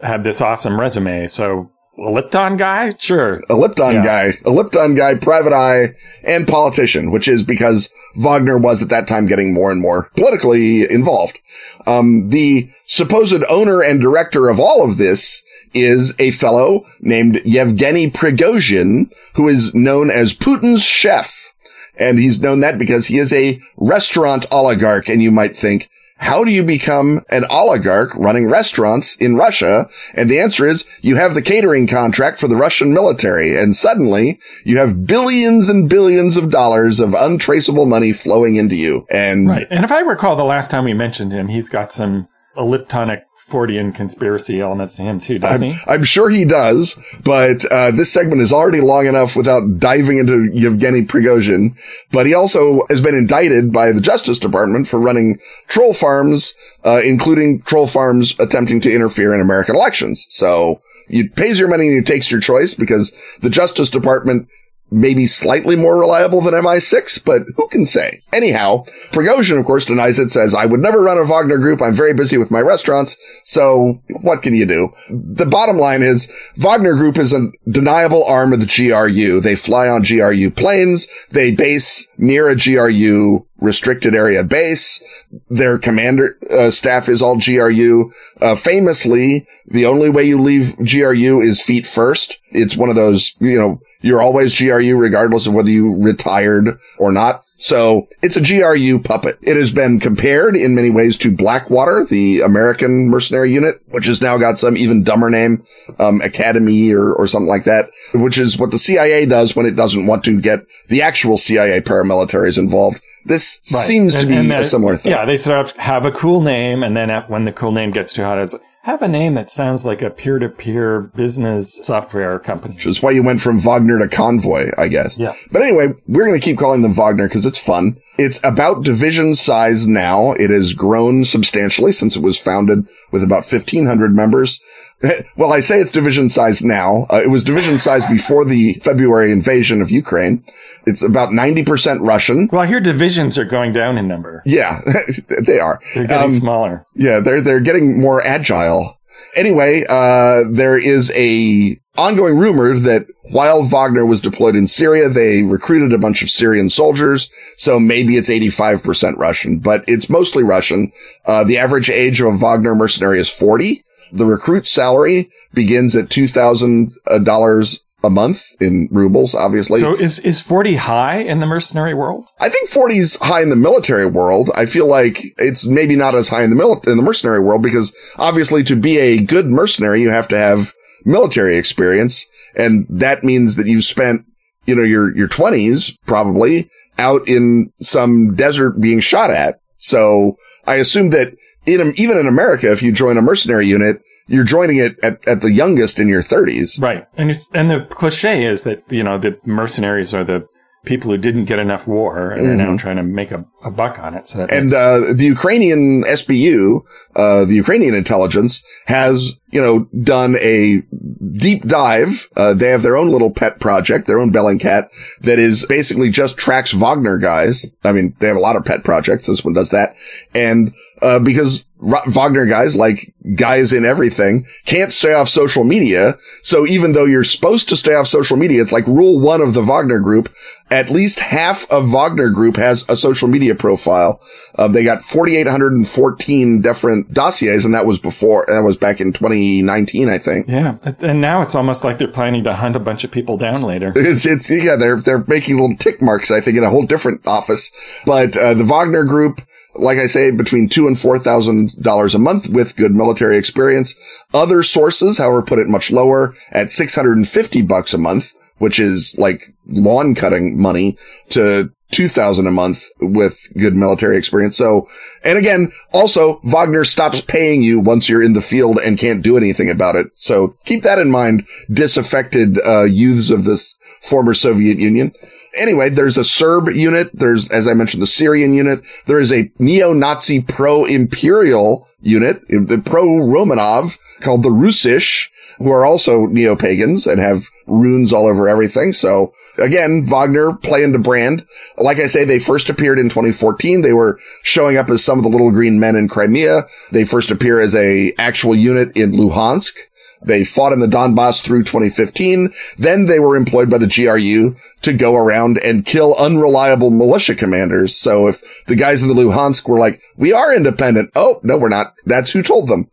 had 0.00 0.24
this 0.24 0.40
awesome 0.40 0.78
resume. 0.78 1.26
So 1.26 1.70
a 1.98 2.10
Lipton 2.10 2.56
guy? 2.56 2.94
Sure. 2.98 3.40
A 3.48 3.54
Lipton 3.54 3.94
yeah. 3.94 4.04
guy. 4.04 4.32
A 4.44 4.50
Lipton 4.50 4.94
guy, 4.94 5.14
private 5.14 5.52
eye, 5.52 5.94
and 6.24 6.46
politician, 6.46 7.10
which 7.10 7.28
is 7.28 7.42
because 7.42 7.88
Wagner 8.16 8.58
was 8.58 8.82
at 8.82 8.88
that 8.88 9.06
time 9.06 9.26
getting 9.26 9.54
more 9.54 9.70
and 9.70 9.80
more 9.80 10.10
politically 10.16 10.90
involved. 10.90 11.38
Um, 11.86 12.30
the 12.30 12.70
supposed 12.86 13.44
owner 13.48 13.80
and 13.80 14.00
director 14.00 14.48
of 14.48 14.58
all 14.58 14.84
of 14.84 14.96
this 14.96 15.42
is 15.74 16.14
a 16.18 16.30
fellow 16.32 16.84
named 17.00 17.40
Yevgeny 17.44 18.10
Prigozhin, 18.10 19.12
who 19.34 19.48
is 19.48 19.74
known 19.74 20.10
as 20.10 20.34
Putin's 20.34 20.82
chef. 20.82 21.52
And 21.96 22.18
he's 22.18 22.40
known 22.40 22.60
that 22.60 22.78
because 22.78 23.06
he 23.06 23.18
is 23.18 23.32
a 23.32 23.60
restaurant 23.76 24.46
oligarch. 24.50 25.08
And 25.08 25.22
you 25.22 25.30
might 25.30 25.56
think, 25.56 25.88
how 26.16 26.44
do 26.44 26.50
you 26.50 26.62
become 26.62 27.22
an 27.28 27.44
oligarch 27.50 28.14
running 28.14 28.48
restaurants 28.48 29.16
in 29.16 29.36
Russia? 29.36 29.88
And 30.14 30.30
the 30.30 30.40
answer 30.40 30.66
is 30.66 30.86
you 31.02 31.16
have 31.16 31.34
the 31.34 31.42
catering 31.42 31.86
contract 31.86 32.38
for 32.38 32.48
the 32.48 32.56
Russian 32.56 32.94
military. 32.94 33.58
And 33.58 33.76
suddenly 33.76 34.40
you 34.64 34.78
have 34.78 35.06
billions 35.06 35.68
and 35.68 35.88
billions 35.88 36.36
of 36.36 36.50
dollars 36.50 37.00
of 37.00 37.14
untraceable 37.14 37.86
money 37.86 38.12
flowing 38.12 38.56
into 38.56 38.76
you. 38.76 39.06
And 39.10 39.48
right. 39.48 39.66
And 39.70 39.84
if 39.84 39.92
I 39.92 40.00
recall 40.00 40.36
the 40.36 40.44
last 40.44 40.70
time 40.70 40.84
we 40.84 40.94
mentioned 40.94 41.32
him, 41.32 41.48
he's 41.48 41.68
got 41.68 41.92
some 41.92 42.28
elliptonic 42.56 43.22
Fortean 43.48 43.94
conspiracy 43.94 44.60
elements 44.60 44.94
to 44.94 45.02
him 45.02 45.20
too, 45.20 45.38
doesn't 45.38 45.62
I'm, 45.62 45.70
he? 45.70 45.78
I'm 45.86 46.04
sure 46.04 46.30
he 46.30 46.46
does, 46.46 46.96
but 47.24 47.64
uh, 47.66 47.90
this 47.90 48.10
segment 48.10 48.40
is 48.40 48.52
already 48.52 48.80
long 48.80 49.06
enough 49.06 49.36
without 49.36 49.78
diving 49.78 50.18
into 50.18 50.50
Yevgeny 50.52 51.02
Prigozhin. 51.02 51.78
But 52.10 52.26
he 52.26 52.32
also 52.32 52.86
has 52.88 53.02
been 53.02 53.14
indicted 53.14 53.70
by 53.70 53.92
the 53.92 54.00
Justice 54.00 54.38
Department 54.38 54.88
for 54.88 54.98
running 54.98 55.38
troll 55.68 55.92
farms, 55.92 56.54
uh, 56.84 57.00
including 57.04 57.60
troll 57.62 57.86
farms 57.86 58.34
attempting 58.40 58.80
to 58.80 58.92
interfere 58.92 59.34
in 59.34 59.42
American 59.42 59.76
elections. 59.76 60.26
So 60.30 60.80
you 61.08 61.28
pays 61.28 61.58
your 61.58 61.68
money 61.68 61.88
and 61.88 61.96
you 61.96 62.02
takes 62.02 62.30
your 62.30 62.40
choice 62.40 62.72
because 62.72 63.14
the 63.40 63.50
Justice 63.50 63.90
Department 63.90 64.48
maybe 64.90 65.26
slightly 65.26 65.76
more 65.76 65.98
reliable 65.98 66.40
than 66.40 66.54
MI6, 66.54 67.24
but 67.24 67.42
who 67.56 67.66
can 67.68 67.84
say? 67.84 68.20
Anyhow, 68.32 68.84
Prigozhin, 69.10 69.58
of 69.58 69.66
course, 69.66 69.84
denies 69.84 70.18
it, 70.18 70.30
says, 70.30 70.54
I 70.54 70.66
would 70.66 70.80
never 70.80 71.02
run 71.02 71.18
a 71.18 71.24
Wagner 71.24 71.58
group. 71.58 71.82
I'm 71.82 71.94
very 71.94 72.14
busy 72.14 72.38
with 72.38 72.50
my 72.50 72.60
restaurants. 72.60 73.16
So 73.44 74.00
what 74.20 74.42
can 74.42 74.54
you 74.54 74.66
do? 74.66 74.92
The 75.10 75.46
bottom 75.46 75.78
line 75.78 76.02
is 76.02 76.32
Wagner 76.56 76.94
group 76.94 77.18
is 77.18 77.32
a 77.32 77.50
deniable 77.68 78.24
arm 78.24 78.52
of 78.52 78.60
the 78.60 78.66
GRU. 78.66 79.40
They 79.40 79.56
fly 79.56 79.88
on 79.88 80.02
GRU 80.02 80.50
planes. 80.50 81.08
They 81.30 81.50
base 81.50 82.06
near 82.16 82.48
a 82.48 82.56
GRU 82.56 83.46
restricted 83.58 84.14
area 84.14 84.44
base. 84.44 85.02
Their 85.48 85.78
commander 85.78 86.36
uh, 86.50 86.70
staff 86.70 87.08
is 87.08 87.22
all 87.22 87.38
GRU. 87.38 88.12
Uh, 88.40 88.54
famously, 88.54 89.46
the 89.66 89.86
only 89.86 90.10
way 90.10 90.24
you 90.24 90.40
leave 90.40 90.76
GRU 90.76 91.40
is 91.40 91.62
feet 91.62 91.86
first. 91.86 92.38
It's 92.50 92.76
one 92.76 92.90
of 92.90 92.96
those, 92.96 93.34
you 93.40 93.58
know, 93.58 93.80
you're 94.00 94.22
always 94.22 94.56
GRU 94.56 94.96
regardless 94.96 95.46
of 95.46 95.54
whether 95.54 95.70
you 95.70 95.96
retired 95.96 96.78
or 96.98 97.10
not. 97.10 97.42
So 97.58 98.06
it's 98.20 98.36
a 98.36 98.42
GRU 98.42 98.98
puppet. 98.98 99.38
It 99.40 99.56
has 99.56 99.72
been 99.72 99.98
compared 99.98 100.56
in 100.56 100.74
many 100.74 100.90
ways 100.90 101.16
to 101.18 101.34
Blackwater, 101.34 102.04
the 102.04 102.42
American 102.42 103.08
mercenary 103.08 103.50
unit, 103.50 103.80
which 103.88 104.04
has 104.04 104.20
now 104.20 104.36
got 104.36 104.58
some 104.58 104.76
even 104.76 105.04
dumber 105.04 105.30
name, 105.30 105.64
um, 105.98 106.20
Academy 106.20 106.92
or, 106.92 107.14
or 107.14 107.26
something 107.26 107.48
like 107.48 107.64
that, 107.64 107.88
which 108.12 108.36
is 108.36 108.58
what 108.58 108.70
the 108.70 108.78
CIA 108.78 109.24
does 109.24 109.56
when 109.56 109.64
it 109.64 109.76
doesn't 109.76 110.06
want 110.06 110.22
to 110.24 110.38
get 110.38 110.66
the 110.88 111.00
actual 111.00 111.38
CIA 111.38 111.80
paramilitaries 112.04 112.58
involved. 112.58 113.00
This 113.24 113.60
right. 113.72 113.84
seems 113.84 114.14
and, 114.14 114.28
to 114.28 114.42
be 114.42 114.50
a 114.50 114.64
similar 114.64 114.96
thing. 114.96 115.12
Yeah, 115.12 115.24
they 115.24 115.36
sort 115.36 115.60
of 115.60 115.72
have 115.76 116.04
a 116.04 116.12
cool 116.12 116.40
name, 116.40 116.82
and 116.82 116.96
then 116.96 117.10
when 117.28 117.44
the 117.44 117.52
cool 117.52 117.72
name 117.72 117.90
gets 117.90 118.12
too 118.12 118.22
hot, 118.22 118.38
it's 118.38 118.54
have 118.82 119.00
a 119.00 119.08
name 119.08 119.32
that 119.32 119.50
sounds 119.50 119.86
like 119.86 120.02
a 120.02 120.10
peer-to-peer 120.10 121.00
business 121.16 121.80
software 121.82 122.38
company. 122.38 122.74
Which 122.74 122.84
is 122.84 123.02
why 123.02 123.12
you 123.12 123.22
went 123.22 123.40
from 123.40 123.58
Wagner 123.58 123.98
to 123.98 124.08
Convoy, 124.08 124.72
I 124.76 124.88
guess. 124.88 125.16
Yeah. 125.16 125.32
But 125.50 125.62
anyway, 125.62 125.94
we're 126.06 126.26
going 126.26 126.38
to 126.38 126.44
keep 126.44 126.58
calling 126.58 126.82
them 126.82 126.92
Wagner 126.92 127.26
because 127.26 127.46
it's 127.46 127.58
fun. 127.58 127.96
It's 128.18 128.44
about 128.44 128.84
division 128.84 129.34
size 129.36 129.86
now. 129.86 130.32
It 130.32 130.50
has 130.50 130.74
grown 130.74 131.24
substantially 131.24 131.92
since 131.92 132.14
it 132.14 132.22
was 132.22 132.38
founded 132.38 132.86
with 133.10 133.22
about 133.22 133.50
1500 133.50 134.14
members. 134.14 134.62
well, 135.36 135.52
I 135.52 135.60
say 135.60 135.80
it's 135.80 135.90
division 135.90 136.28
size 136.30 136.62
now. 136.62 137.06
Uh, 137.10 137.20
it 137.22 137.28
was 137.28 137.44
division 137.44 137.78
size 137.78 138.04
before 138.06 138.44
the 138.44 138.74
February 138.74 139.32
invasion 139.32 139.82
of 139.82 139.90
Ukraine. 139.90 140.44
It's 140.86 141.02
about 141.02 141.30
90% 141.30 142.06
Russian. 142.06 142.48
Well, 142.52 142.62
I 142.62 142.66
hear 142.66 142.80
divisions 142.80 143.38
are 143.38 143.44
going 143.44 143.72
down 143.72 143.98
in 143.98 144.08
number. 144.08 144.42
Yeah, 144.44 144.80
they 145.46 145.58
are. 145.58 145.80
They're 145.94 146.06
getting 146.06 146.24
um, 146.24 146.32
smaller. 146.32 146.86
Yeah, 146.94 147.20
they're, 147.20 147.40
they're 147.40 147.60
getting 147.60 148.00
more 148.00 148.24
agile. 148.24 148.98
Anyway, 149.36 149.84
uh, 149.88 150.44
there 150.50 150.76
is 150.76 151.10
a 151.14 151.78
ongoing 151.96 152.36
rumor 152.36 152.76
that 152.78 153.06
while 153.30 153.62
Wagner 153.62 154.04
was 154.04 154.20
deployed 154.20 154.56
in 154.56 154.68
Syria, 154.68 155.08
they 155.08 155.42
recruited 155.42 155.92
a 155.92 155.98
bunch 155.98 156.22
of 156.22 156.30
Syrian 156.30 156.70
soldiers. 156.70 157.30
So 157.56 157.78
maybe 157.80 158.16
it's 158.16 158.28
85% 158.28 159.16
Russian, 159.16 159.58
but 159.58 159.84
it's 159.88 160.10
mostly 160.10 160.42
Russian. 160.42 160.92
Uh, 161.24 161.44
the 161.44 161.58
average 161.58 161.88
age 161.88 162.20
of 162.20 162.26
a 162.26 162.36
Wagner 162.36 162.74
mercenary 162.74 163.18
is 163.18 163.28
40. 163.28 163.84
The 164.14 164.24
recruit 164.24 164.66
salary 164.66 165.28
begins 165.52 165.96
at 165.96 166.08
$2,000 166.08 167.78
a 168.04 168.10
month 168.10 168.44
in 168.60 168.88
rubles, 168.92 169.34
obviously. 169.34 169.80
So 169.80 169.94
is, 169.94 170.18
is 170.20 170.40
40 170.40 170.76
high 170.76 171.16
in 171.16 171.40
the 171.40 171.46
mercenary 171.46 171.94
world? 171.94 172.28
I 172.38 172.48
think 172.48 172.68
40 172.68 172.98
is 172.98 173.16
high 173.16 173.42
in 173.42 173.50
the 173.50 173.56
military 173.56 174.06
world. 174.06 174.50
I 174.54 174.66
feel 174.66 174.86
like 174.86 175.24
it's 175.38 175.66
maybe 175.66 175.96
not 175.96 176.14
as 176.14 176.28
high 176.28 176.44
in 176.44 176.50
the 176.50 176.56
mil- 176.56 176.82
in 176.86 176.96
the 176.96 177.02
mercenary 177.02 177.40
world 177.40 177.62
because 177.62 177.94
obviously 178.16 178.62
to 178.64 178.76
be 178.76 178.98
a 178.98 179.20
good 179.20 179.46
mercenary, 179.46 180.02
you 180.02 180.10
have 180.10 180.28
to 180.28 180.38
have 180.38 180.72
military 181.04 181.56
experience. 181.56 182.26
And 182.54 182.86
that 182.88 183.24
means 183.24 183.56
that 183.56 183.66
you've 183.66 183.84
spent, 183.84 184.26
you 184.66 184.74
know, 184.74 184.84
your, 184.84 185.16
your 185.16 185.28
twenties 185.28 185.96
probably 186.06 186.70
out 186.98 187.26
in 187.26 187.72
some 187.80 188.34
desert 188.34 188.80
being 188.80 189.00
shot 189.00 189.30
at. 189.30 189.58
So 189.78 190.36
I 190.66 190.76
assume 190.76 191.10
that 191.10 191.34
in, 191.66 191.92
even 191.96 192.18
in 192.18 192.26
America, 192.26 192.70
if 192.72 192.82
you 192.82 192.92
join 192.92 193.16
a 193.16 193.22
mercenary 193.22 193.66
unit, 193.66 194.02
you're 194.26 194.44
joining 194.44 194.78
it 194.78 194.98
at, 195.02 195.26
at 195.28 195.40
the 195.42 195.52
youngest 195.52 196.00
in 196.00 196.08
your 196.08 196.22
30s. 196.22 196.80
Right. 196.80 197.06
And 197.16 197.30
and 197.52 197.70
the 197.70 197.86
cliche 197.90 198.44
is 198.44 198.62
that, 198.64 198.82
you 198.90 199.02
know, 199.02 199.18
the 199.18 199.38
mercenaries 199.44 200.14
are 200.14 200.24
the 200.24 200.46
people 200.84 201.10
who 201.10 201.16
didn't 201.16 201.46
get 201.46 201.58
enough 201.58 201.86
war 201.86 202.30
and 202.30 202.42
mm-hmm. 202.42 202.60
are 202.60 202.72
now 202.72 202.76
trying 202.76 202.96
to 202.96 203.02
make 203.02 203.30
a, 203.30 203.44
a 203.64 203.70
buck 203.70 203.98
on 203.98 204.14
it. 204.14 204.28
So 204.28 204.46
and 204.50 204.72
uh, 204.72 205.12
the 205.12 205.24
Ukrainian 205.24 206.04
SBU, 206.04 206.84
uh, 207.16 207.44
the 207.44 207.54
Ukrainian 207.54 207.94
intelligence, 207.94 208.62
has 208.86 209.40
you 209.50 209.60
know 209.60 209.88
done 210.02 210.36
a 210.40 210.82
deep 211.36 211.66
dive. 211.66 212.28
Uh, 212.36 212.54
they 212.54 212.68
have 212.68 212.82
their 212.82 212.96
own 212.96 213.10
little 213.10 213.30
pet 213.30 213.60
project, 213.60 214.06
their 214.06 214.20
own 214.20 214.32
Bellingcat 214.32 214.88
that 215.20 215.38
is 215.38 215.64
basically 215.66 216.10
just 216.10 216.36
tracks 216.36 216.72
Wagner 216.72 217.18
guys. 217.18 217.66
I 217.82 217.92
mean, 217.92 218.14
they 218.18 218.26
have 218.26 218.36
a 218.36 218.40
lot 218.40 218.56
of 218.56 218.64
pet 218.64 218.84
projects. 218.84 219.26
This 219.26 219.44
one 219.44 219.54
does 219.54 219.70
that, 219.70 219.96
and 220.34 220.74
uh, 221.00 221.18
because 221.18 221.64
Wagner 221.80 222.46
guys, 222.46 222.76
like 222.76 223.13
guys 223.34 223.72
in 223.72 223.84
everything, 223.84 224.46
can't 224.66 224.92
stay 224.92 225.12
off 225.14 225.28
social 225.28 225.64
media. 225.64 226.18
So 226.42 226.66
even 226.66 226.92
though 226.92 227.04
you're 227.06 227.24
supposed 227.24 227.68
to 227.70 227.76
stay 227.76 227.94
off 227.94 228.06
social 228.06 228.36
media, 228.36 228.60
it's 228.60 228.72
like 228.72 228.86
rule 228.86 229.18
one 229.18 229.40
of 229.40 229.54
the 229.54 229.62
Wagner 229.62 230.00
group. 230.00 230.34
At 230.70 230.90
least 230.90 231.20
half 231.20 231.70
of 231.70 231.92
Wagner 231.92 232.30
group 232.30 232.56
has 232.56 232.88
a 232.88 232.96
social 232.96 233.28
media 233.28 233.54
profile. 233.54 234.20
Uh, 234.56 234.68
they 234.68 234.82
got 234.82 235.02
4,814 235.02 236.62
different 236.62 237.12
dossiers, 237.12 237.64
and 237.64 237.74
that 237.74 237.86
was 237.86 237.98
before, 237.98 238.44
that 238.48 238.60
was 238.60 238.76
back 238.76 239.00
in 239.00 239.12
2019, 239.12 240.08
I 240.08 240.18
think. 240.18 240.48
Yeah. 240.48 240.76
And 241.00 241.20
now 241.20 241.42
it's 241.42 241.54
almost 241.54 241.84
like 241.84 241.98
they're 241.98 242.08
planning 242.08 242.44
to 242.44 242.54
hunt 242.54 242.76
a 242.76 242.80
bunch 242.80 243.04
of 243.04 243.10
people 243.10 243.36
down 243.36 243.62
later. 243.62 243.92
It's, 244.04 244.26
it's, 244.26 244.50
yeah, 244.50 244.76
they're, 244.76 245.00
they're 245.00 245.24
making 245.26 245.56
little 245.56 245.76
tick 245.76 246.00
marks, 246.02 246.30
I 246.30 246.40
think, 246.40 246.58
in 246.58 246.62
a 246.62 246.70
whole 246.70 246.84
different 246.84 247.26
office. 247.26 247.70
But, 248.04 248.36
uh, 248.36 248.54
the 248.54 248.64
Wagner 248.64 249.04
group, 249.04 249.40
like 249.76 249.98
I 249.98 250.06
say, 250.06 250.30
between 250.30 250.68
two 250.68 250.86
and 250.86 250.98
four 250.98 251.18
thousand 251.18 251.80
dollars 251.82 252.14
a 252.14 252.18
month 252.18 252.48
with 252.48 252.76
good 252.76 252.94
military 252.94 253.13
experience. 253.22 253.94
Other 254.32 254.62
sources, 254.62 255.18
however, 255.18 255.42
put 255.42 255.58
it 255.58 255.68
much 255.68 255.90
lower 255.90 256.34
at 256.50 256.72
six 256.72 256.94
hundred 256.94 257.16
and 257.16 257.28
fifty 257.28 257.62
bucks 257.62 257.94
a 257.94 257.98
month, 257.98 258.32
which 258.58 258.78
is 258.78 259.14
like 259.18 259.54
lawn 259.66 260.14
cutting 260.14 260.60
money 260.60 260.96
to 261.30 261.70
2000 261.94 262.46
a 262.46 262.50
month 262.50 262.88
with 262.98 263.38
good 263.56 263.76
military 263.76 264.18
experience. 264.18 264.56
So, 264.56 264.88
and 265.22 265.38
again, 265.38 265.70
also 265.92 266.40
Wagner 266.42 266.84
stops 266.84 267.20
paying 267.20 267.62
you 267.62 267.78
once 267.78 268.08
you're 268.08 268.22
in 268.22 268.32
the 268.32 268.42
field 268.42 268.80
and 268.84 268.98
can't 268.98 269.22
do 269.22 269.36
anything 269.36 269.70
about 269.70 269.94
it. 269.94 270.08
So 270.16 270.56
keep 270.64 270.82
that 270.82 270.98
in 270.98 271.10
mind, 271.10 271.46
disaffected, 271.72 272.58
uh, 272.66 272.82
youths 272.82 273.30
of 273.30 273.44
this 273.44 273.78
former 274.02 274.34
Soviet 274.34 274.78
Union. 274.78 275.12
Anyway, 275.56 275.88
there's 275.88 276.18
a 276.18 276.24
Serb 276.24 276.68
unit. 276.68 277.10
There's, 277.12 277.48
as 277.50 277.68
I 277.68 277.74
mentioned, 277.74 278.02
the 278.02 278.08
Syrian 278.08 278.54
unit. 278.54 278.84
There 279.06 279.20
is 279.20 279.32
a 279.32 279.50
neo-Nazi 279.58 280.42
pro-imperial 280.42 281.86
unit, 282.00 282.42
the 282.48 282.82
pro-Romanov 282.84 283.98
called 284.20 284.42
the 284.42 284.50
Rusich 284.50 285.28
who 285.58 285.70
are 285.70 285.84
also 285.84 286.26
neo-pagans 286.26 287.06
and 287.06 287.20
have 287.20 287.44
runes 287.66 288.12
all 288.12 288.26
over 288.26 288.48
everything. 288.48 288.92
So 288.92 289.32
again, 289.58 290.04
Wagner 290.06 290.54
playing 290.54 290.92
the 290.92 290.98
brand. 290.98 291.46
Like 291.78 291.98
I 291.98 292.06
say, 292.06 292.24
they 292.24 292.38
first 292.38 292.68
appeared 292.68 292.98
in 292.98 293.08
2014. 293.08 293.82
They 293.82 293.92
were 293.92 294.18
showing 294.42 294.76
up 294.76 294.90
as 294.90 295.04
some 295.04 295.18
of 295.18 295.22
the 295.22 295.30
little 295.30 295.50
green 295.50 295.78
men 295.78 295.96
in 295.96 296.08
Crimea. 296.08 296.62
They 296.90 297.04
first 297.04 297.30
appear 297.30 297.60
as 297.60 297.74
a 297.74 298.12
actual 298.18 298.54
unit 298.54 298.96
in 298.96 299.12
Luhansk. 299.12 299.74
They 300.24 300.44
fought 300.44 300.72
in 300.72 300.80
the 300.80 300.86
Donbass 300.86 301.42
through 301.42 301.64
2015. 301.64 302.52
Then 302.78 303.06
they 303.06 303.18
were 303.18 303.36
employed 303.36 303.70
by 303.70 303.78
the 303.78 303.86
GRU 303.86 304.56
to 304.82 304.92
go 304.92 305.16
around 305.16 305.58
and 305.58 305.84
kill 305.84 306.14
unreliable 306.18 306.90
militia 306.90 307.34
commanders. 307.34 307.96
So 307.96 308.26
if 308.28 308.64
the 308.66 308.76
guys 308.76 309.02
in 309.02 309.08
the 309.08 309.14
Luhansk 309.14 309.68
were 309.68 309.78
like, 309.78 310.02
we 310.16 310.32
are 310.32 310.54
independent. 310.54 311.10
Oh, 311.14 311.40
no, 311.42 311.58
we're 311.58 311.68
not. 311.68 311.94
That's 312.06 312.30
who 312.30 312.42
told 312.42 312.68
them. 312.68 312.90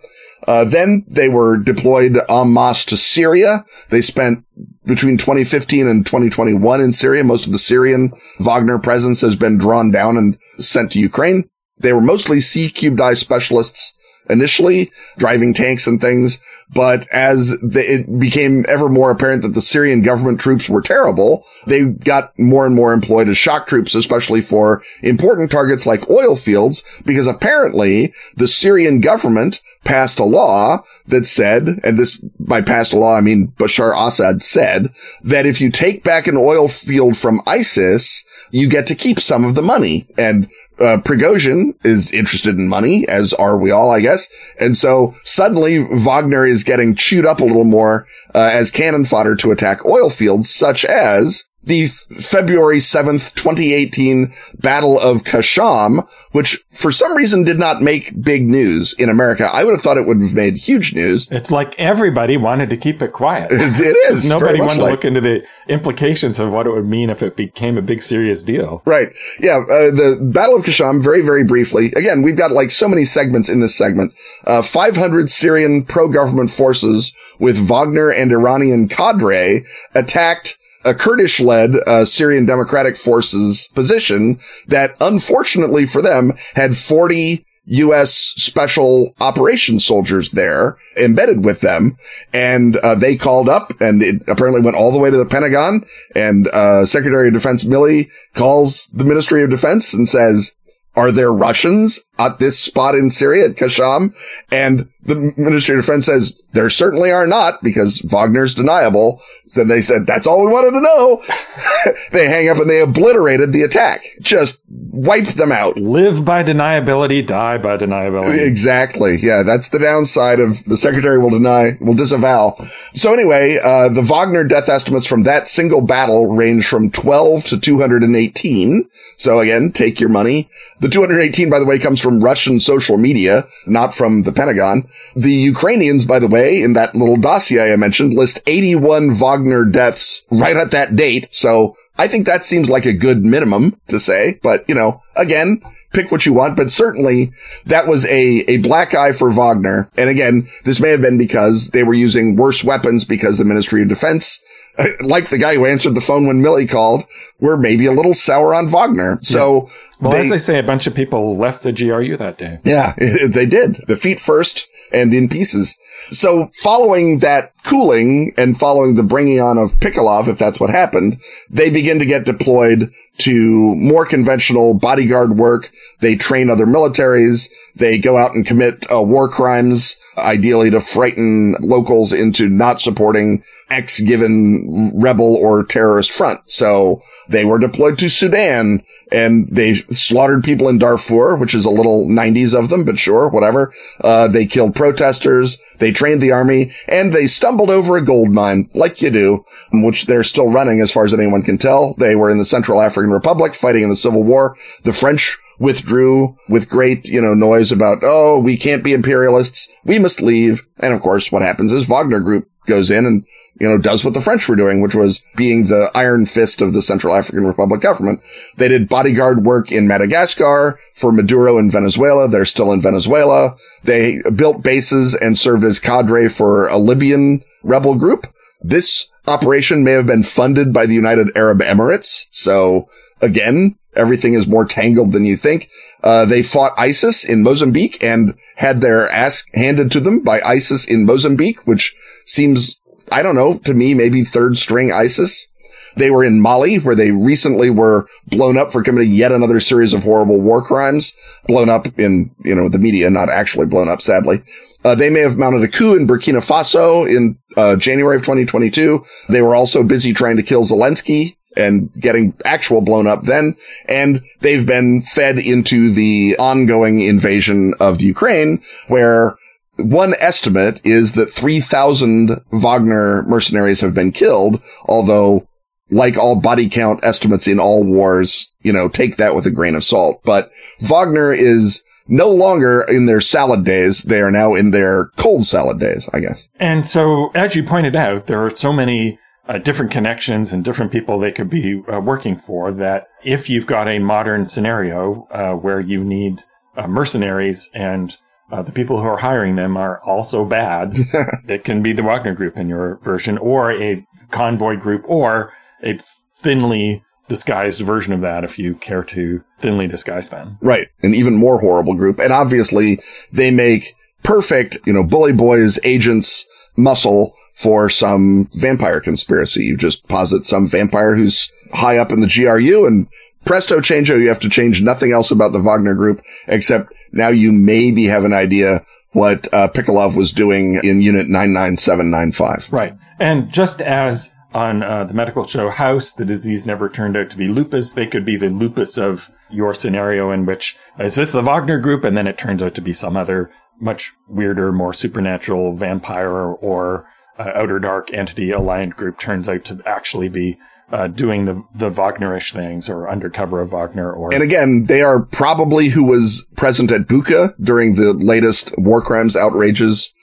Uh, 0.47 0.65
then 0.65 1.05
they 1.07 1.29
were 1.29 1.57
deployed 1.57 2.17
en 2.29 2.53
masse 2.53 2.85
to 2.85 2.97
Syria. 2.97 3.63
They 3.89 4.01
spent 4.01 4.43
between 4.85 5.17
2015 5.17 5.87
and 5.87 6.05
2021 6.05 6.81
in 6.81 6.93
Syria. 6.93 7.23
Most 7.23 7.45
of 7.45 7.51
the 7.51 7.59
Syrian 7.59 8.11
Wagner 8.39 8.79
presence 8.79 9.21
has 9.21 9.35
been 9.35 9.57
drawn 9.57 9.91
down 9.91 10.17
and 10.17 10.37
sent 10.57 10.91
to 10.93 10.99
Ukraine. 10.99 11.49
They 11.77 11.93
were 11.93 12.01
mostly 12.01 12.41
C 12.41 12.69
cubed 12.69 13.01
I 13.01 13.13
specialists 13.13 13.95
initially, 14.29 14.91
driving 15.17 15.53
tanks 15.53 15.87
and 15.87 15.99
things. 15.99 16.39
But 16.73 17.07
as 17.09 17.49
the, 17.59 17.83
it 17.85 18.19
became 18.19 18.65
ever 18.69 18.87
more 18.87 19.11
apparent 19.11 19.41
that 19.43 19.53
the 19.53 19.61
Syrian 19.61 20.01
government 20.01 20.39
troops 20.39 20.69
were 20.69 20.81
terrible, 20.81 21.45
they 21.67 21.83
got 21.83 22.37
more 22.39 22.65
and 22.65 22.75
more 22.75 22.93
employed 22.93 23.27
as 23.27 23.37
shock 23.37 23.67
troops, 23.67 23.93
especially 23.93 24.41
for 24.41 24.81
important 25.03 25.51
targets 25.51 25.85
like 25.85 26.09
oil 26.09 26.35
fields, 26.35 26.83
because 27.05 27.27
apparently 27.27 28.13
the 28.37 28.47
Syrian 28.47 29.01
government 29.01 29.61
passed 29.83 30.19
a 30.19 30.23
law 30.23 30.83
that 31.07 31.27
said, 31.27 31.79
and 31.83 31.97
this 31.97 32.17
by 32.39 32.61
passed 32.61 32.93
a 32.93 32.97
law, 32.97 33.15
I 33.15 33.21
mean 33.21 33.49
Bashar 33.57 33.93
Assad 33.95 34.41
said 34.41 34.93
that 35.23 35.45
if 35.45 35.59
you 35.59 35.71
take 35.71 36.03
back 36.03 36.27
an 36.27 36.37
oil 36.37 36.67
field 36.67 37.17
from 37.17 37.41
ISIS, 37.47 38.23
you 38.51 38.67
get 38.67 38.87
to 38.87 38.95
keep 38.95 39.19
some 39.19 39.43
of 39.43 39.55
the 39.55 39.61
money. 39.61 40.07
And 40.17 40.49
uh, 40.81 40.97
Prigozhin 41.01 41.73
is 41.85 42.11
interested 42.11 42.57
in 42.57 42.67
money, 42.67 43.07
as 43.07 43.33
are 43.33 43.57
we 43.57 43.71
all, 43.71 43.91
I 43.91 43.99
guess. 43.99 44.27
And 44.59 44.75
so 44.75 45.13
suddenly 45.23 45.85
Wagner 45.91 46.45
is 46.45 46.63
getting 46.63 46.95
chewed 46.95 47.25
up 47.25 47.39
a 47.39 47.45
little 47.45 47.63
more 47.63 48.07
uh, 48.33 48.49
as 48.51 48.71
cannon 48.71 49.05
fodder 49.05 49.35
to 49.37 49.51
attack 49.51 49.85
oil 49.85 50.09
fields, 50.09 50.49
such 50.49 50.83
as 50.85 51.45
the 51.63 51.87
February 51.87 52.77
7th, 52.77 53.33
2018 53.35 54.33
Battle 54.59 54.99
of 54.99 55.23
Khasham, 55.23 56.07
which 56.31 56.63
for 56.71 56.91
some 56.91 57.15
reason 57.15 57.43
did 57.43 57.59
not 57.59 57.81
make 57.81 58.19
big 58.21 58.47
news 58.47 58.93
in 58.97 59.09
America. 59.09 59.49
I 59.51 59.63
would 59.63 59.71
have 59.71 59.81
thought 59.81 59.97
it 59.97 60.07
would 60.07 60.21
have 60.21 60.33
made 60.33 60.57
huge 60.57 60.95
news. 60.95 61.27
It's 61.29 61.51
like 61.51 61.79
everybody 61.79 62.37
wanted 62.37 62.69
to 62.71 62.77
keep 62.77 63.01
it 63.01 63.13
quiet. 63.13 63.51
it, 63.51 63.59
it 63.79 63.95
is. 64.11 64.27
Nobody 64.27 64.59
wanted 64.59 64.81
like. 64.81 64.87
to 64.87 64.91
look 64.91 65.05
into 65.05 65.21
the 65.21 65.45
implications 65.67 66.39
of 66.39 66.51
what 66.51 66.65
it 66.65 66.71
would 66.71 66.87
mean 66.87 67.09
if 67.09 67.21
it 67.21 67.35
became 67.35 67.77
a 67.77 67.81
big 67.81 68.01
serious 68.01 68.43
deal. 68.43 68.81
Right. 68.85 69.13
Yeah. 69.39 69.57
Uh, 69.57 69.91
the 69.91 70.17
Battle 70.21 70.55
of 70.55 70.63
Khasham, 70.63 71.03
very, 71.03 71.21
very 71.21 71.43
briefly. 71.43 71.87
Again, 71.95 72.23
we've 72.23 72.37
got 72.37 72.51
like 72.51 72.71
so 72.71 72.87
many 72.87 73.05
segments 73.05 73.49
in 73.49 73.59
this 73.59 73.75
segment. 73.75 74.13
Uh, 74.45 74.61
500 74.61 75.29
Syrian 75.29 75.85
pro-government 75.85 76.49
forces 76.49 77.13
with 77.39 77.57
Wagner 77.57 78.09
and 78.09 78.31
Iranian 78.31 78.87
cadre 78.87 79.63
attacked 79.93 80.57
a 80.85 80.93
Kurdish 80.93 81.39
led 81.39 81.75
uh, 81.87 82.05
Syrian 82.05 82.45
Democratic 82.45 82.97
Forces 82.97 83.67
position 83.73 84.39
that 84.67 84.95
unfortunately 85.01 85.85
for 85.85 86.01
them 86.01 86.33
had 86.55 86.75
40 86.75 87.45
U.S. 87.65 88.13
special 88.13 89.15
operations 89.21 89.85
soldiers 89.85 90.31
there 90.31 90.77
embedded 90.97 91.45
with 91.45 91.61
them. 91.61 91.95
And, 92.33 92.75
uh, 92.77 92.95
they 92.95 93.15
called 93.15 93.47
up 93.47 93.73
and 93.79 94.01
it 94.01 94.23
apparently 94.27 94.61
went 94.61 94.75
all 94.75 94.91
the 94.91 94.97
way 94.97 95.09
to 95.09 95.17
the 95.17 95.25
Pentagon 95.25 95.85
and, 96.15 96.47
uh, 96.47 96.85
Secretary 96.85 97.27
of 97.27 97.33
Defense 97.33 97.63
Milley 97.63 98.09
calls 98.33 98.87
the 98.93 99.03
Ministry 99.03 99.43
of 99.43 99.49
Defense 99.49 99.93
and 99.93 100.09
says, 100.09 100.55
are 100.95 101.11
there 101.11 101.31
Russians 101.31 101.99
at 102.27 102.39
this 102.39 102.59
spot 102.59 102.95
in 102.95 103.09
Syria 103.09 103.49
at 103.49 103.55
Khasham? 103.55 104.15
And 104.51 104.89
the 105.03 105.15
Ministry 105.35 105.75
of 105.75 105.81
Defense 105.81 106.05
says 106.05 106.39
there 106.53 106.69
certainly 106.69 107.11
are 107.11 107.25
not 107.25 107.63
because 107.63 108.01
Wagner's 108.11 108.53
deniable. 108.53 109.21
So 109.47 109.63
they 109.63 109.81
said, 109.81 110.05
that's 110.05 110.27
all 110.27 110.45
we 110.45 110.51
wanted 110.51 110.71
to 110.71 110.81
know. 110.81 111.93
they 112.11 112.27
hang 112.27 112.49
up 112.49 112.57
and 112.57 112.69
they 112.69 112.81
obliterated 112.81 113.51
the 113.51 113.63
attack. 113.63 114.01
Just 114.21 114.61
wiped 114.69 115.37
them 115.37 115.51
out. 115.51 115.77
Live 115.77 116.23
by 116.23 116.43
deniability, 116.43 117.25
die 117.25 117.57
by 117.57 117.77
deniability. 117.77 118.45
Exactly. 118.45 119.17
Yeah. 119.19 119.43
That's 119.43 119.69
the 119.69 119.79
downside 119.79 120.39
of 120.39 120.63
the 120.65 120.77
secretary 120.77 121.17
will 121.17 121.31
deny, 121.31 121.77
will 121.81 121.95
disavow. 121.95 122.55
So 122.93 123.13
anyway, 123.13 123.57
uh, 123.63 123.89
the 123.89 124.03
Wagner 124.03 124.43
death 124.43 124.69
estimates 124.69 125.07
from 125.07 125.23
that 125.23 125.47
single 125.47 125.81
battle 125.81 126.27
range 126.27 126.67
from 126.67 126.91
12 126.91 127.45
to 127.45 127.59
218. 127.59 128.89
So 129.17 129.39
again, 129.39 129.71
take 129.71 129.99
your 129.99 130.09
money. 130.09 130.49
The 130.79 130.89
218, 130.89 131.49
by 131.49 131.59
the 131.59 131.65
way, 131.65 131.79
comes 131.79 131.99
from 132.11 132.19
Russian 132.21 132.59
social 132.59 132.97
media, 132.97 133.47
not 133.65 133.93
from 133.93 134.23
the 134.23 134.33
Pentagon. 134.33 134.85
The 135.15 135.31
Ukrainians, 135.31 136.03
by 136.03 136.19
the 136.19 136.27
way, 136.27 136.61
in 136.61 136.73
that 136.73 136.93
little 136.93 137.15
dossier 137.15 137.71
I 137.71 137.77
mentioned, 137.77 138.13
list 138.13 138.41
81 138.47 139.11
Wagner 139.11 139.63
deaths 139.63 140.27
right 140.29 140.57
at 140.57 140.71
that 140.71 140.97
date. 140.97 141.29
So 141.31 141.77
I 141.97 142.09
think 142.09 142.25
that 142.25 142.45
seems 142.45 142.69
like 142.69 142.85
a 142.85 142.91
good 142.91 143.23
minimum 143.23 143.79
to 143.87 143.97
say, 143.97 144.41
but 144.43 144.67
you 144.67 144.75
know, 144.75 145.01
again, 145.15 145.61
pick 145.93 146.11
what 146.11 146.25
you 146.25 146.33
want, 146.33 146.57
but 146.57 146.69
certainly 146.71 147.31
that 147.65 147.87
was 147.87 148.03
a, 148.05 148.43
a 148.49 148.57
black 148.57 148.93
eye 148.93 149.13
for 149.13 149.29
Wagner. 149.29 149.89
And 149.95 150.09
again, 150.09 150.47
this 150.65 150.81
may 150.81 150.89
have 150.89 151.01
been 151.01 151.17
because 151.17 151.69
they 151.69 151.83
were 151.83 151.93
using 151.93 152.35
worse 152.35 152.61
weapons 152.61 153.05
because 153.05 153.37
the 153.37 153.45
Ministry 153.45 153.81
of 153.83 153.87
Defense 153.87 154.43
Uh, 154.77 154.85
like 155.01 155.29
the 155.29 155.37
guy 155.37 155.55
who 155.55 155.65
answered 155.65 155.95
the 155.95 156.01
phone 156.01 156.27
when 156.27 156.41
Milley 156.41 156.69
called, 156.69 157.03
were 157.39 157.57
maybe 157.57 157.85
a 157.85 157.91
little 157.91 158.13
sour 158.13 158.55
on 158.55 158.67
Wagner. 158.69 159.19
So, 159.21 159.67
yeah. 159.67 159.73
well, 160.01 160.11
they, 160.11 160.21
as 160.21 160.29
they 160.29 160.37
say, 160.37 160.59
a 160.59 160.63
bunch 160.63 160.87
of 160.87 160.95
people 160.95 161.37
left 161.37 161.63
the 161.63 161.73
GRU 161.73 162.17
that 162.17 162.37
day. 162.37 162.59
Yeah, 162.63 162.93
they 162.97 163.45
did. 163.45 163.83
The 163.87 163.97
feet 163.97 164.19
first. 164.19 164.67
and 164.93 165.13
in 165.13 165.29
pieces. 165.29 165.77
So 166.11 166.51
following 166.61 167.19
that 167.19 167.50
cooling 167.63 168.33
and 168.37 168.57
following 168.57 168.95
the 168.95 169.03
bringing 169.03 169.39
on 169.39 169.57
of 169.57 169.71
Pikalov, 169.79 170.27
if 170.27 170.37
that's 170.37 170.59
what 170.59 170.69
happened, 170.69 171.21
they 171.49 171.69
begin 171.69 171.99
to 171.99 172.05
get 172.05 172.25
deployed 172.25 172.91
to 173.19 173.75
more 173.75 174.05
conventional 174.05 174.73
bodyguard 174.73 175.37
work. 175.37 175.71
They 175.99 176.15
train 176.15 176.49
other 176.49 176.65
militaries. 176.65 177.51
They 177.75 177.97
go 177.97 178.17
out 178.17 178.33
and 178.33 178.45
commit 178.45 178.85
uh, 178.91 179.01
war 179.01 179.29
crimes, 179.29 179.95
ideally 180.17 180.71
to 180.71 180.79
frighten 180.79 181.55
locals 181.61 182.11
into 182.11 182.49
not 182.49 182.81
supporting 182.81 183.43
X 183.69 183.99
given 184.01 184.91
rebel 184.93 185.35
or 185.35 185.63
terrorist 185.63 186.11
front. 186.11 186.39
So 186.47 187.01
they 187.29 187.45
were 187.45 187.59
deployed 187.59 187.97
to 187.99 188.09
Sudan 188.09 188.83
and 189.11 189.47
they 189.49 189.75
slaughtered 189.75 190.43
people 190.43 190.67
in 190.67 190.77
Darfur, 190.77 191.35
which 191.35 191.53
is 191.53 191.65
a 191.65 191.69
little 191.69 192.07
90s 192.07 192.57
of 192.57 192.69
them, 192.69 192.85
but 192.85 192.97
sure, 192.97 193.29
whatever. 193.29 193.73
Uh, 194.01 194.27
they 194.27 194.45
killed 194.45 194.75
protesters. 194.75 195.59
They 195.79 195.91
trained 195.91 196.21
the 196.21 196.31
army 196.31 196.71
and 196.87 197.13
they 197.13 197.27
stumbled 197.51 197.69
over 197.69 197.97
a 197.97 198.05
gold 198.05 198.31
mine, 198.31 198.69
like 198.73 199.01
you 199.01 199.09
do, 199.09 199.43
which 199.73 200.05
they're 200.05 200.23
still 200.23 200.49
running 200.49 200.79
as 200.79 200.89
far 200.89 201.03
as 201.03 201.13
anyone 201.13 201.43
can 201.43 201.57
tell. 201.57 201.95
They 201.95 202.15
were 202.15 202.29
in 202.29 202.37
the 202.37 202.45
Central 202.45 202.79
African 202.79 203.11
Republic 203.11 203.55
fighting 203.55 203.83
in 203.83 203.89
the 203.89 203.95
Civil 203.97 204.23
War. 204.23 204.55
The 204.83 204.93
French 204.93 205.37
withdrew 205.59 206.37
with 206.47 206.69
great, 206.69 207.09
you 207.09 207.19
know, 207.19 207.33
noise 207.33 207.69
about, 207.69 208.03
oh, 208.03 208.39
we 208.39 208.55
can't 208.55 208.85
be 208.85 208.93
imperialists. 208.93 209.67
We 209.83 209.99
must 209.99 210.21
leave. 210.21 210.65
And 210.79 210.93
of 210.93 211.01
course, 211.01 211.29
what 211.29 211.41
happens 211.41 211.73
is 211.73 211.87
Wagner 211.87 212.21
Group 212.21 212.49
goes 212.67 212.91
in 212.91 213.05
and, 213.05 213.25
you 213.59 213.67
know, 213.67 213.77
does 213.77 214.03
what 214.03 214.13
the 214.13 214.21
French 214.21 214.47
were 214.47 214.55
doing, 214.55 214.81
which 214.81 214.95
was 214.95 215.23
being 215.35 215.65
the 215.65 215.89
iron 215.95 216.25
fist 216.25 216.61
of 216.61 216.73
the 216.73 216.81
Central 216.81 217.15
African 217.15 217.45
Republic 217.45 217.81
government. 217.81 218.21
They 218.57 218.67
did 218.67 218.89
bodyguard 218.89 219.45
work 219.45 219.71
in 219.71 219.87
Madagascar 219.87 220.79
for 220.95 221.11
Maduro 221.11 221.57
in 221.57 221.71
Venezuela. 221.71 222.27
They're 222.27 222.45
still 222.45 222.71
in 222.71 222.81
Venezuela. 222.81 223.55
They 223.83 224.21
built 224.35 224.63
bases 224.63 225.15
and 225.15 225.37
served 225.37 225.65
as 225.65 225.79
cadre 225.79 226.29
for 226.29 226.67
a 226.67 226.77
Libyan 226.77 227.43
rebel 227.63 227.95
group. 227.95 228.27
This 228.61 229.11
operation 229.27 229.83
may 229.83 229.93
have 229.93 230.07
been 230.07 230.23
funded 230.23 230.73
by 230.73 230.85
the 230.85 230.93
United 230.93 231.35
Arab 231.35 231.59
Emirates. 231.59 232.27
So 232.31 232.87
again, 233.21 233.77
everything 233.95 234.33
is 234.33 234.47
more 234.47 234.65
tangled 234.65 235.11
than 235.11 235.25
you 235.25 235.35
think. 235.35 235.69
Uh, 236.03 236.25
they 236.25 236.41
fought 236.41 236.73
ISIS 236.77 237.23
in 237.23 237.43
Mozambique 237.43 238.03
and 238.03 238.35
had 238.55 238.81
their 238.81 239.09
ass 239.09 239.43
handed 239.53 239.91
to 239.91 239.99
them 239.99 240.21
by 240.21 240.41
ISIS 240.41 240.85
in 240.85 241.05
Mozambique, 241.05 241.65
which 241.67 241.95
seems, 242.25 242.79
I 243.11 243.23
don't 243.23 243.35
know, 243.35 243.57
to 243.59 243.73
me, 243.73 243.93
maybe 243.93 244.23
third 244.23 244.57
string 244.57 244.91
ISIS. 244.91 245.47
They 245.95 246.09
were 246.09 246.23
in 246.23 246.39
Mali, 246.39 246.77
where 246.77 246.95
they 246.95 247.11
recently 247.11 247.69
were 247.69 248.07
blown 248.27 248.57
up 248.57 248.71
for 248.71 248.81
committing 248.81 249.11
yet 249.11 249.33
another 249.33 249.59
series 249.59 249.93
of 249.93 250.03
horrible 250.03 250.39
war 250.39 250.61
crimes, 250.61 251.13
blown 251.47 251.69
up 251.69 251.87
in, 251.99 252.31
you 252.45 252.55
know, 252.55 252.69
the 252.69 252.79
media, 252.79 253.09
not 253.09 253.29
actually 253.29 253.65
blown 253.65 253.89
up, 253.89 254.01
sadly. 254.01 254.41
Uh, 254.83 254.95
they 254.95 255.09
may 255.09 255.19
have 255.19 255.37
mounted 255.37 255.63
a 255.63 255.67
coup 255.67 255.95
in 255.95 256.07
Burkina 256.07 256.37
Faso 256.37 257.07
in 257.07 257.37
uh, 257.57 257.75
January 257.75 258.15
of 258.15 258.21
2022. 258.21 259.03
They 259.29 259.41
were 259.41 259.55
also 259.55 259.83
busy 259.83 260.13
trying 260.13 260.37
to 260.37 260.43
kill 260.43 260.63
Zelensky 260.63 261.35
and 261.57 261.91
getting 261.99 262.33
actual 262.45 262.81
blown 262.81 263.07
up 263.07 263.23
then. 263.23 263.55
And 263.87 264.21
they've 264.39 264.65
been 264.65 265.01
fed 265.01 265.37
into 265.37 265.91
the 265.91 266.35
ongoing 266.39 267.01
invasion 267.01 267.73
of 267.79 267.97
the 267.97 268.05
Ukraine 268.05 268.61
where 268.87 269.35
one 269.81 270.13
estimate 270.19 270.81
is 270.83 271.13
that 271.13 271.33
3,000 271.33 272.41
Wagner 272.51 273.23
mercenaries 273.23 273.81
have 273.81 273.93
been 273.93 274.11
killed, 274.11 274.61
although 274.85 275.47
like 275.89 276.17
all 276.17 276.39
body 276.39 276.69
count 276.69 277.03
estimates 277.03 277.47
in 277.47 277.59
all 277.59 277.83
wars, 277.83 278.51
you 278.61 278.71
know, 278.71 278.87
take 278.87 279.17
that 279.17 279.35
with 279.35 279.45
a 279.45 279.51
grain 279.51 279.75
of 279.75 279.83
salt. 279.83 280.21
But 280.23 280.51
Wagner 280.79 281.33
is 281.33 281.83
no 282.07 282.29
longer 282.29 282.85
in 282.87 283.05
their 283.05 283.21
salad 283.21 283.63
days. 283.65 284.03
They 284.03 284.21
are 284.21 284.31
now 284.31 284.55
in 284.55 284.71
their 284.71 285.07
cold 285.17 285.45
salad 285.45 285.79
days, 285.79 286.09
I 286.13 286.19
guess. 286.19 286.47
And 286.59 286.87
so, 286.87 287.29
as 287.35 287.55
you 287.55 287.63
pointed 287.63 287.95
out, 287.95 288.27
there 288.27 288.43
are 288.43 288.49
so 288.49 288.73
many 288.73 289.19
uh, 289.47 289.57
different 289.57 289.91
connections 289.91 290.53
and 290.53 290.63
different 290.63 290.91
people 290.91 291.19
they 291.19 291.31
could 291.31 291.49
be 291.49 291.81
uh, 291.91 291.99
working 291.99 292.37
for 292.37 292.71
that 292.71 293.07
if 293.23 293.49
you've 293.49 293.67
got 293.67 293.87
a 293.87 293.99
modern 293.99 294.47
scenario 294.47 295.27
uh, 295.31 295.53
where 295.53 295.79
you 295.79 296.03
need 296.03 296.43
uh, 296.77 296.87
mercenaries 296.87 297.69
and 297.73 298.17
uh, 298.51 298.61
the 298.61 298.71
people 298.71 298.99
who 298.99 299.07
are 299.07 299.17
hiring 299.17 299.55
them 299.55 299.77
are 299.77 299.99
also 300.01 300.45
bad, 300.45 300.97
it 301.47 301.63
can 301.63 301.81
be 301.81 301.93
the 301.93 302.03
Wagner 302.03 302.33
group 302.33 302.57
in 302.57 302.67
your 302.67 302.99
version 303.03 303.37
or 303.37 303.71
a 303.71 304.05
convoy 304.29 304.75
group 304.75 305.03
or 305.07 305.53
a 305.83 305.99
thinly 306.37 307.03
disguised 307.29 307.81
version 307.81 308.11
of 308.11 308.21
that 308.21 308.43
if 308.43 308.59
you 308.59 308.75
care 308.75 309.03
to 309.03 309.41
thinly 309.59 309.87
disguise 309.87 310.29
them. 310.29 310.57
Right. 310.61 310.89
An 311.01 311.15
even 311.15 311.35
more 311.35 311.59
horrible 311.59 311.93
group. 311.93 312.19
And 312.19 312.33
obviously 312.33 312.99
they 313.31 313.51
make 313.51 313.95
perfect, 314.23 314.77
you 314.85 314.91
know, 314.91 315.03
bully 315.03 315.31
boys, 315.31 315.79
agents, 315.83 316.45
muscle 316.75 317.33
for 317.53 317.89
some 317.89 318.49
vampire 318.55 318.99
conspiracy. 318.99 319.63
You 319.63 319.77
just 319.77 320.07
posit 320.07 320.45
some 320.45 320.67
vampire 320.67 321.15
who's 321.15 321.51
high 321.73 321.97
up 321.97 322.11
in 322.11 322.19
the 322.19 322.27
GRU 322.27 322.85
and 322.85 323.07
presto 323.45 323.79
changeo, 323.79 324.19
you 324.19 324.29
have 324.29 324.39
to 324.41 324.49
change 324.49 324.81
nothing 324.81 325.11
else 325.11 325.31
about 325.31 325.53
the 325.53 325.59
Wagner 325.59 325.95
group, 325.95 326.21
except 326.47 326.93
now 327.11 327.29
you 327.29 327.51
maybe 327.51 328.05
have 328.05 328.23
an 328.23 328.33
idea 328.33 328.83
what 329.13 329.53
uh, 329.53 329.67
Pikalov 329.67 330.15
was 330.15 330.31
doing 330.31 330.79
in 330.83 331.01
Unit 331.01 331.27
99795. 331.27 332.71
Right. 332.71 332.97
And 333.19 333.51
just 333.51 333.81
as 333.81 334.33
on 334.53 334.83
uh, 334.83 335.05
the 335.05 335.13
medical 335.13 335.45
show 335.45 335.69
House, 335.69 336.13
the 336.13 336.25
disease 336.25 336.65
never 336.65 336.89
turned 336.89 337.15
out 337.17 337.29
to 337.29 337.37
be 337.37 337.47
lupus. 337.47 337.93
They 337.93 338.07
could 338.07 338.25
be 338.25 338.37
the 338.37 338.49
lupus 338.49 338.97
of 338.97 339.29
your 339.49 339.73
scenario 339.73 340.31
in 340.31 340.45
which 340.45 340.77
uh, 340.99 341.05
is 341.05 341.15
this 341.15 341.33
the 341.33 341.41
Wagner 341.41 341.79
group, 341.79 342.03
and 342.03 342.17
then 342.17 342.27
it 342.27 342.37
turns 342.37 342.61
out 342.61 342.75
to 342.75 342.81
be 342.81 342.93
some 342.93 343.17
other 343.17 343.51
much 343.79 344.13
weirder, 344.27 344.71
more 344.71 344.93
supernatural 344.93 345.73
vampire 345.73 346.53
or 346.53 347.09
uh, 347.39 347.51
outer 347.55 347.79
dark 347.79 348.13
entity 348.13 348.51
aligned 348.51 348.95
group 348.95 349.19
turns 349.19 349.49
out 349.49 349.65
to 349.65 349.81
actually 349.85 350.29
be 350.29 350.57
uh, 350.91 351.07
doing 351.07 351.45
the 351.45 351.63
the 351.73 351.89
Wagnerish 351.89 352.53
things 352.53 352.89
or 352.89 353.09
undercover 353.09 353.61
of 353.61 353.71
Wagner 353.71 354.11
or 354.11 354.33
and 354.33 354.43
again 354.43 354.85
they 354.85 355.01
are 355.01 355.21
probably 355.21 355.89
who 355.89 356.03
was 356.03 356.47
present 356.55 356.91
at 356.91 357.07
Bucha 357.07 357.53
during 357.63 357.95
the 357.95 358.13
latest 358.13 358.77
war 358.77 359.01
crimes 359.01 359.35
outrages. 359.35 360.13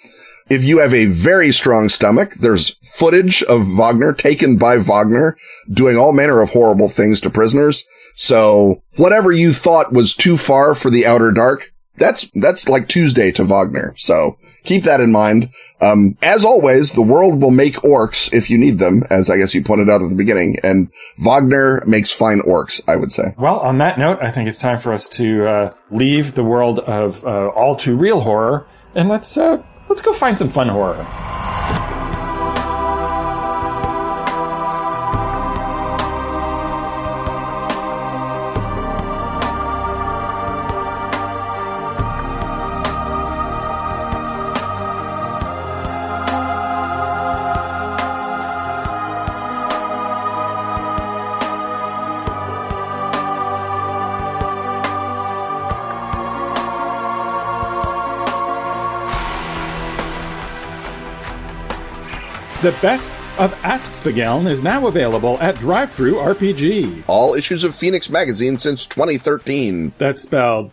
If 0.50 0.64
you 0.64 0.78
have 0.78 0.94
a 0.94 1.04
very 1.06 1.52
strong 1.52 1.90
stomach, 1.90 2.34
there's 2.34 2.76
footage 2.82 3.42
of 3.42 3.66
Wagner 3.76 4.14
taken 4.14 4.56
by 4.56 4.78
Wagner 4.78 5.36
doing 5.70 5.98
all 5.98 6.12
manner 6.12 6.40
of 6.40 6.50
horrible 6.50 6.88
things 6.88 7.20
to 7.20 7.30
prisoners. 7.30 7.84
So 8.16 8.82
whatever 8.96 9.30
you 9.30 9.52
thought 9.52 9.92
was 9.92 10.14
too 10.14 10.38
far 10.38 10.74
for 10.74 10.88
the 10.88 11.06
outer 11.06 11.32
dark, 11.32 11.72
that's 11.98 12.30
that's 12.34 12.68
like 12.68 12.88
Tuesday 12.88 13.30
to 13.32 13.44
Wagner. 13.44 13.94
So 13.96 14.38
keep 14.64 14.84
that 14.84 15.00
in 15.00 15.12
mind. 15.12 15.50
Um, 15.80 16.16
as 16.22 16.44
always, 16.44 16.92
the 16.92 17.02
world 17.02 17.40
will 17.42 17.50
make 17.50 17.74
orcs 17.76 18.32
if 18.32 18.50
you 18.50 18.58
need 18.58 18.78
them, 18.78 19.04
as 19.10 19.30
I 19.30 19.36
guess 19.36 19.54
you 19.54 19.62
pointed 19.62 19.88
out 19.88 20.02
at 20.02 20.10
the 20.10 20.16
beginning, 20.16 20.56
and 20.62 20.90
Wagner 21.18 21.84
makes 21.86 22.12
fine 22.12 22.40
orcs. 22.40 22.80
I 22.88 22.96
would 22.96 23.12
say. 23.12 23.34
Well, 23.38 23.58
on 23.60 23.78
that 23.78 23.98
note, 23.98 24.18
I 24.22 24.30
think 24.30 24.48
it's 24.48 24.58
time 24.58 24.78
for 24.78 24.92
us 24.92 25.08
to 25.10 25.46
uh, 25.46 25.74
leave 25.90 26.34
the 26.34 26.44
world 26.44 26.78
of 26.80 27.24
uh, 27.24 27.48
all 27.48 27.76
too 27.76 27.96
real 27.96 28.20
horror 28.20 28.66
and 28.94 29.08
let's 29.08 29.36
uh, 29.36 29.62
let's 29.88 30.02
go 30.02 30.12
find 30.12 30.38
some 30.38 30.50
fun 30.50 30.68
horror. 30.68 31.06
The 62.60 62.72
best 62.82 63.08
of 63.38 63.54
Ask 63.62 63.88
Fageln 64.02 64.50
is 64.50 64.60
now 64.60 64.88
available 64.88 65.38
at 65.40 65.60
Drive-Thru 65.60 66.18
All 67.06 67.34
issues 67.34 67.62
of 67.62 67.76
Fenix 67.76 68.10
magazine 68.10 68.58
since 68.58 68.84
2013. 68.84 69.92
That's 69.96 70.22
spelled 70.22 70.72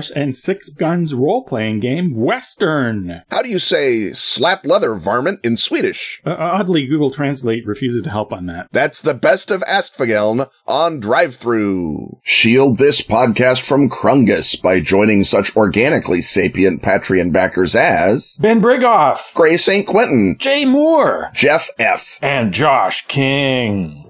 And 0.09 0.35
Six 0.35 0.69
Guns 0.69 1.13
role 1.13 1.43
playing 1.43 1.81
game 1.81 2.15
Western. 2.15 3.21
How 3.29 3.41
do 3.41 3.49
you 3.49 3.59
say 3.59 4.13
slap 4.13 4.65
leather 4.65 4.95
varmint 4.95 5.39
in 5.43 5.57
Swedish? 5.57 6.21
Uh, 6.25 6.35
oddly, 6.37 6.87
Google 6.87 7.11
Translate 7.11 7.65
refuses 7.65 8.03
to 8.03 8.09
help 8.09 8.33
on 8.33 8.47
that. 8.47 8.67
That's 8.71 9.01
the 9.01 9.13
best 9.13 9.51
of 9.51 9.61
Askfageln 9.61 10.49
on 10.65 10.99
drive 10.99 11.35
through. 11.35 12.19
Shield 12.23 12.77
this 12.77 13.01
podcast 13.01 13.61
from 13.61 13.89
Krungus 13.89 14.59
by 14.61 14.79
joining 14.79 15.23
such 15.23 15.55
organically 15.55 16.21
sapient 16.21 16.81
Patreon 16.81 17.31
backers 17.31 17.75
as 17.75 18.37
Ben 18.39 18.61
Brigoff, 18.61 19.33
Gray 19.33 19.57
St. 19.57 19.85
Quentin, 19.85 20.37
Jay 20.39 20.65
Moore, 20.65 21.31
Jeff 21.33 21.69
F. 21.79 22.17
and 22.21 22.53
Josh 22.53 23.05
King. 23.07 24.00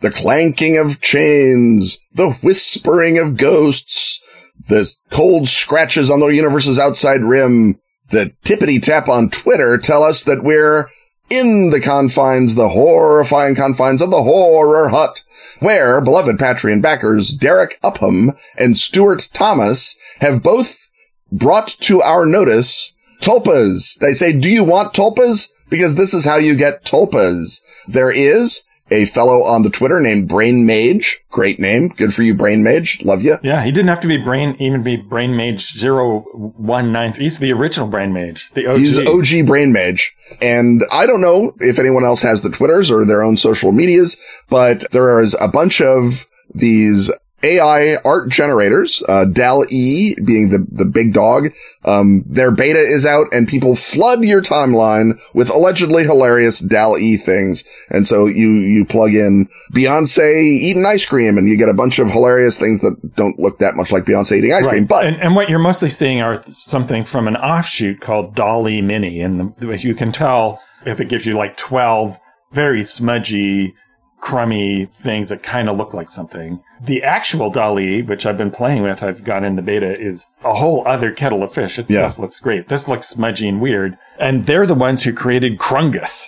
The 0.00 0.10
clanking 0.10 0.76
of 0.76 1.00
chains, 1.00 1.98
the 2.12 2.32
whispering 2.42 3.18
of 3.18 3.36
ghosts, 3.36 4.20
the 4.68 4.90
cold 5.10 5.48
scratches 5.48 6.10
on 6.10 6.20
the 6.20 6.26
universe's 6.26 6.78
outside 6.78 7.24
rim, 7.24 7.80
the 8.10 8.32
tippity 8.44 8.80
tap 8.82 9.08
on 9.08 9.30
Twitter 9.30 9.78
tell 9.78 10.02
us 10.02 10.22
that 10.24 10.44
we're 10.44 10.90
in 11.30 11.70
the 11.70 11.80
confines, 11.80 12.54
the 12.54 12.68
horrifying 12.68 13.54
confines 13.54 14.00
of 14.00 14.10
the 14.10 14.22
horror 14.22 14.88
hut, 14.90 15.22
where 15.60 16.00
beloved 16.00 16.36
Patreon 16.36 16.82
backers 16.82 17.30
Derek 17.30 17.78
Upham 17.82 18.32
and 18.56 18.78
Stuart 18.78 19.28
Thomas 19.32 19.96
have 20.20 20.42
both 20.42 20.88
brought 21.32 21.68
to 21.80 22.02
our 22.02 22.26
notice 22.26 22.92
tulpas. 23.20 23.98
They 23.98 24.12
say, 24.12 24.32
do 24.32 24.48
you 24.48 24.62
want 24.62 24.94
tulpas? 24.94 25.48
Because 25.68 25.96
this 25.96 26.14
is 26.14 26.24
how 26.24 26.36
you 26.36 26.54
get 26.54 26.84
tulpas. 26.84 27.60
There 27.88 28.10
is 28.10 28.62
a 28.90 29.06
fellow 29.06 29.42
on 29.42 29.62
the 29.62 29.70
Twitter 29.70 30.00
named 30.00 30.28
Brain 30.28 30.66
Mage. 30.66 31.18
Great 31.30 31.58
name. 31.58 31.88
Good 31.88 32.14
for 32.14 32.22
you, 32.22 32.34
Brain 32.34 32.62
Mage. 32.62 33.02
Love 33.02 33.22
you. 33.22 33.38
Yeah, 33.42 33.64
he 33.64 33.72
didn't 33.72 33.88
have 33.88 34.00
to 34.00 34.08
be 34.08 34.16
brain, 34.16 34.56
even 34.58 34.82
be 34.82 34.96
Brain 34.96 35.36
Mage 35.36 35.82
0193. 35.82 37.24
He's 37.24 37.38
the 37.38 37.52
original 37.52 37.88
Brain 37.88 38.12
Mage, 38.12 38.50
the 38.54 38.66
OG. 38.66 38.78
He's 38.78 38.98
OG 38.98 39.46
Brain 39.46 39.72
Mage. 39.72 40.14
And 40.40 40.82
I 40.92 41.06
don't 41.06 41.20
know 41.20 41.54
if 41.58 41.78
anyone 41.78 42.04
else 42.04 42.22
has 42.22 42.42
the 42.42 42.50
Twitters 42.50 42.90
or 42.90 43.04
their 43.04 43.22
own 43.22 43.36
social 43.36 43.72
medias, 43.72 44.16
but 44.48 44.84
there 44.92 45.20
is 45.20 45.36
a 45.40 45.48
bunch 45.48 45.80
of 45.80 46.26
these 46.54 47.10
AI 47.46 47.96
art 48.04 48.28
generators, 48.28 49.02
uh, 49.08 49.24
DALL-E 49.24 50.16
being 50.24 50.50
the, 50.50 50.66
the 50.70 50.84
big 50.84 51.12
dog. 51.14 51.48
Um, 51.84 52.24
their 52.26 52.50
beta 52.50 52.78
is 52.80 53.06
out 53.06 53.26
and 53.32 53.46
people 53.46 53.76
flood 53.76 54.24
your 54.24 54.42
timeline 54.42 55.20
with 55.34 55.48
allegedly 55.50 56.02
hilarious 56.04 56.58
DALL-E 56.58 57.16
things. 57.18 57.62
And 57.90 58.06
so 58.06 58.26
you, 58.26 58.48
you 58.48 58.84
plug 58.84 59.14
in 59.14 59.48
Beyonce 59.72 60.42
eating 60.42 60.84
ice 60.84 61.04
cream 61.06 61.38
and 61.38 61.48
you 61.48 61.56
get 61.56 61.68
a 61.68 61.74
bunch 61.74 61.98
of 61.98 62.10
hilarious 62.10 62.56
things 62.56 62.80
that 62.80 63.14
don't 63.14 63.38
look 63.38 63.58
that 63.60 63.74
much 63.76 63.92
like 63.92 64.04
Beyonce 64.04 64.38
eating 64.38 64.52
ice 64.52 64.64
Right. 64.64 64.70
cream. 64.70 64.86
But 64.86 65.06
and, 65.06 65.16
and 65.20 65.36
what 65.36 65.48
you're 65.48 65.58
mostly 65.58 65.88
seeing 65.88 66.20
are 66.20 66.42
something 66.50 67.04
from 67.04 67.28
an 67.28 67.36
offshoot 67.36 68.00
called 68.00 68.34
DALL-E 68.34 68.82
Mini. 68.82 69.20
And 69.20 69.54
the, 69.58 69.76
you 69.78 69.94
can 69.94 70.10
tell 70.10 70.60
if 70.84 71.00
it 71.00 71.08
gives 71.08 71.24
you 71.26 71.34
like 71.36 71.56
12 71.56 72.18
very 72.52 72.82
smudgy, 72.82 73.74
crummy 74.20 74.86
things 74.86 75.28
that 75.28 75.42
kind 75.42 75.68
of 75.68 75.76
look 75.76 75.94
like 75.94 76.10
something. 76.10 76.60
The 76.80 77.02
actual 77.02 77.50
DALL-E, 77.50 78.02
which 78.02 78.26
I've 78.26 78.36
been 78.38 78.50
playing 78.50 78.82
with, 78.82 79.02
I've 79.02 79.24
got 79.24 79.44
in 79.44 79.56
the 79.56 79.62
beta, 79.62 79.98
is 79.98 80.34
a 80.44 80.54
whole 80.54 80.86
other 80.86 81.10
kettle 81.10 81.42
of 81.42 81.52
fish. 81.52 81.78
It 81.78 81.90
Yeah. 81.90 82.12
looks 82.18 82.40
great. 82.40 82.68
This 82.68 82.88
looks 82.88 83.08
smudgy 83.08 83.48
and 83.48 83.60
weird. 83.60 83.96
And 84.18 84.44
they're 84.44 84.66
the 84.66 84.74
ones 84.74 85.02
who 85.02 85.12
created 85.12 85.58
Krungus. 85.58 86.26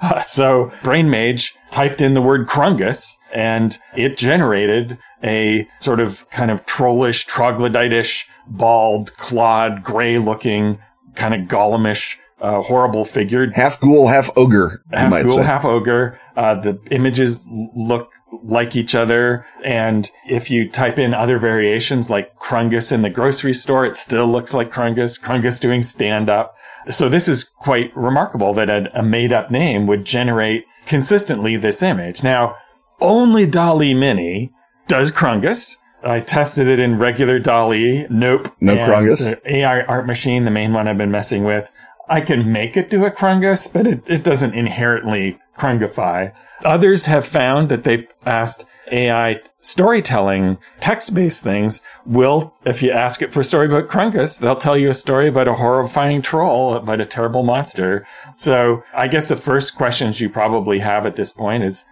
so 0.26 0.70
Brain 0.82 1.10
Mage 1.10 1.54
typed 1.70 2.00
in 2.00 2.14
the 2.14 2.22
word 2.22 2.48
Krungus 2.48 3.16
and 3.34 3.76
it 3.94 4.16
generated 4.16 4.98
a 5.22 5.68
sort 5.78 6.00
of 6.00 6.28
kind 6.30 6.50
of 6.50 6.64
trollish, 6.66 7.26
troglodytish, 7.26 8.24
bald, 8.46 9.16
clawed, 9.18 9.82
gray 9.82 10.18
looking, 10.18 10.78
kind 11.14 11.34
of 11.34 11.42
golemish, 11.42 12.16
uh, 12.40 12.62
horrible 12.62 13.04
figure. 13.04 13.50
half 13.52 13.80
ghoul, 13.80 14.08
half 14.08 14.30
ogre, 14.36 14.82
Half 14.92 15.10
might 15.10 15.22
ghoul, 15.26 15.36
say. 15.38 15.42
half 15.44 15.64
ogre. 15.64 16.18
Uh, 16.36 16.54
the 16.60 16.78
images 16.90 17.44
look 17.74 18.10
like 18.42 18.76
each 18.76 18.94
other. 18.94 19.44
And 19.64 20.10
if 20.28 20.50
you 20.50 20.70
type 20.70 20.98
in 20.98 21.12
other 21.14 21.38
variations 21.38 22.08
like 22.08 22.36
Krungus 22.38 22.92
in 22.92 23.02
the 23.02 23.10
grocery 23.10 23.52
store, 23.54 23.84
it 23.84 23.96
still 23.96 24.26
looks 24.26 24.54
like 24.54 24.70
Krungus. 24.72 25.20
Krungus 25.20 25.60
doing 25.60 25.82
stand 25.82 26.30
up. 26.30 26.54
So 26.90 27.08
this 27.08 27.28
is 27.28 27.44
quite 27.44 27.94
remarkable 27.96 28.54
that 28.54 28.70
a, 28.70 28.88
a 28.98 29.02
made 29.02 29.32
up 29.32 29.50
name 29.50 29.86
would 29.86 30.04
generate 30.04 30.64
consistently 30.86 31.56
this 31.56 31.82
image. 31.82 32.22
Now, 32.22 32.56
only 33.00 33.46
DALL-E 33.46 33.94
Mini 33.94 34.50
does 34.88 35.10
Krungus. 35.10 35.76
I 36.02 36.20
tested 36.20 36.66
it 36.66 36.78
in 36.78 36.98
regular 36.98 37.38
DALL-E. 37.38 38.06
Nope. 38.08 38.48
No 38.60 38.76
Krungus? 38.76 39.38
AI 39.44 39.82
art 39.82 40.06
machine, 40.06 40.44
the 40.46 40.50
main 40.50 40.72
one 40.72 40.88
I've 40.88 40.96
been 40.98 41.10
messing 41.10 41.44
with, 41.44 41.70
I 42.10 42.20
can 42.20 42.52
make 42.52 42.76
it 42.76 42.90
do 42.90 43.04
a 43.04 43.10
Krungus, 43.12 43.72
but 43.72 43.86
it, 43.86 44.10
it 44.10 44.24
doesn't 44.24 44.54
inherently 44.54 45.38
Krungify. 45.56 46.32
Others 46.64 47.06
have 47.06 47.24
found 47.24 47.68
that 47.68 47.84
they've 47.84 48.08
asked 48.26 48.64
AI 48.90 49.40
storytelling 49.60 50.58
text-based 50.80 51.42
things 51.42 51.82
will, 52.04 52.52
if 52.64 52.82
you 52.82 52.90
ask 52.90 53.22
it 53.22 53.32
for 53.32 53.40
a 53.40 53.44
story 53.44 53.66
about 53.66 53.88
Krungus, 53.88 54.40
they'll 54.40 54.56
tell 54.56 54.76
you 54.76 54.90
a 54.90 54.94
story 54.94 55.28
about 55.28 55.46
a 55.46 55.54
horrifying 55.54 56.20
troll, 56.20 56.74
about 56.74 57.00
a 57.00 57.06
terrible 57.06 57.44
monster. 57.44 58.04
So 58.34 58.82
I 58.92 59.06
guess 59.06 59.28
the 59.28 59.36
first 59.36 59.76
questions 59.76 60.20
you 60.20 60.28
probably 60.28 60.80
have 60.80 61.06
at 61.06 61.14
this 61.14 61.30
point 61.30 61.62
is, 61.62 61.84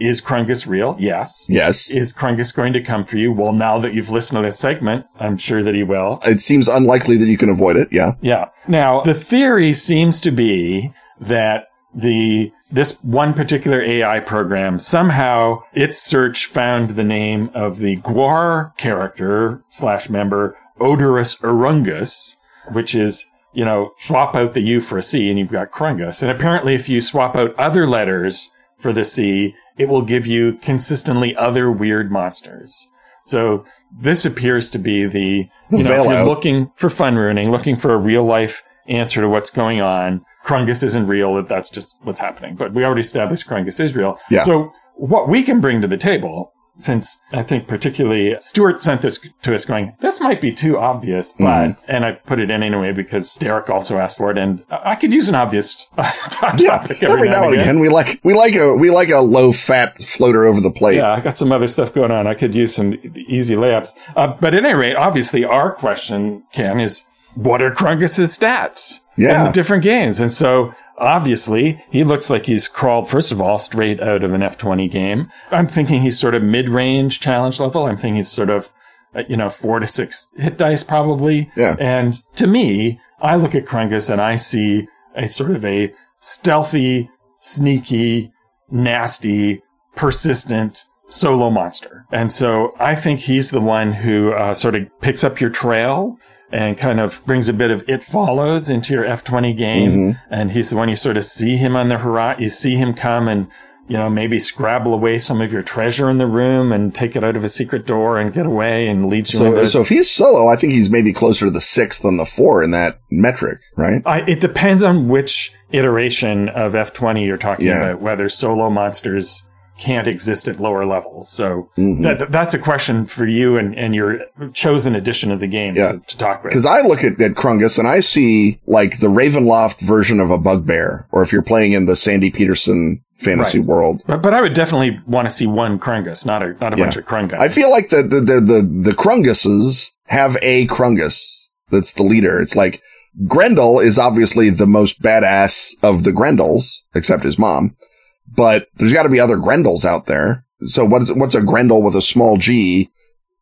is 0.00 0.20
Krungus 0.20 0.66
real? 0.66 0.96
Yes. 0.98 1.46
Yes. 1.48 1.90
Is 1.90 2.12
Krungus 2.12 2.54
going 2.54 2.72
to 2.72 2.80
come 2.80 3.04
for 3.04 3.18
you? 3.18 3.32
Well, 3.32 3.52
now 3.52 3.78
that 3.78 3.94
you've 3.94 4.10
listened 4.10 4.38
to 4.38 4.42
this 4.42 4.58
segment, 4.58 5.06
I'm 5.18 5.36
sure 5.36 5.62
that 5.62 5.74
he 5.74 5.82
will. 5.82 6.18
It 6.24 6.40
seems 6.40 6.66
unlikely 6.68 7.18
that 7.18 7.26
you 7.26 7.36
can 7.36 7.50
avoid 7.50 7.76
it. 7.76 7.88
Yeah. 7.92 8.14
Yeah. 8.22 8.46
Now, 8.66 9.02
the 9.02 9.14
theory 9.14 9.72
seems 9.72 10.20
to 10.22 10.30
be 10.30 10.92
that 11.20 11.66
the 11.94 12.52
this 12.70 13.02
one 13.02 13.34
particular 13.34 13.82
AI 13.82 14.20
program 14.20 14.78
somehow 14.78 15.60
its 15.74 16.00
search 16.00 16.46
found 16.46 16.90
the 16.90 17.04
name 17.04 17.50
of 17.52 17.78
the 17.78 17.96
Gwar 17.98 18.76
character 18.76 19.62
slash 19.70 20.08
member 20.08 20.56
Oderus 20.78 21.40
Urungus, 21.40 22.36
which 22.72 22.94
is 22.94 23.26
you 23.52 23.64
know 23.64 23.90
swap 23.98 24.34
out 24.34 24.54
the 24.54 24.60
U 24.60 24.80
for 24.80 24.98
a 24.98 25.02
C 25.02 25.28
and 25.28 25.38
you've 25.38 25.48
got 25.48 25.72
Krungus. 25.72 26.22
And 26.22 26.30
apparently, 26.30 26.74
if 26.74 26.88
you 26.88 27.00
swap 27.00 27.34
out 27.34 27.58
other 27.58 27.88
letters 27.88 28.50
for 28.78 28.92
the 28.92 29.04
C, 29.04 29.54
it 29.80 29.88
will 29.88 30.02
give 30.02 30.26
you 30.26 30.58
consistently 30.60 31.34
other 31.36 31.72
weird 31.72 32.12
monsters. 32.12 32.86
So 33.24 33.64
this 33.90 34.26
appears 34.26 34.68
to 34.70 34.78
be 34.78 35.06
the 35.06 35.48
you 35.70 35.84
know 35.84 36.04
if 36.04 36.10
you're 36.10 36.24
looking 36.24 36.70
for 36.76 36.90
fun 36.90 37.16
ruining, 37.16 37.50
looking 37.50 37.76
for 37.76 37.94
a 37.94 37.96
real 37.96 38.24
life 38.24 38.62
answer 38.88 39.22
to 39.22 39.28
what's 39.28 39.48
going 39.48 39.80
on. 39.80 40.22
Krungus 40.44 40.82
isn't 40.82 41.06
real. 41.06 41.42
That's 41.44 41.70
just 41.70 41.96
what's 42.02 42.20
happening. 42.20 42.56
But 42.56 42.74
we 42.74 42.84
already 42.84 43.00
established 43.00 43.46
Krungus 43.46 43.80
is 43.80 43.94
real. 43.96 44.18
Yeah. 44.30 44.44
So 44.44 44.70
what 44.96 45.28
we 45.28 45.42
can 45.42 45.60
bring 45.62 45.80
to 45.80 45.86
the 45.86 45.96
table, 45.96 46.52
since 46.82 47.20
I 47.32 47.42
think 47.42 47.66
particularly 47.68 48.36
Stuart 48.40 48.82
sent 48.82 49.02
this 49.02 49.20
to 49.42 49.54
us 49.54 49.64
going, 49.64 49.94
this 50.00 50.20
might 50.20 50.40
be 50.40 50.52
too 50.52 50.78
obvious, 50.78 51.32
but, 51.32 51.44
Mm-hmm. 51.44 51.80
and 51.88 52.04
I 52.04 52.12
put 52.12 52.40
it 52.40 52.50
in 52.50 52.62
anyway 52.62 52.92
because 52.92 53.34
Derek 53.34 53.68
also 53.70 53.98
asked 53.98 54.16
for 54.16 54.30
it 54.30 54.38
and 54.38 54.62
I 54.70 54.94
could 54.96 55.12
use 55.12 55.28
an 55.28 55.34
obvious 55.34 55.86
topic 56.30 56.60
Yeah. 56.60 56.86
Every 57.10 57.28
now 57.28 57.48
and 57.48 57.54
again, 57.60 57.78
we 57.80 57.88
like, 57.88 58.20
we 58.24 58.34
like 58.34 58.54
a, 58.54 58.74
we 58.74 58.90
like 58.90 59.10
a 59.10 59.20
low 59.20 59.52
fat 59.52 60.00
floater 60.02 60.44
over 60.46 60.60
the 60.60 60.70
plate. 60.70 60.96
Yeah, 60.96 61.12
I 61.12 61.20
got 61.20 61.38
some 61.38 61.52
other 61.52 61.66
stuff 61.66 61.92
going 61.94 62.10
on. 62.10 62.26
I 62.26 62.34
could 62.34 62.54
use 62.54 62.74
some 62.74 62.94
easy 63.28 63.54
layups. 63.56 63.90
Uh, 64.16 64.28
but 64.40 64.54
at 64.54 64.64
any 64.64 64.74
rate, 64.74 64.96
obviously, 64.96 65.44
our 65.44 65.72
question, 65.72 66.42
Ken, 66.52 66.80
is 66.80 67.04
what 67.34 67.62
are 67.62 67.70
Krungus's 67.70 68.36
stats 68.36 68.94
in 69.16 69.24
Yeah. 69.24 69.46
the 69.46 69.52
different 69.52 69.82
games? 69.82 70.20
And 70.20 70.32
so 70.32 70.72
obviously, 71.00 71.82
he 71.90 72.04
looks 72.04 72.30
like 72.30 72.46
he's 72.46 72.68
crawled, 72.68 73.08
first 73.08 73.32
of 73.32 73.40
all, 73.40 73.58
straight 73.58 74.00
out 74.00 74.22
of 74.22 74.32
an 74.32 74.42
F20 74.42 74.90
game. 74.90 75.30
I'm 75.50 75.66
thinking 75.66 76.02
he's 76.02 76.18
sort 76.18 76.34
of 76.34 76.42
mid 76.42 76.68
range 76.68 77.20
challenge 77.20 77.58
level. 77.58 77.86
I'm 77.86 77.96
thinking 77.96 78.16
he's 78.16 78.30
sort 78.30 78.50
of, 78.50 78.70
uh, 79.14 79.22
you 79.28 79.36
know, 79.36 79.50
four 79.50 79.80
to 79.80 79.86
six 79.86 80.28
hit 80.36 80.56
dice 80.56 80.84
probably. 80.84 81.50
Yeah. 81.56 81.76
And 81.80 82.20
to 82.36 82.46
me, 82.46 83.00
I 83.20 83.36
look 83.36 83.54
at 83.54 83.66
Krungus 83.66 84.10
and 84.10 84.20
I 84.20 84.36
see 84.36 84.86
a 85.16 85.28
sort 85.28 85.50
of 85.50 85.64
a 85.64 85.92
stealthy, 86.20 87.10
sneaky, 87.38 88.32
nasty, 88.70 89.62
persistent 89.96 90.84
solo 91.08 91.50
monster. 91.50 92.06
And 92.12 92.30
so 92.30 92.74
I 92.78 92.94
think 92.94 93.20
he's 93.20 93.50
the 93.50 93.60
one 93.60 93.92
who 93.92 94.32
uh, 94.32 94.54
sort 94.54 94.76
of 94.76 94.88
picks 95.00 95.24
up 95.24 95.40
your 95.40 95.50
trail 95.50 96.18
and 96.52 96.76
kind 96.76 96.98
of 97.00 97.24
brings 97.26 97.48
a 97.48 97.52
bit 97.52 97.70
of 97.70 97.88
it 97.88 98.02
follows 98.02 98.68
into 98.68 98.92
your 98.92 99.04
F20 99.04 99.56
game. 99.56 99.90
Mm-hmm. 99.92 100.34
And 100.34 100.50
he's 100.52 100.70
the 100.70 100.76
one 100.76 100.88
you 100.88 100.96
sort 100.96 101.16
of 101.16 101.24
see 101.24 101.56
him 101.56 101.76
on 101.76 101.88
the 101.88 101.98
horizon. 101.98 102.42
You 102.42 102.48
see 102.48 102.74
him 102.76 102.94
come 102.94 103.28
and, 103.28 103.46
you 103.88 103.96
know, 103.96 104.08
maybe 104.10 104.38
scrabble 104.38 104.92
away 104.94 105.18
some 105.18 105.40
of 105.40 105.52
your 105.52 105.62
treasure 105.62 106.08
in 106.10 106.18
the 106.18 106.26
room 106.26 106.72
and 106.72 106.94
take 106.94 107.16
it 107.16 107.24
out 107.24 107.36
of 107.36 107.44
a 107.44 107.48
secret 107.48 107.86
door 107.86 108.18
and 108.18 108.32
get 108.32 108.46
away 108.46 108.88
and 108.88 109.08
lead 109.08 109.30
you 109.32 109.38
So, 109.38 109.46
into 109.46 109.68
so 109.68 109.80
if 109.80 109.88
he's 109.88 110.10
solo, 110.10 110.48
I 110.48 110.56
think 110.56 110.72
he's 110.72 110.90
maybe 110.90 111.12
closer 111.12 111.46
to 111.46 111.50
the 111.50 111.60
six 111.60 112.00
than 112.00 112.16
the 112.16 112.26
four 112.26 112.62
in 112.62 112.70
that 112.72 113.00
metric, 113.10 113.58
right? 113.76 114.02
I, 114.06 114.20
it 114.22 114.40
depends 114.40 114.82
on 114.82 115.08
which 115.08 115.52
iteration 115.72 116.48
of 116.50 116.72
F20 116.72 117.24
you're 117.26 117.36
talking 117.36 117.66
Yeah. 117.66 117.84
about, 117.86 118.00
whether 118.00 118.28
solo 118.28 118.70
monsters 118.70 119.46
can't 119.80 120.06
exist 120.06 120.46
at 120.46 120.60
lower 120.60 120.84
levels. 120.84 121.28
So 121.30 121.70
Mhm. 121.78 122.02
that, 122.02 122.30
that's 122.30 122.54
a 122.54 122.58
question 122.58 123.06
for 123.06 123.26
you 123.26 123.56
and, 123.56 123.74
and 123.76 123.94
your 123.94 124.20
chosen 124.52 124.94
edition 124.94 125.32
of 125.32 125.40
the 125.40 125.46
game 125.46 125.74
Yeah. 125.74 125.92
to, 125.92 125.98
to 126.06 126.18
talk 126.18 126.44
with. 126.44 126.50
Because 126.50 126.66
I 126.66 126.82
look 126.82 127.02
at, 127.02 127.20
at 127.20 127.32
Krungus 127.32 127.78
and 127.78 127.88
I 127.88 128.00
see 128.00 128.60
like 128.66 129.00
the 129.00 129.08
Ravenloft 129.08 129.80
version 129.80 130.20
of 130.20 130.30
a 130.30 130.38
bugbear, 130.38 131.06
or 131.10 131.22
if 131.22 131.32
you're 131.32 131.42
playing 131.42 131.72
in 131.72 131.86
the 131.86 131.96
Sandy 131.96 132.30
Petersen 132.30 133.02
fantasy 133.16 133.58
Right. 133.58 133.66
world. 133.68 134.02
But, 134.06 134.22
but 134.22 134.34
I 134.34 134.40
would 134.40 134.54
definitely 134.54 134.98
want 135.06 135.28
to 135.28 135.34
see 135.34 135.46
one 135.46 135.78
Krungus, 135.78 136.24
not 136.26 136.42
a 136.42 136.54
not 136.60 136.74
a 136.74 136.76
Yeah. 136.76 136.84
bunch 136.84 136.96
of 136.96 137.06
Krungus. 137.06 137.38
I 137.40 137.48
feel 137.48 137.70
like 137.70 137.88
the, 137.90 138.02
the, 138.02 138.20
the, 138.20 138.40
the, 138.40 138.62
the 138.90 138.92
Krunguses 138.96 139.90
have 140.06 140.36
a 140.42 140.66
Krungus 140.66 141.46
that's 141.70 141.92
the 141.92 142.02
leader. 142.02 142.40
It's 142.40 142.56
like 142.56 142.80
Grendel 143.26 143.80
is 143.80 143.98
obviously 143.98 144.50
the 144.50 144.66
most 144.66 145.02
badass 145.02 145.74
of 145.82 146.04
the 146.04 146.12
Grendels, 146.12 146.82
except 146.94 147.24
his 147.24 147.38
mom. 147.38 147.74
But 148.30 148.68
there's 148.74 148.92
got 148.92 149.02
to 149.04 149.08
be 149.08 149.20
other 149.20 149.36
Grendels 149.36 149.84
out 149.84 150.06
there. 150.06 150.44
So 150.64 150.84
what 150.84 151.02
is 151.02 151.12
what's 151.12 151.34
a 151.34 151.42
Grendel 151.42 151.82
with 151.82 151.96
a 151.96 152.02
small 152.02 152.36
G? 152.36 152.90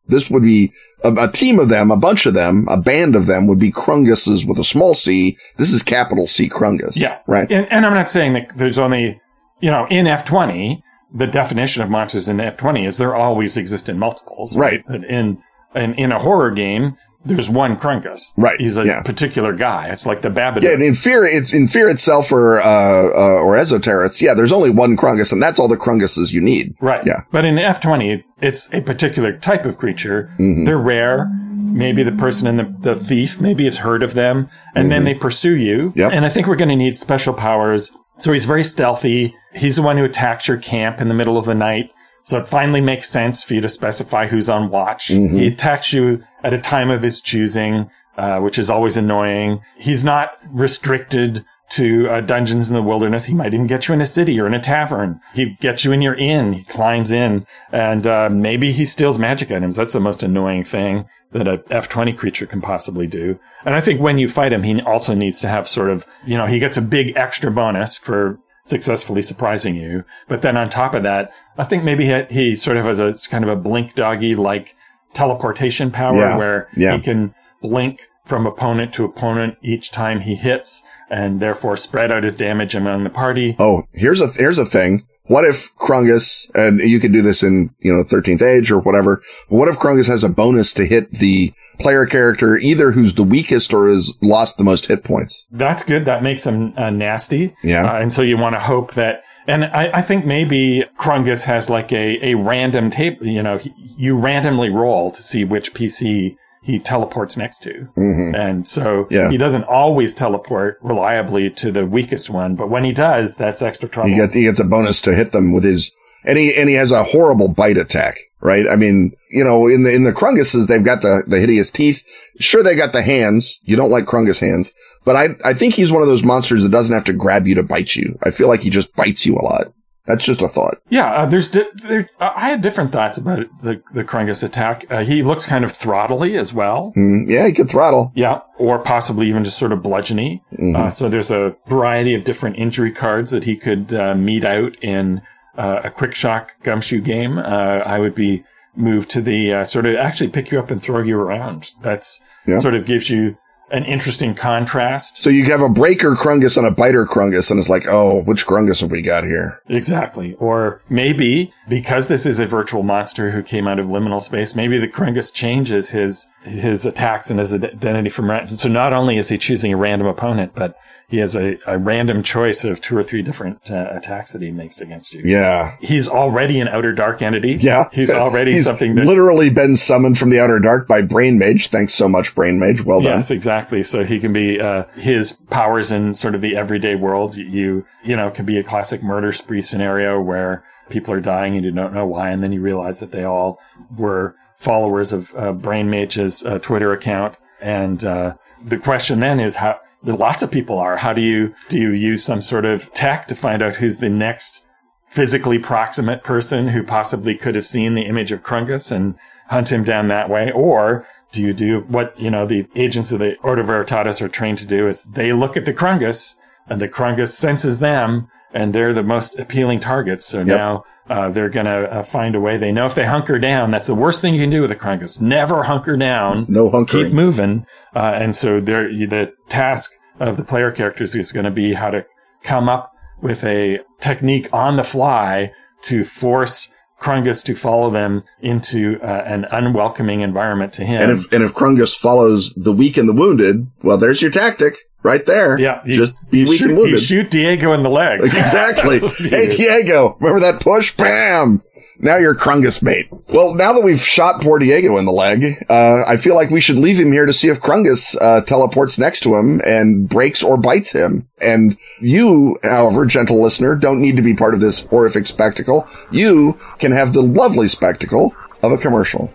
This 0.07 0.29
would 0.29 0.41
be 0.41 0.73
a, 1.03 1.13
a 1.13 1.31
team 1.31 1.59
of 1.59 1.69
them, 1.69 1.91
a 1.91 1.97
bunch 1.97 2.25
of 2.25 2.33
them, 2.33 2.67
a 2.67 2.77
band 2.81 3.15
of 3.15 3.27
them 3.27 3.45
would 3.47 3.59
be 3.59 3.71
Krunguses 3.71 4.45
with 4.45 4.57
a 4.57 4.63
small 4.63 4.95
c. 4.95 5.37
This 5.57 5.71
is 5.71 5.83
capital 5.83 6.25
C 6.25 6.49
Krungus. 6.49 6.97
Yeah. 6.97 7.19
Right. 7.27 7.49
And, 7.51 7.71
and 7.71 7.85
I'm 7.85 7.93
not 7.93 8.09
saying 8.09 8.33
that 8.33 8.57
there's 8.57 8.79
only, 8.79 9.21
you 9.61 9.69
know, 9.69 9.85
in 9.89 10.07
F20, 10.07 10.81
the 11.13 11.27
definition 11.27 11.83
of 11.83 11.89
monsters 11.89 12.27
in 12.27 12.37
F20 12.37 12.87
is 12.87 12.97
there 12.97 13.15
always 13.15 13.55
exist 13.55 13.87
in 13.87 13.99
multiples. 13.99 14.55
Right. 14.57 14.83
In, 14.89 15.43
in, 15.75 15.93
in 15.93 16.11
a 16.11 16.19
horror 16.19 16.51
game, 16.51 16.97
there's 17.29 17.49
one 17.49 17.77
Krungus. 17.77 18.33
Right, 18.37 18.59
He's 18.59 18.77
a 18.77 18.85
yeah. 18.85 19.01
particular 19.03 19.53
guy. 19.53 19.87
It's 19.89 20.05
like 20.05 20.21
the 20.21 20.29
Babadook. 20.29 20.61
Yeah, 20.63 20.71
and 20.71 20.83
in 20.83 20.95
fear, 20.95 21.25
it's 21.25 21.53
in 21.53 21.67
fear 21.67 21.89
itself 21.89 22.31
or, 22.31 22.59
uh, 22.59 22.63
uh, 22.65 23.43
or 23.43 23.55
Esoterrorists. 23.55 24.21
Yeah, 24.21 24.33
there's 24.33 24.51
only 24.51 24.69
one 24.69 24.97
Krungus 24.97 25.31
and 25.31 25.41
that's 25.41 25.59
all 25.59 25.67
the 25.67 25.77
Krunguses 25.77 26.33
you 26.33 26.41
need. 26.41 26.75
Right. 26.81 27.05
Yeah. 27.05 27.21
But 27.31 27.45
in 27.45 27.55
F20, 27.55 28.23
it's 28.41 28.73
a 28.73 28.81
particular 28.81 29.37
type 29.37 29.65
of 29.65 29.77
creature. 29.77 30.29
Mhm. 30.37 30.65
They're 30.65 30.77
rare. 30.77 31.29
Maybe 31.55 32.03
the 32.03 32.11
person 32.11 32.47
in 32.47 32.57
the, 32.57 32.75
the 32.79 32.95
thief 32.95 33.39
maybe 33.39 33.65
has 33.65 33.77
heard 33.77 34.01
of 34.03 34.15
them 34.15 34.49
and 34.75 34.91
then 34.91 35.03
they 35.03 35.13
pursue 35.13 35.55
you. 35.55 35.89
Mm-hmm. 35.89 35.99
Yep. 35.99 36.11
And 36.13 36.25
I 36.25 36.29
think 36.29 36.47
we're 36.47 36.55
going 36.55 36.69
to 36.69 36.75
need 36.75 36.97
special 36.97 37.33
powers. 37.33 37.91
So 38.17 38.33
he's 38.33 38.45
very 38.45 38.63
stealthy. 38.63 39.35
He's 39.53 39.75
the 39.77 39.81
one 39.81 39.97
who 39.97 40.03
attacks 40.03 40.47
your 40.47 40.57
camp 40.57 40.99
in 40.99 41.07
the 41.07 41.13
middle 41.13 41.37
of 41.37 41.45
the 41.45 41.55
night. 41.55 41.91
So 42.23 42.37
it 42.37 42.47
finally 42.47 42.81
makes 42.81 43.09
sense 43.09 43.41
for 43.43 43.53
you 43.53 43.61
to 43.61 43.69
specify 43.69 44.27
who's 44.27 44.49
on 44.49 44.69
watch. 44.69 45.07
Mhm. 45.09 45.31
He 45.31 45.47
attacks 45.47 45.93
you 45.93 46.23
at 46.43 46.53
a 46.53 46.57
time 46.59 46.89
of 46.89 47.01
his 47.01 47.21
choosing, 47.21 47.89
uh, 48.17 48.39
which 48.39 48.59
is 48.59 48.69
always 48.69 48.97
annoying. 48.97 49.61
He's 49.77 50.03
not 50.03 50.31
restricted 50.51 51.43
to 51.71 52.09
uh, 52.09 52.21
dungeons 52.21 52.67
in 52.69 52.75
the 52.75 52.81
wilderness. 52.81 53.25
He 53.25 53.35
might 53.35 53.53
even 53.53 53.67
get 53.67 53.87
you 53.87 53.93
in 53.93 54.01
a 54.01 54.05
city 54.05 54.39
or 54.39 54.47
in 54.47 54.53
a 54.55 54.61
tavern. 54.61 55.19
He 55.33 55.55
gets 55.61 55.85
you 55.85 55.91
in 55.91 56.01
your 56.01 56.15
inn. 56.15 56.53
He 56.53 56.63
climbs 56.63 57.11
in 57.11 57.45
and 57.71 58.07
uh, 58.07 58.29
maybe 58.31 58.71
he 58.71 58.85
steals 58.85 59.19
magic 59.19 59.51
items. 59.51 59.75
That's 59.75 59.93
the 59.93 59.99
most 59.99 60.23
annoying 60.23 60.63
thing 60.63 61.05
that 61.31 61.47
a 61.47 61.59
F20 61.69 62.17
creature 62.17 62.47
can 62.47 62.59
possibly 62.59 63.05
do. 63.05 63.37
And 63.65 63.75
I 63.75 63.81
think 63.81 64.01
when 64.01 64.17
you 64.17 64.27
fight 64.27 64.51
him, 64.51 64.63
he 64.63 64.81
also 64.81 65.13
needs 65.13 65.39
to 65.41 65.47
have 65.47 65.67
sort 65.67 65.91
of, 65.91 66.05
you 66.25 66.35
know, 66.35 66.47
he 66.47 66.57
gets 66.57 66.75
a 66.75 66.81
big 66.81 67.13
extra 67.15 67.51
bonus 67.51 67.97
for 67.97 68.39
successfully 68.69 69.21
surprising 69.21 69.75
you. 69.75 70.03
But 70.27 70.41
then 70.41 70.55
on 70.55 70.69
top 70.69 70.93
of 70.93 71.03
that, 71.03 71.31
I 71.57 71.63
think 71.63 71.83
maybe 71.83 72.05
he, 72.05 72.23
he 72.29 72.55
sort 72.55 72.77
of 72.77 72.85
has 72.85 72.99
a 72.99 73.29
kind 73.29 73.43
of 73.43 73.49
a 73.49 73.55
blink 73.55 73.95
doggy 73.95 74.35
like 74.35 74.75
teleportation 75.13 75.91
power 75.91 76.15
Yeah, 76.15 76.37
where 76.37 76.69
yeah. 76.75 76.95
he 76.95 77.01
can 77.01 77.33
blink 77.61 78.07
from 78.25 78.45
opponent 78.45 78.93
to 78.93 79.03
opponent 79.05 79.57
each 79.61 79.91
time 79.91 80.21
he 80.21 80.35
hits 80.35 80.83
and 81.09 81.39
therefore 81.39 81.75
spread 81.75 82.11
out 82.11 82.23
his 82.23 82.35
damage 82.35 82.75
among 82.75 83.03
the 83.03 83.09
party. 83.09 83.55
Oh, 83.57 83.83
here's 83.93 84.21
a, 84.21 84.27
here's 84.27 84.59
a 84.59 84.65
thing. 84.65 85.05
What 85.29 85.45
if 85.45 85.75
Krungus, 85.75 86.49
and 86.55 86.79
you 86.79 86.99
could 86.99 87.13
do 87.13 87.21
this 87.21 87.43
in, 87.43 87.69
you 87.81 87.93
know, 87.93 88.03
13th 88.03 88.41
age 88.41 88.71
or 88.71 88.79
whatever, 88.79 89.21
what 89.47 89.67
if 89.67 89.77
Krungus 89.77 90.07
has 90.07 90.23
a 90.23 90.29
bonus 90.29 90.73
to 90.73 90.87
hit 90.87 91.11
the 91.11 91.53
player 91.77 92.07
character 92.07 92.57
either 92.57 92.91
who's 92.91 93.13
the 93.13 93.23
weakest 93.23 93.71
or 93.71 93.87
has 93.87 94.11
lost 94.23 94.57
the 94.57 94.63
most 94.63 94.87
hit 94.87 95.03
points? 95.03 95.45
That's 95.51 95.83
good. 95.83 96.05
That 96.05 96.23
makes 96.23 96.47
him 96.47 96.73
uh, 96.75 96.89
nasty. 96.89 97.55
Yeah. 97.63 97.83
Uh, 97.83 97.99
and 97.99 98.11
so 98.11 98.23
you 98.23 98.39
want 98.39 98.55
to 98.55 98.59
hope 98.59 98.95
that, 98.95 99.21
and 99.45 99.65
I, 99.65 99.91
I 99.93 100.01
think 100.01 100.25
maybe 100.25 100.83
Krungus 100.97 101.43
has 101.43 101.69
like 101.69 101.93
a, 101.93 102.31
a 102.31 102.33
random 102.33 102.89
tape, 102.89 103.21
you 103.21 103.43
know, 103.43 103.59
he, 103.59 103.71
you 103.77 104.17
randomly 104.17 104.69
roll 104.69 105.11
to 105.11 105.21
see 105.21 105.43
which 105.43 105.75
PC 105.75 106.37
he 106.61 106.77
teleports 106.79 107.37
next 107.37 107.63
to. 107.63 107.87
hmm 107.95 108.35
And 108.35 108.67
so 108.67 109.07
Yeah. 109.09 109.29
he 109.29 109.37
doesn't 109.37 109.63
always 109.63 110.13
teleport 110.13 110.77
reliably 110.81 111.49
to 111.51 111.71
the 111.71 111.85
weakest 111.85 112.29
one, 112.29 112.55
but 112.55 112.69
when 112.69 112.83
he 112.83 112.91
does, 112.91 113.37
that's 113.37 113.61
extra 113.61 113.87
trouble. 113.89 114.09
He 114.09 114.15
gets, 114.15 114.33
he 114.33 114.43
gets 114.43 114.59
a 114.59 114.65
bonus 114.65 115.01
to 115.01 115.15
hit 115.15 115.31
them 115.31 115.51
with 115.53 115.63
his, 115.63 115.91
and 116.25 116.37
he, 116.37 116.53
and 116.53 116.67
he 116.69 116.75
has 116.75 116.91
a 116.91 117.03
horrible 117.03 117.47
bite 117.47 117.77
attack, 117.77 118.17
right? 118.41 118.67
I 118.67 118.75
mean, 118.75 119.13
you 119.31 119.43
know, 119.43 119.67
in 119.67 119.83
the, 119.83 119.93
in 119.95 120.03
the 120.03 120.11
Krunguses, 120.11 120.67
they've 120.67 120.83
got 120.83 121.01
the, 121.01 121.23
the 121.27 121.39
hideous 121.39 121.71
teeth. 121.71 122.03
Sure, 122.39 122.61
they 122.61 122.75
got 122.75 122.91
the 122.91 123.01
hands. 123.03 123.59
You 123.63 123.77
don't 123.77 123.91
like 123.91 124.05
Krungus 124.05 124.39
hands, 124.39 124.73
but 125.05 125.15
I, 125.15 125.29
I 125.45 125.53
think 125.53 125.75
he's 125.75 125.91
one 125.93 126.01
of 126.01 126.09
those 126.09 126.23
monsters 126.23 126.63
that 126.63 126.71
doesn't 126.71 126.93
have 126.93 127.05
to 127.05 127.13
grab 127.13 127.47
you 127.47 127.55
to 127.55 127.63
bite 127.63 127.95
you. 127.95 128.17
I 128.23 128.31
feel 128.31 128.49
like 128.49 128.59
he 128.61 128.69
just 128.69 128.93
bites 128.95 129.25
you 129.25 129.35
a 129.35 129.41
lot. 129.43 129.71
That's 130.09 130.25
just 130.25 130.41
a 130.41 130.47
thought. 130.49 130.79
Yeah, 130.89 131.09
uh, 131.13 131.25
there's 131.27 131.51
di- 131.51 131.69
there, 131.87 132.09
uh, 132.19 132.31
I 132.35 132.49
had 132.49 132.61
different 132.61 132.91
thoughts 132.91 133.17
about 133.17 133.45
the 133.63 133.81
the 133.93 134.03
Krungus 134.03 134.43
attack. 134.43 134.85
Uh, 134.89 135.03
he 135.05 135.23
looks 135.23 135.45
kind 135.45 135.63
of 135.63 135.71
throttly 135.71 136.37
as 136.37 136.53
well. 136.53 136.91
Mm, 136.97 137.29
yeah, 137.29 137.45
he 137.47 137.53
could 137.53 137.69
throttle. 137.69 138.11
Yeah, 138.15 138.39
or 138.57 138.79
possibly 138.79 139.27
even 139.29 139.43
just 139.43 139.57
sort 139.57 139.71
of 139.71 139.79
bludgeony. 139.79 140.41
Mhm. 140.59 140.75
Uh, 140.75 140.89
so 140.89 141.07
there's 141.07 141.31
a 141.31 141.55
variety 141.67 142.13
of 142.15 142.23
different 142.25 142.57
injury 142.57 142.91
cards 142.91 143.31
that 143.31 143.43
he 143.45 143.55
could 143.55 143.93
uh, 143.93 144.15
meet 144.15 144.43
out 144.43 144.75
in 144.83 145.21
uh, 145.57 145.81
a 145.83 145.89
quick 145.89 146.13
shock 146.15 146.51
gumshoe 146.63 147.01
game. 147.01 147.37
Uh, 147.37 147.41
I 147.85 147.99
would 147.99 148.15
be 148.15 148.43
moved 148.75 149.09
to 149.11 149.21
the 149.21 149.53
uh, 149.53 149.63
sort 149.65 149.85
of 149.85 149.95
actually 149.95 150.29
pick 150.29 150.51
you 150.51 150.59
up 150.59 150.71
and 150.71 150.81
throw 150.81 151.01
you 151.03 151.17
around. 151.19 151.71
That's 151.81 152.19
Yeah. 152.47 152.59
sort 152.59 152.75
of 152.75 152.85
gives 152.85 153.09
you 153.09 153.37
an 153.71 153.85
interesting 153.85 154.35
contrast. 154.35 155.21
So 155.21 155.29
you 155.29 155.45
have 155.45 155.61
a 155.61 155.69
breaker 155.69 156.15
Krungus 156.15 156.57
and 156.57 156.65
a 156.65 156.71
biter 156.71 157.05
Krungus, 157.05 157.49
and 157.49 157.59
it's 157.59 157.69
like, 157.69 157.87
oh, 157.87 158.21
which 158.21 158.45
Krungus 158.45 158.81
have 158.81 158.91
we 158.91 159.01
got 159.01 159.23
here? 159.23 159.61
Exactly. 159.67 160.33
Or 160.35 160.81
maybe 160.89 161.53
because 161.67 162.07
this 162.07 162.25
is 162.25 162.39
a 162.39 162.45
virtual 162.45 162.83
monster 162.83 163.31
who 163.31 163.43
came 163.43 163.67
out 163.67 163.79
of 163.79 163.87
liminal 163.87 164.21
space, 164.21 164.55
maybe 164.55 164.77
the 164.77 164.87
Krungus 164.87 165.33
changes 165.33 165.89
his 165.89 166.27
his 166.43 166.85
attacks 166.85 167.29
and 167.29 167.39
his 167.39 167.53
identity 167.53 168.09
from 168.09 168.29
random. 168.29 168.55
So 168.55 168.69
not 168.69 168.93
only 168.93 169.17
is 169.17 169.29
he 169.29 169.37
choosing 169.37 169.73
a 169.73 169.77
random 169.77 170.07
opponent, 170.07 170.53
but 170.55 170.77
he 171.09 171.17
has 171.17 171.35
a, 171.35 171.57
a 171.65 171.77
random 171.77 172.21
choice 172.21 172.63
of 172.63 172.81
two 172.81 172.95
or 172.95 173.03
three 173.03 173.23
different 173.23 173.69
uh, 173.69 173.87
attacks 173.91 174.31
that 174.31 174.41
he 174.41 174.51
makes 174.51 174.79
against 174.79 175.13
you. 175.13 175.21
Yeah. 175.25 175.75
He's 175.81 176.07
already 176.07 176.59
an 176.59 176.67
outer 176.67 176.93
dark 176.93 177.21
entity. 177.21 177.53
Yeah. 177.53 177.89
He's 177.91 178.11
already 178.11 178.51
He's 178.53 178.65
something 178.65 178.95
that 178.95 179.05
literally 179.05 179.49
been 179.49 179.75
summoned 179.75 180.19
from 180.19 180.29
the 180.29 180.39
outer 180.39 180.59
dark 180.59 180.87
by 180.87 181.01
Brain 181.01 181.39
Mage. 181.39 181.69
Thanks 181.69 181.95
so 181.95 182.07
much, 182.07 182.35
Brain 182.35 182.59
Mage. 182.59 182.83
Well 182.83 183.01
done. 183.01 183.17
Yes, 183.17 183.31
exactly. 183.31 183.81
So 183.81 184.05
he 184.05 184.19
can 184.19 184.31
be 184.31 184.61
uh, 184.61 184.83
his 184.95 185.31
powers 185.31 185.91
in 185.91 186.13
sort 186.13 186.35
of 186.35 186.41
the 186.41 186.55
everyday 186.55 186.95
world. 186.95 187.35
You 187.35 187.85
you 188.03 188.15
know 188.15 188.29
can 188.29 188.45
be 188.45 188.57
a 188.59 188.63
classic 188.63 189.01
murder 189.01 189.31
spree 189.31 189.61
scenario 189.61 190.21
where 190.21 190.63
people 190.89 191.13
are 191.13 191.21
dying 191.21 191.55
and 191.55 191.65
you 191.65 191.71
don't 191.71 191.93
know 191.93 192.05
why, 192.05 192.29
and 192.29 192.43
then 192.43 192.51
you 192.51 192.61
realize 192.61 192.99
that 192.99 193.11
they 193.11 193.23
all 193.23 193.59
were 193.97 194.35
followers 194.59 195.11
of 195.13 195.33
uh, 195.35 195.53
Brain 195.53 195.89
Mage's 195.89 196.45
uh, 196.45 196.59
Twitter 196.59 196.91
account. 196.93 197.35
And 197.61 198.03
uh, 198.03 198.35
the 198.61 198.77
question 198.77 199.19
then 199.19 199.39
is 199.39 199.55
how 199.55 199.79
lots 200.03 200.43
of 200.43 200.51
people 200.51 200.77
are. 200.77 200.97
How 200.97 201.13
do 201.13 201.21
you 201.21 201.53
do 201.69 201.77
you 201.77 201.91
use 201.91 202.23
some 202.23 202.41
sort 202.41 202.65
of 202.65 202.93
tech 202.93 203.27
to 203.27 203.35
find 203.35 203.61
out 203.61 203.77
who's 203.77 203.97
the 203.97 204.09
next 204.09 204.65
physically 205.07 205.57
proximate 205.57 206.23
person 206.23 206.69
who 206.69 206.83
possibly 206.83 207.35
could 207.35 207.55
have 207.55 207.65
seen 207.65 207.95
the 207.95 208.03
image 208.03 208.31
of 208.31 208.43
Krungus 208.43 208.91
and 208.91 209.15
hunt 209.47 209.71
him 209.71 209.83
down 209.83 210.07
that 210.07 210.29
way? 210.29 210.51
Or 210.51 211.05
do 211.31 211.41
you 211.41 211.53
do 211.53 211.81
what, 211.87 212.19
you 212.19 212.29
know, 212.29 212.45
the 212.45 212.67
agents 212.75 213.11
of 213.11 213.19
the 213.19 213.35
Ordo 213.37 213.63
Veritatis 213.63 214.21
are 214.21 214.29
trained 214.29 214.59
to 214.59 214.65
do 214.65 214.87
is 214.87 215.03
they 215.03 215.33
look 215.33 215.57
at 215.57 215.65
the 215.65 215.73
Krungus 215.73 216.35
and 216.67 216.79
the 216.79 216.87
Krungus 216.87 217.33
senses 217.33 217.79
them 217.79 218.29
and 218.53 218.73
they're 218.73 218.93
the 218.93 219.03
most 219.03 219.37
appealing 219.39 219.79
targets. 219.79 220.25
So 220.25 220.43
now 220.43 220.83
uh, 221.09 221.29
they're 221.29 221.49
going 221.49 221.65
to 221.65 221.91
uh, 221.91 222.03
find 222.03 222.35
a 222.35 222.39
way. 222.39 222.57
They 222.57 222.71
know 222.71 222.85
if 222.85 222.95
they 222.95 223.05
hunker 223.05 223.39
down, 223.39 223.71
that's 223.71 223.87
the 223.87 223.95
worst 223.95 224.21
thing 224.21 224.33
you 224.35 224.41
can 224.41 224.49
do 224.49 224.61
with 224.61 224.71
a 224.71 224.75
Krungus. 224.75 225.19
Never 225.21 225.63
hunker 225.63 225.97
down 225.97 226.45
No 226.49 226.69
hunker. 226.69 227.03
keep 227.03 227.13
moving. 227.13 227.65
Uh, 227.95 227.99
and 228.15 228.35
so 228.35 228.59
there, 228.59 228.87
the 228.89 229.31
task 229.49 229.91
of 230.19 230.37
the 230.37 230.43
player 230.43 230.71
characters 230.71 231.15
is 231.15 231.31
going 231.31 231.45
to 231.45 231.51
be 231.51 231.73
how 231.73 231.89
to 231.91 232.05
come 232.43 232.69
up 232.69 232.91
with 233.21 233.43
a 233.43 233.79
technique 233.99 234.47
on 234.53 234.77
the 234.77 234.83
fly 234.83 235.51
to 235.83 236.03
force 236.03 236.71
Krungus 237.01 237.43
to 237.45 237.55
follow 237.55 237.89
them 237.89 238.23
into 238.41 238.99
uh, 239.01 239.05
an 239.25 239.45
unwelcoming 239.51 240.19
environment 240.21 240.73
to 240.73 240.83
him. 240.85 241.01
And 241.01 241.11
if 241.13 241.31
and 241.31 241.43
if 241.43 241.53
Krungus 241.53 241.95
follows 241.97 242.53
the 242.55 242.73
weak 242.73 242.97
and 242.97 243.07
the 243.07 243.13
wounded, 243.13 243.67
well, 243.81 243.97
there's 243.97 244.21
your 244.21 244.31
tactic. 244.31 244.75
Right 245.03 245.25
there. 245.25 245.57
Yeah, 245.59 245.81
you- 245.85 245.95
just 245.97 246.13
be 246.29 246.43
weak 246.45 246.59
shoot, 246.59 246.69
and 246.69 246.77
wounded. 246.77 247.01
shoot 247.01 247.29
Diego 247.31 247.73
in 247.73 247.83
the 247.83 247.89
leg. 247.89 248.21
Exactly. 248.23 248.99
That's 248.99 249.19
what 249.19 249.19
you 249.19 249.29
hey. 249.29 249.55
Diego, 249.55 250.17
remember 250.19 250.39
that 250.41 250.61
push? 250.61 250.95
Bam! 250.95 251.61
Now 252.01 252.15
you're 252.15 252.33
Krungus 252.33 252.81
mate. 252.81 253.09
Well, 253.27 253.53
now 253.55 253.73
that 253.73 253.83
we've 253.83 254.01
shot 254.01 254.41
poor 254.41 254.57
Diego 254.57 254.97
in 254.97 255.03
the 255.05 255.11
leg, 255.11 255.65
uh, 255.69 256.03
I 256.07 256.15
feel 256.15 256.33
like 256.33 256.49
we 256.49 256.61
should 256.61 256.77
leave 256.79 256.97
him 256.97 257.11
here 257.11 257.25
to 257.25 257.33
see 257.33 257.49
if 257.49 257.59
Krungus 257.59 258.15
uh, 258.21 258.39
teleports 258.41 258.97
next 258.97 259.19
to 259.23 259.35
him 259.35 259.59
and 259.65 260.07
breaks 260.07 260.41
or 260.41 260.55
bites 260.55 260.93
him. 260.93 261.27
And 261.41 261.77
you, 261.99 262.57
however, 262.63 263.05
gentle 263.05 263.43
listener, 263.43 263.75
don't 263.75 263.99
need 263.99 264.15
to 264.15 264.21
be 264.21 264.33
part 264.33 264.53
of 264.53 264.61
this 264.61 264.79
horrific 264.79 265.27
spectacle. 265.27 265.89
You 266.09 266.57
can 266.77 266.93
have 266.93 267.11
the 267.11 267.21
lovely 267.21 267.67
spectacle 267.67 268.33
of 268.63 268.71
a 268.71 268.77
commercial. 268.77 269.33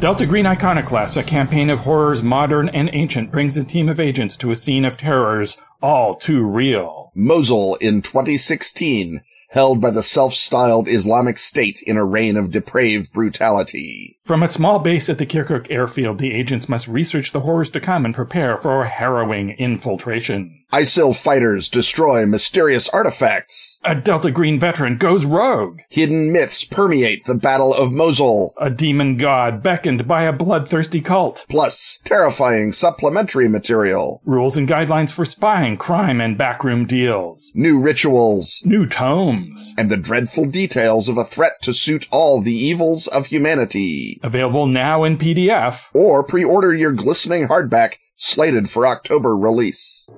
Delta 0.00 0.26
Green 0.26 0.46
Iconoclast, 0.46 1.16
a 1.16 1.24
campaign 1.24 1.70
of 1.70 1.80
horrors 1.80 2.22
modern 2.22 2.68
and 2.68 2.88
ancient, 2.92 3.32
brings 3.32 3.56
a 3.56 3.64
team 3.64 3.88
of 3.88 3.98
agents 3.98 4.36
to 4.36 4.52
a 4.52 4.56
scene 4.56 4.84
of 4.84 4.96
terrors 4.96 5.56
all 5.82 6.14
too 6.16 6.44
real. 6.44 7.10
Mosul 7.14 7.74
in 7.76 8.00
2016, 8.02 9.22
held 9.50 9.80
by 9.80 9.90
the 9.90 10.02
self-styled 10.02 10.88
Islamic 10.88 11.38
State 11.38 11.80
in 11.86 11.96
a 11.96 12.04
reign 12.04 12.36
of 12.36 12.50
depraved 12.50 13.12
brutality. 13.12 14.18
From 14.24 14.42
a 14.42 14.48
small 14.50 14.78
base 14.78 15.08
at 15.08 15.18
the 15.18 15.26
Kirkuk 15.26 15.66
airfield, 15.70 16.18
the 16.18 16.32
agents 16.34 16.68
must 16.68 16.86
research 16.86 17.32
the 17.32 17.40
horrors 17.40 17.70
to 17.70 17.80
come 17.80 18.04
and 18.04 18.14
prepare 18.14 18.56
for 18.56 18.82
a 18.82 18.88
harrowing 18.88 19.50
infiltration. 19.58 20.54
ISIL 20.70 21.16
fighters 21.16 21.66
destroy 21.70 22.26
mysterious 22.26 22.90
artifacts. 22.90 23.80
A 23.84 23.94
Delta 23.94 24.30
Green 24.30 24.60
veteran 24.60 24.98
goes 24.98 25.24
rogue. 25.24 25.78
Hidden 25.88 26.30
myths 26.30 26.62
permeate 26.62 27.24
the 27.24 27.34
Battle 27.34 27.72
of 27.72 27.90
Mosul, 27.90 28.52
A 28.60 28.68
demon 28.68 29.16
god 29.16 29.62
beckoned 29.62 30.06
by 30.06 30.24
a 30.24 30.32
bloodthirsty 30.32 31.00
cult. 31.00 31.46
plus 31.48 31.98
terrifying 32.04 32.72
supplementary 32.72 33.48
material, 33.48 34.20
Rules 34.26 34.58
and 34.58 34.68
guidelines 34.68 35.10
for 35.10 35.24
spying, 35.24 35.67
crime, 35.76 36.20
and 36.20 36.38
backroom 36.38 36.86
deals. 36.86 37.52
new 37.54 37.78
rituals, 37.78 38.62
New 38.64 38.86
tomes. 38.86 39.74
and 39.76 39.90
the 39.90 39.96
dreadful 39.96 40.46
details 40.46 41.08
of 41.08 41.18
a 41.18 41.24
threat 41.24 41.52
to 41.62 41.74
suit 41.74 42.06
all 42.10 42.40
the 42.40 42.54
evils 42.54 43.06
of 43.08 43.26
humanity. 43.26 44.18
Available 44.22 44.66
now 44.66 45.04
in 45.04 45.18
PDF. 45.18 45.80
Or 45.92 46.22
pre-order 46.24 46.74
your 46.74 46.92
glistening 46.92 47.48
hardback 47.48 47.96
slated 48.16 48.68
for 48.70 48.86
October 48.86 49.36
release. 49.36 50.08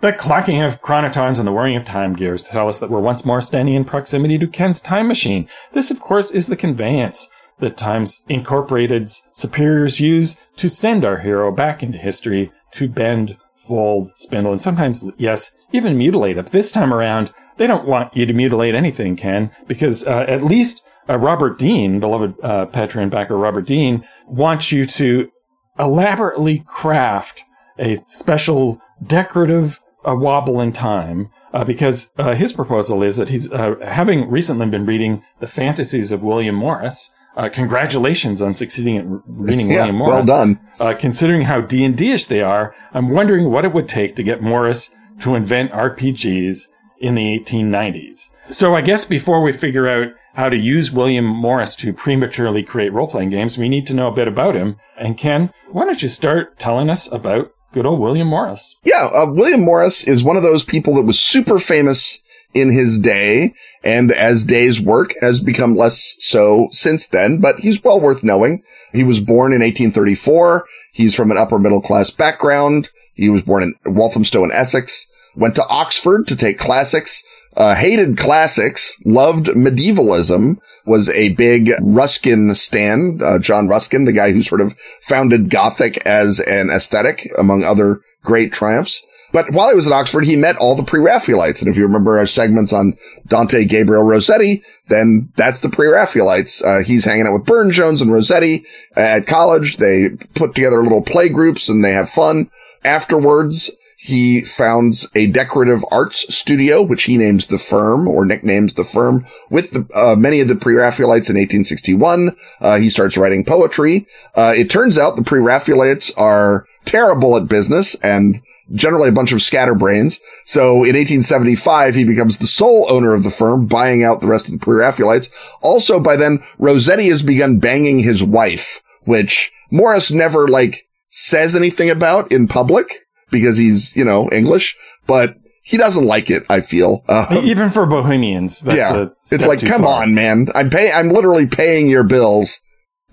The 0.00 0.12
clacking 0.12 0.60
of 0.62 0.82
chronotons 0.82 1.38
and 1.38 1.48
the 1.48 1.52
whirring 1.52 1.74
of 1.76 1.84
time 1.84 2.14
gears 2.14 2.46
tell 2.46 2.68
us 2.68 2.78
that 2.78 2.90
we're 2.90 3.00
once 3.00 3.24
more 3.24 3.40
standing 3.40 3.74
in 3.74 3.84
proximity 3.84 4.38
to 4.38 4.46
Ken's 4.46 4.80
time 4.80 5.08
machine. 5.08 5.48
This, 5.72 5.90
of 5.90 6.00
course, 6.00 6.30
is 6.30 6.46
the 6.46 6.56
conveyance 6.56 7.28
that 7.58 7.76
Times 7.76 8.22
Incorporated's 8.28 9.22
superiors 9.32 10.00
use 10.00 10.36
to 10.56 10.68
send 10.68 11.04
our 11.04 11.18
hero 11.18 11.50
back 11.50 11.82
into 11.82 11.98
history 11.98 12.52
to 12.72 12.88
bend, 12.88 13.36
fold, 13.56 14.10
spindle, 14.16 14.52
and 14.52 14.62
sometimes, 14.62 15.04
yes, 15.16 15.52
even 15.72 15.98
mutilate. 15.98 16.36
But 16.36 16.52
this 16.52 16.72
time 16.72 16.92
around, 16.92 17.32
they 17.56 17.66
don't 17.66 17.86
want 17.86 18.16
you 18.16 18.26
to 18.26 18.32
mutilate 18.32 18.74
anything, 18.74 19.16
Ken, 19.16 19.50
because 19.66 20.06
uh, 20.06 20.24
at 20.28 20.44
least 20.44 20.82
uh, 21.08 21.18
Robert 21.18 21.58
Dean, 21.58 22.00
beloved 22.00 22.34
uh, 22.42 22.66
patron 22.66 23.08
backer 23.08 23.36
Robert 23.36 23.66
Dean, 23.66 24.04
wants 24.26 24.72
you 24.72 24.84
to 24.86 25.30
elaborately 25.78 26.60
craft 26.66 27.44
a 27.78 27.96
special 28.06 28.80
decorative 29.04 29.80
uh, 30.06 30.14
wobble 30.14 30.60
in 30.60 30.72
time 30.72 31.30
uh, 31.52 31.64
because 31.64 32.10
uh, 32.18 32.34
his 32.34 32.52
proposal 32.52 33.02
is 33.02 33.16
that 33.16 33.28
he's 33.28 33.50
uh, 33.50 33.74
having 33.82 34.30
recently 34.30 34.66
been 34.66 34.86
reading 34.86 35.22
the 35.40 35.46
fantasies 35.46 36.12
of 36.12 36.22
William 36.22 36.54
Morris. 36.54 37.10
Uh, 37.36 37.48
congratulations 37.50 38.40
on 38.40 38.54
succeeding 38.54 38.96
at 38.96 39.04
reading 39.26 39.70
Yeah, 39.70 39.76
William 39.78 39.96
Morris. 39.96 40.14
well 40.14 40.24
done. 40.24 40.60
Uh, 40.80 40.94
considering 40.98 41.42
how 41.42 41.60
D 41.60 41.84
and 41.84 41.96
D-ish 41.96 42.26
they 42.26 42.40
are, 42.42 42.74
I'm 42.94 43.10
wondering 43.10 43.50
what 43.50 43.64
it 43.64 43.72
would 43.74 43.88
take 43.88 44.16
to 44.16 44.22
get 44.22 44.42
Morris 44.42 44.90
to 45.20 45.34
invent 45.34 45.70
RPGs 45.72 46.68
in 46.98 47.14
the 47.14 47.38
1890s. 47.40 48.30
So 48.50 48.74
I 48.74 48.80
guess 48.80 49.04
before 49.04 49.42
we 49.42 49.52
figure 49.52 49.86
out 49.86 50.12
how 50.34 50.48
to 50.48 50.56
use 50.56 50.92
William 50.92 51.24
Morris 51.26 51.76
to 51.76 51.92
prematurely 51.92 52.62
create 52.62 52.92
role-playing 52.92 53.30
games, 53.30 53.58
we 53.58 53.68
need 53.68 53.86
to 53.88 53.94
know 53.94 54.08
a 54.08 54.14
bit 54.14 54.28
about 54.28 54.54
him. 54.54 54.76
And 54.98 55.16
Ken, 55.18 55.52
why 55.70 55.84
don't 55.84 56.02
you 56.02 56.08
start 56.08 56.58
telling 56.58 56.88
us 56.90 57.10
about 57.12 57.52
good 57.72 57.84
old 57.86 58.00
William 58.00 58.28
Morris? 58.28 58.76
Yeah, 58.84 59.06
uh, 59.06 59.26
William 59.30 59.60
Morris 59.62 60.04
is 60.08 60.22
one 60.24 60.36
of 60.36 60.42
those 60.42 60.64
people 60.64 60.94
that 60.94 61.02
was 61.02 61.18
super 61.20 61.58
famous 61.58 62.20
in 62.56 62.72
his 62.72 62.98
day, 62.98 63.54
and 63.84 64.10
as 64.10 64.44
days 64.44 64.80
work 64.80 65.14
has 65.20 65.40
become 65.40 65.76
less 65.76 66.16
so 66.20 66.68
since 66.72 67.06
then, 67.06 67.38
but 67.38 67.60
he's 67.60 67.84
well 67.84 68.00
worth 68.00 68.24
knowing. 68.24 68.62
He 68.92 69.04
was 69.04 69.20
born 69.20 69.52
in 69.52 69.60
1834. 69.60 70.66
He's 70.92 71.14
from 71.14 71.30
an 71.30 71.36
upper 71.36 71.58
middle 71.58 71.82
class 71.82 72.10
background. 72.10 72.88
He 73.14 73.28
was 73.28 73.42
born 73.42 73.62
in 73.62 73.74
Walthamstow 73.84 74.44
in 74.44 74.50
Essex, 74.52 75.06
went 75.36 75.54
to 75.56 75.66
Oxford 75.68 76.26
to 76.28 76.36
take 76.36 76.58
classics, 76.58 77.22
uh, 77.56 77.74
hated 77.74 78.16
classics, 78.16 78.96
loved 79.04 79.48
medievalism, 79.54 80.58
was 80.84 81.08
a 81.10 81.34
big 81.34 81.72
Ruskin 81.82 82.54
stan, 82.54 83.20
uh, 83.22 83.38
John 83.38 83.68
Ruskin, 83.68 84.04
the 84.04 84.12
guy 84.12 84.32
who 84.32 84.42
sort 84.42 84.60
of 84.60 84.74
founded 85.02 85.50
Gothic 85.50 86.06
as 86.06 86.38
an 86.40 86.70
aesthetic, 86.70 87.30
among 87.38 87.64
other 87.64 88.00
great 88.22 88.52
triumphs. 88.52 89.04
But 89.32 89.52
while 89.52 89.68
he 89.68 89.76
was 89.76 89.86
at 89.86 89.92
Oxford, 89.92 90.24
he 90.24 90.36
met 90.36 90.56
all 90.56 90.74
the 90.74 90.82
pre-Raphaelites. 90.82 91.60
And 91.60 91.68
if 91.68 91.76
you 91.76 91.86
remember 91.86 92.18
our 92.18 92.26
segments 92.26 92.72
on 92.72 92.96
Dante 93.26 93.64
Gabriel 93.64 94.04
Rossetti, 94.04 94.62
then 94.88 95.32
that's 95.36 95.60
the 95.60 95.68
pre-Raphaelites. 95.68 96.62
Uh, 96.62 96.82
he's 96.84 97.04
hanging 97.04 97.26
out 97.26 97.32
with 97.32 97.46
Burne 97.46 97.70
Jones 97.70 98.00
and 98.00 98.12
Rossetti 98.12 98.64
at 98.94 99.26
college. 99.26 99.78
They 99.78 100.10
put 100.34 100.54
together 100.54 100.82
little 100.82 101.02
play 101.02 101.28
groups 101.28 101.68
and 101.68 101.84
they 101.84 101.92
have 101.92 102.10
fun. 102.10 102.50
Afterwards, 102.84 103.70
he 103.96 104.42
founds 104.42 105.08
a 105.14 105.26
decorative 105.26 105.84
arts 105.90 106.32
studio, 106.32 106.82
which 106.82 107.04
he 107.04 107.16
names 107.16 107.46
the 107.46 107.58
firm 107.58 108.06
or 108.06 108.24
nicknames 108.24 108.74
the 108.74 108.84
firm 108.84 109.26
with 109.50 109.72
the, 109.72 109.86
uh, 109.94 110.14
many 110.14 110.40
of 110.40 110.48
the 110.48 110.54
pre-Raphaelites 110.54 111.28
in 111.28 111.36
1861. 111.36 112.36
Uh, 112.60 112.78
he 112.78 112.90
starts 112.90 113.16
writing 113.16 113.44
poetry. 113.44 114.06
Uh, 114.34 114.52
it 114.56 114.70
turns 114.70 114.96
out 114.96 115.16
the 115.16 115.24
pre-Raphaelites 115.24 116.12
are 116.16 116.66
terrible 116.84 117.36
at 117.36 117.48
business 117.48 117.96
and 117.96 118.40
generally 118.72 119.08
a 119.08 119.12
bunch 119.12 119.32
of 119.32 119.42
scatterbrains. 119.42 120.18
So 120.44 120.76
in 120.76 120.94
1875, 120.96 121.94
he 121.94 122.04
becomes 122.04 122.38
the 122.38 122.46
sole 122.46 122.86
owner 122.90 123.14
of 123.14 123.22
the 123.22 123.30
firm, 123.30 123.66
buying 123.66 124.02
out 124.04 124.20
the 124.20 124.26
rest 124.26 124.46
of 124.46 124.52
the 124.52 124.58
pre-Raphaelites. 124.58 125.30
Also 125.62 126.00
by 126.00 126.16
then, 126.16 126.42
Rossetti 126.58 127.08
has 127.08 127.22
begun 127.22 127.58
banging 127.58 128.00
his 128.00 128.22
wife, 128.22 128.80
which 129.04 129.52
Morris 129.70 130.10
never 130.10 130.48
like 130.48 130.86
says 131.10 131.54
anything 131.54 131.90
about 131.90 132.32
in 132.32 132.48
public 132.48 133.06
because 133.30 133.56
he's, 133.56 133.94
you 133.96 134.04
know, 134.04 134.28
English, 134.30 134.76
but 135.06 135.36
he 135.62 135.76
doesn't 135.76 136.04
like 136.04 136.30
it, 136.30 136.44
I 136.48 136.60
feel. 136.60 137.04
Um, 137.08 137.38
Even 137.38 137.70
for 137.70 137.86
Bohemians, 137.86 138.60
that's 138.60 138.76
yeah. 138.76 138.96
a 138.96 139.10
It's 139.32 139.46
like, 139.46 139.64
come 139.64 139.82
far. 139.82 140.02
on, 140.02 140.14
man. 140.14 140.48
I'm 140.54 140.70
pay, 140.70 140.92
I'm 140.92 141.08
literally 141.08 141.46
paying 141.46 141.88
your 141.88 142.04
bills. 142.04 142.60